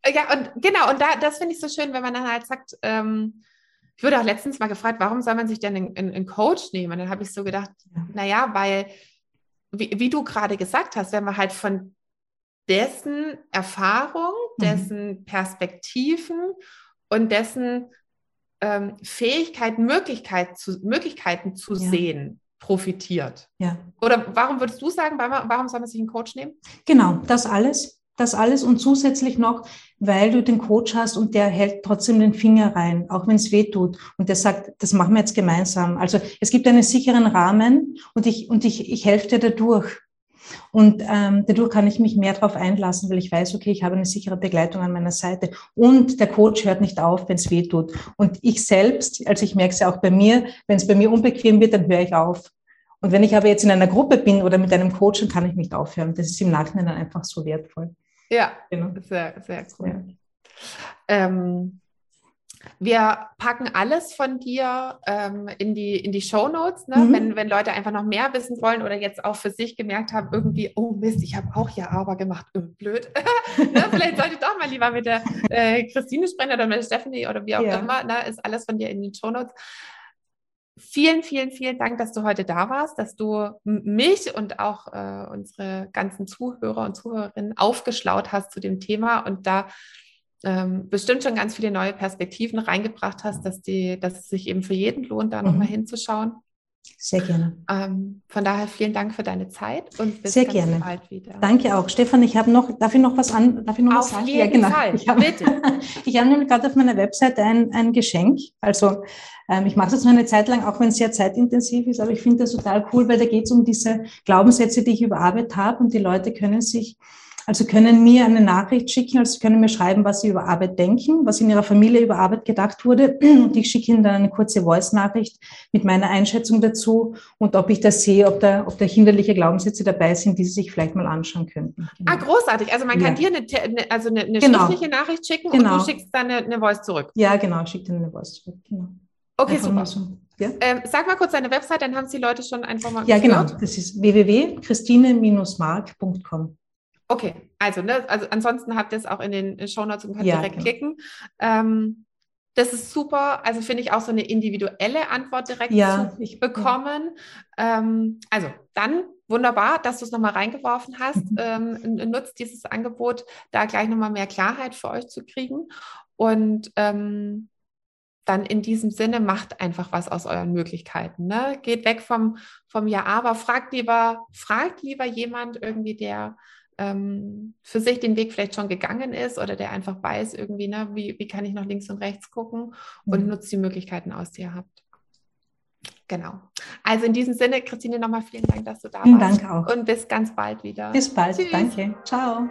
Ja, 0.07 0.33
und 0.33 0.51
genau, 0.63 0.91
und 0.91 1.01
da, 1.01 1.17
das 1.21 1.39
finde 1.39 1.55
ich 1.55 1.61
so 1.61 1.69
schön, 1.69 1.93
wenn 1.93 2.03
man 2.03 2.15
dann 2.15 2.31
halt 2.31 2.47
sagt, 2.47 2.77
ähm, 2.83 3.43
ich 3.97 4.05
wurde 4.05 4.19
auch 4.19 4.25
letztens 4.25 4.59
mal 4.59 4.69
gefragt, 4.69 4.99
warum 4.99 5.21
soll 5.21 5.35
man 5.35 5.47
sich 5.47 5.61
denn 5.61 5.95
einen, 5.95 6.27
Coach 6.27 6.73
nehmen? 6.73 6.95
Und 6.95 7.01
dann 7.01 7.11
habe 7.11 7.23
ich 7.23 7.35
so 7.35 7.45
gedacht, 7.45 7.71
ja. 7.95 8.07
naja, 8.15 8.51
weil, 8.55 8.87
wie, 9.73 9.91
wie 9.99 10.09
du 10.09 10.25
gerade 10.25 10.57
gesagt 10.57 10.97
hast, 10.97 11.13
wenn 11.13 11.25
man 11.25 11.37
halt 11.37 11.53
von 11.53 11.95
dessen 12.67 13.37
Erfahrung, 13.53 14.33
mhm. 14.57 14.63
dessen 14.63 15.25
Perspektiven 15.27 16.55
und 17.11 17.31
dessen 17.31 17.91
ähm, 18.63 18.97
Fähigkeiten, 19.03 19.85
Möglichkeit 19.85 20.57
zu, 20.57 20.79
Möglichkeiten 20.83 21.55
zu 21.55 21.75
ja. 21.75 21.91
sehen, 21.91 22.41
profitiert. 22.59 23.51
Ja. 23.59 23.77
Oder 24.01 24.35
warum 24.35 24.61
würdest 24.61 24.81
du 24.81 24.89
sagen, 24.89 25.19
warum 25.19 25.69
soll 25.69 25.81
man 25.81 25.89
sich 25.89 26.01
einen 26.01 26.09
Coach 26.09 26.37
nehmen? 26.37 26.55
Genau, 26.87 27.21
das 27.27 27.45
alles 27.45 28.00
das 28.21 28.35
alles 28.35 28.63
und 28.63 28.79
zusätzlich 28.79 29.39
noch, 29.39 29.67
weil 29.99 30.31
du 30.31 30.43
den 30.43 30.59
Coach 30.59 30.95
hast 30.95 31.17
und 31.17 31.35
der 31.35 31.47
hält 31.47 31.83
trotzdem 31.83 32.21
den 32.21 32.35
Finger 32.35 32.75
rein, 32.75 33.09
auch 33.11 33.27
wenn 33.27 33.37
es 33.37 33.53
weh 33.53 33.71
tut. 33.71 33.99
Und 34.17 34.29
der 34.29 34.37
sagt, 34.37 34.73
das 34.83 34.93
machen 34.93 35.15
wir 35.15 35.21
jetzt 35.21 35.35
gemeinsam. 35.35 35.99
Also 35.99 36.21
es 36.41 36.51
gibt 36.51 36.67
einen 36.67 36.83
sicheren 36.83 37.27
Rahmen 37.27 37.99
und 38.15 38.27
ich, 38.27 38.49
und 38.49 38.65
ich, 38.65 38.91
ich 38.93 39.05
helfe 39.05 39.29
dir 39.29 39.39
dadurch. 39.39 39.99
Und 40.73 41.03
ähm, 41.09 41.45
dadurch 41.47 41.71
kann 41.71 41.87
ich 41.87 41.99
mich 41.99 42.17
mehr 42.17 42.33
darauf 42.33 42.57
einlassen, 42.57 43.11
weil 43.11 43.19
ich 43.19 43.31
weiß, 43.31 43.55
okay, 43.55 43.71
ich 43.71 43.83
habe 43.83 43.97
eine 43.97 44.07
sichere 44.07 44.37
Begleitung 44.37 44.83
an 44.83 44.93
meiner 44.93 45.13
Seite. 45.13 45.51
Und 45.75 46.19
der 46.21 46.27
Coach 46.27 46.65
hört 46.65 46.81
nicht 46.81 47.01
auf, 47.01 47.29
wenn 47.29 47.37
es 47.37 47.51
weh 47.51 47.69
tut. 47.69 47.93
Und 48.17 48.39
ich 48.43 48.65
selbst, 48.65 49.27
also 49.27 49.45
ich 49.45 49.55
merke 49.55 49.75
es 49.75 49.81
ja 49.81 49.93
auch 49.93 49.99
bei 49.99 50.11
mir, 50.11 50.47
wenn 50.67 50.77
es 50.77 50.87
bei 50.87 50.95
mir 50.95 51.11
unbequem 51.11 51.61
wird, 51.61 51.75
dann 51.75 51.89
höre 51.89 52.01
ich 52.01 52.15
auf. 52.15 52.51
Und 53.01 53.13
wenn 53.13 53.23
ich 53.23 53.35
aber 53.35 53.49
jetzt 53.49 53.65
in 53.65 53.71
einer 53.71 53.87
Gruppe 53.87 54.19
bin 54.19 54.43
oder 54.43 54.59
mit 54.59 54.73
einem 54.73 54.93
Coach, 54.93 55.21
dann 55.21 55.29
kann 55.29 55.49
ich 55.49 55.55
nicht 55.55 55.75
aufhören. 55.75 56.15
Das 56.15 56.27
ist 56.27 56.41
im 56.41 56.51
Nachhinein 56.51 56.89
einfach 56.89 57.25
so 57.25 57.45
wertvoll. 57.45 57.95
Ja, 58.31 58.53
genau. 58.71 58.93
sehr, 59.01 59.41
sehr 59.41 59.67
cool. 59.79 59.89
Ja. 59.89 60.05
Ähm, 61.09 61.81
wir 62.79 63.29
packen 63.39 63.69
alles 63.73 64.13
von 64.13 64.39
dir 64.39 64.99
ähm, 65.07 65.49
in 65.59 65.75
die, 65.75 65.97
in 65.97 66.13
die 66.13 66.21
Show 66.21 66.49
Notes, 66.49 66.89
ne? 66.89 66.97
mhm. 66.97 67.13
wenn, 67.13 67.37
wenn 67.37 67.49
Leute 67.49 67.73
einfach 67.73 67.91
noch 67.91 68.05
mehr 68.05 68.33
wissen 68.35 68.61
wollen 68.61 68.83
oder 68.83 69.01
jetzt 69.01 69.25
auch 69.25 69.37
für 69.37 69.51
sich 69.51 69.77
gemerkt 69.77 70.13
haben, 70.13 70.29
irgendwie, 70.33 70.71
oh 70.77 70.93
Mist, 70.93 71.23
ich 71.23 71.35
habe 71.37 71.49
auch 71.55 71.71
ja 71.71 71.91
aber 71.91 72.17
gemacht, 72.17 72.47
oh, 72.55 72.61
blöd. 72.61 73.11
ne? 73.57 73.85
Vielleicht 73.91 74.19
sollte 74.19 74.35
ich 74.35 74.39
doch 74.39 74.59
mal 74.59 74.69
lieber 74.69 74.91
mit 74.91 75.07
der 75.07 75.23
äh, 75.49 75.85
Christine 75.91 76.29
sprechen 76.29 76.53
oder 76.53 76.67
mit 76.67 76.85
Stephanie 76.85 77.27
oder 77.27 77.45
wie 77.47 77.57
auch 77.57 77.63
ja. 77.63 77.79
immer. 77.79 78.05
Ne? 78.05 78.27
Ist 78.29 78.45
alles 78.45 78.67
von 78.67 78.79
dir 78.79 78.91
in 78.91 79.01
den 79.03 79.15
Show 79.15 79.31
Notes. 79.31 79.55
Vielen, 80.81 81.23
vielen, 81.23 81.51
vielen 81.51 81.79
Dank, 81.79 81.99
dass 81.99 82.13
du 82.13 82.23
heute 82.23 82.45
da 82.45 82.71
warst, 82.71 82.99
dass 82.99 83.15
du 83.15 83.51
mich 83.65 84.35
und 84.35 84.59
auch 84.59 84.89
äh, 84.93 85.27
unsere 85.31 85.89
ganzen 85.93 86.27
Zuhörer 86.27 86.85
und 86.85 86.97
Zuhörerinnen 86.97 87.57
aufgeschlaut 87.57 88.33
hast 88.33 88.51
zu 88.51 88.61
dem 88.61 88.81
Thema 88.81 89.21
und 89.21 89.47
da 89.47 89.69
ähm, 90.43 90.89
bestimmt 90.89 91.23
schon 91.23 91.35
ganz 91.35 91.55
viele 91.55 91.71
neue 91.71 91.93
Perspektiven 91.93 92.59
reingebracht 92.59 93.25
hast, 93.25 93.45
dass, 93.45 93.61
die, 93.61 94.01
dass 94.01 94.21
es 94.21 94.29
sich 94.29 94.49
eben 94.49 94.63
für 94.63 94.75
jeden 94.75 95.05
lohnt, 95.05 95.33
da 95.33 95.43
mhm. 95.43 95.49
nochmal 95.49 95.67
hinzuschauen. 95.67 96.33
Sehr 96.99 97.21
gerne. 97.21 97.57
Ähm, 97.69 98.23
von 98.29 98.45
daher 98.45 98.69
vielen 98.69 98.93
Dank 98.93 99.15
für 99.15 99.23
deine 99.23 99.49
Zeit 99.49 99.99
und 99.99 100.23
bis 100.23 100.35
Sehr 100.35 100.45
gerne. 100.45 100.81
bald 100.85 101.11
wieder. 101.11 101.35
Danke 101.41 101.77
auch. 101.77 101.89
Stefan, 101.89 102.23
ich 102.23 102.37
habe 102.37 102.51
noch, 102.51 102.77
darf 102.79 102.95
ich 102.95 103.01
noch 103.01 103.17
was 103.17 103.33
an, 103.33 103.65
darf 103.65 103.79
ich 103.79 103.85
noch 103.85 103.93
auf 103.93 103.99
was 103.99 104.11
sagen? 104.11 104.27
Jeden 104.27 104.39
ja, 104.39 104.47
genau. 104.47 104.69
Fall. 104.71 104.95
Ich 104.95 105.09
habe, 105.09 105.23
habe 105.27 106.29
nämlich 106.29 106.49
gerade 106.49 106.67
auf 106.67 106.77
meiner 106.77 106.97
Webseite 106.97 107.43
ein, 107.43 107.73
ein 107.73 107.93
Geschenk. 107.93 108.39
Also 108.61 109.03
ähm, 109.49 109.67
ich 109.67 109.77
mache 109.77 109.91
das 109.91 110.05
nur 110.05 110.13
eine 110.13 110.27
Zeit 110.27 110.49
lang, 110.49 110.65
auch 110.65 110.79
wenn 110.79 110.89
es 110.89 110.97
sehr 110.97 111.13
zeitintensiv 111.13 111.87
ist, 111.87 112.01
aber 112.01 112.11
ich 112.13 112.21
finde 112.21 112.39
das 112.39 112.53
total 112.53 112.87
cool, 112.93 113.09
weil 113.09 113.19
da 113.19 113.25
geht 113.25 113.45
es 113.45 113.51
um 113.51 113.65
diese 113.65 114.05
Glaubenssätze, 114.25 114.85
die 114.85 114.93
ich 114.93 115.03
überarbeitet 115.03 115.57
habe 115.57 115.83
und 115.83 115.93
die 115.93 115.99
Leute 115.99 116.33
können 116.33 116.61
sich 116.61 116.97
Also 117.51 117.65
können 117.65 118.05
mir 118.05 118.27
eine 118.27 118.41
Nachricht 118.41 118.93
schicken, 118.93 119.19
also 119.19 119.33
Sie 119.33 119.41
können 119.41 119.59
mir 119.59 119.69
schreiben, 119.69 120.05
was 120.05 120.21
Sie 120.21 120.29
über 120.29 120.45
Arbeit 120.45 120.79
denken, 120.79 121.27
was 121.27 121.41
in 121.41 121.51
Ihrer 121.51 121.65
Familie 121.65 122.01
über 122.01 122.17
Arbeit 122.17 122.45
gedacht 122.45 122.85
wurde. 122.85 123.19
Und 123.21 123.57
ich 123.57 123.69
schicke 123.69 123.91
Ihnen 123.91 124.05
dann 124.05 124.15
eine 124.15 124.31
kurze 124.31 124.63
Voice-Nachricht 124.63 125.37
mit 125.73 125.85
meiner 125.85 126.11
Einschätzung 126.11 126.61
dazu 126.61 127.17
und 127.39 127.57
ob 127.57 127.69
ich 127.71 127.81
das 127.81 128.05
sehe, 128.05 128.29
ob 128.29 128.39
da, 128.39 128.65
ob 128.69 128.79
da 128.79 128.85
hinderliche 128.85 129.35
Glaubenssätze 129.35 129.83
dabei 129.83 130.15
sind, 130.15 130.39
die 130.39 130.45
Sie 130.45 130.53
sich 130.53 130.71
vielleicht 130.71 130.95
mal 130.95 131.09
anschauen 131.09 131.47
könnten. 131.47 131.89
Genau. 131.99 132.13
Ah, 132.13 132.15
großartig. 132.15 132.73
Also 132.73 132.87
man 132.87 133.01
kann 133.01 133.17
ja. 133.17 133.31
dir 133.31 133.41
eine, 133.41 133.91
also 133.91 134.11
eine, 134.11 134.21
eine 134.21 134.39
genau. 134.39 134.69
schriftliche 134.69 134.89
Nachricht 134.89 135.27
schicken 135.27 135.51
genau. 135.51 135.73
und 135.73 135.81
du 135.81 135.87
schickst 135.87 136.07
dann 136.13 136.31
eine, 136.31 136.45
eine 136.45 136.61
Voice 136.61 136.83
zurück. 136.83 137.11
Ja, 137.17 137.35
genau, 137.35 137.65
ich 137.65 137.71
schicke 137.71 137.89
dann 137.89 137.97
eine 137.97 138.13
Voice 138.13 138.35
zurück. 138.35 138.59
Genau. 138.69 138.87
Okay, 139.37 139.55
Einfach 139.55 139.87
super. 139.87 140.13
Ja? 140.39 140.51
Ähm, 140.61 140.83
sag 140.85 141.09
mal 141.09 141.17
kurz 141.17 141.33
deine 141.33 141.51
Website, 141.51 141.83
dann 141.83 141.97
haben 141.97 142.05
es 142.05 142.13
die 142.13 142.19
Leute 142.19 142.45
schon 142.45 142.63
einfach 142.63 142.93
mal 142.93 143.05
Ja, 143.09 143.19
genau. 143.19 143.43
Das 143.43 143.77
ist 143.77 144.01
www.christine-mark.com. 144.01 146.57
Okay, 147.11 147.35
also, 147.59 147.83
ne, 147.83 148.09
also 148.09 148.29
ansonsten 148.31 148.77
habt 148.77 148.93
ihr 148.93 148.99
es 148.99 149.05
auch 149.05 149.19
in 149.19 149.33
den 149.33 149.67
Shownotes 149.67 150.05
und 150.05 150.15
könnt 150.15 150.27
ja, 150.27 150.37
direkt 150.37 150.55
genau. 150.55 150.65
klicken. 150.65 150.97
Ähm, 151.41 152.07
das 152.55 152.73
ist 152.73 152.93
super. 152.93 153.45
Also 153.45 153.63
finde 153.63 153.83
ich 153.83 153.91
auch 153.91 154.01
so 154.01 154.13
eine 154.13 154.23
individuelle 154.23 155.11
Antwort 155.11 155.49
direkt 155.49 155.73
ja, 155.73 156.09
zu 156.09 156.23
ich, 156.23 156.39
bekommen. 156.39 157.17
Ja. 157.59 157.79
Ähm, 157.79 158.21
also 158.31 158.47
dann 158.75 159.03
wunderbar, 159.27 159.83
dass 159.83 159.99
du 159.99 160.05
es 160.05 160.13
nochmal 160.13 160.35
reingeworfen 160.35 161.01
hast. 161.01 161.25
ähm, 161.37 161.81
nutzt 162.11 162.39
dieses 162.39 162.65
Angebot, 162.65 163.25
da 163.51 163.65
gleich 163.65 163.89
nochmal 163.89 164.11
mehr 164.11 164.29
Klarheit 164.29 164.77
für 164.77 164.91
euch 164.91 165.09
zu 165.09 165.25
kriegen. 165.25 165.67
Und 166.15 166.71
ähm, 166.77 167.49
dann 168.25 168.47
in 168.47 168.63
diesem 168.63 168.93
Sinne 168.93 169.19
macht 169.19 169.61
einfach 169.61 169.91
was 169.91 170.09
aus 170.09 170.27
euren 170.27 170.53
Möglichkeiten. 170.53 171.27
Ne? 171.27 171.59
Geht 171.61 171.85
weg 171.85 172.03
vom, 172.03 172.39
vom 172.69 172.87
Ja, 172.87 173.05
aber 173.05 173.35
fragt 173.35 173.73
lieber, 173.73 174.29
fragt 174.33 174.83
lieber 174.83 175.07
jemand 175.07 175.61
irgendwie, 175.61 175.97
der 175.97 176.37
ähm, 176.81 177.55
für 177.63 177.79
sich 177.79 178.01
den 178.01 178.17
Weg 178.17 178.33
vielleicht 178.33 178.55
schon 178.55 178.69
gegangen 178.69 179.13
ist 179.13 179.39
oder 179.39 179.55
der 179.55 179.71
einfach 179.71 180.03
weiß, 180.03 180.33
irgendwie, 180.33 180.67
ne, 180.67 180.89
wie, 180.95 181.15
wie 181.19 181.29
kann 181.29 181.45
ich 181.45 181.53
noch 181.53 181.67
links 181.67 181.91
und 181.91 181.99
rechts 181.99 182.31
gucken 182.31 182.75
und 183.05 183.23
mhm. 183.23 183.29
nutzt 183.29 183.53
die 183.53 183.59
Möglichkeiten 183.59 184.13
aus, 184.13 184.33
die 184.33 184.43
ihr 184.43 184.55
habt. 184.55 184.83
Genau. 186.09 186.41
Also 186.83 187.05
in 187.05 187.13
diesem 187.13 187.35
Sinne, 187.35 187.61
Christine, 187.61 187.99
nochmal 187.99 188.23
vielen 188.23 188.45
Dank, 188.45 188.65
dass 188.65 188.81
du 188.81 188.89
da 188.89 189.03
vielen 189.03 189.21
warst. 189.21 189.43
Danke 189.43 189.55
auch. 189.55 189.73
Und 189.73 189.85
bis 189.85 190.09
ganz 190.09 190.35
bald 190.35 190.65
wieder. 190.65 190.91
Bis 190.91 191.13
bald. 191.13 191.37
Tschüss. 191.37 191.51
Danke. 191.53 191.95
Ciao. 192.05 192.49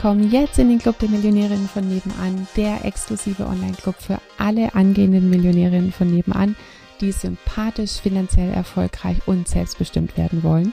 Komm 0.00 0.28
jetzt 0.30 0.58
in 0.58 0.68
den 0.68 0.78
Club 0.78 0.98
der 0.98 1.10
Millionärinnen 1.10 1.68
von 1.68 1.88
nebenan, 1.88 2.48
der 2.56 2.84
exklusive 2.84 3.46
Online-Club 3.46 3.94
für 3.98 4.18
alle 4.36 4.74
angehenden 4.74 5.30
Millionärinnen 5.30 5.92
von 5.92 6.12
nebenan, 6.12 6.56
die 7.00 7.12
sympathisch, 7.12 8.00
finanziell 8.00 8.52
erfolgreich 8.52 9.18
und 9.26 9.48
selbstbestimmt 9.48 10.16
werden 10.16 10.42
wollen. 10.42 10.72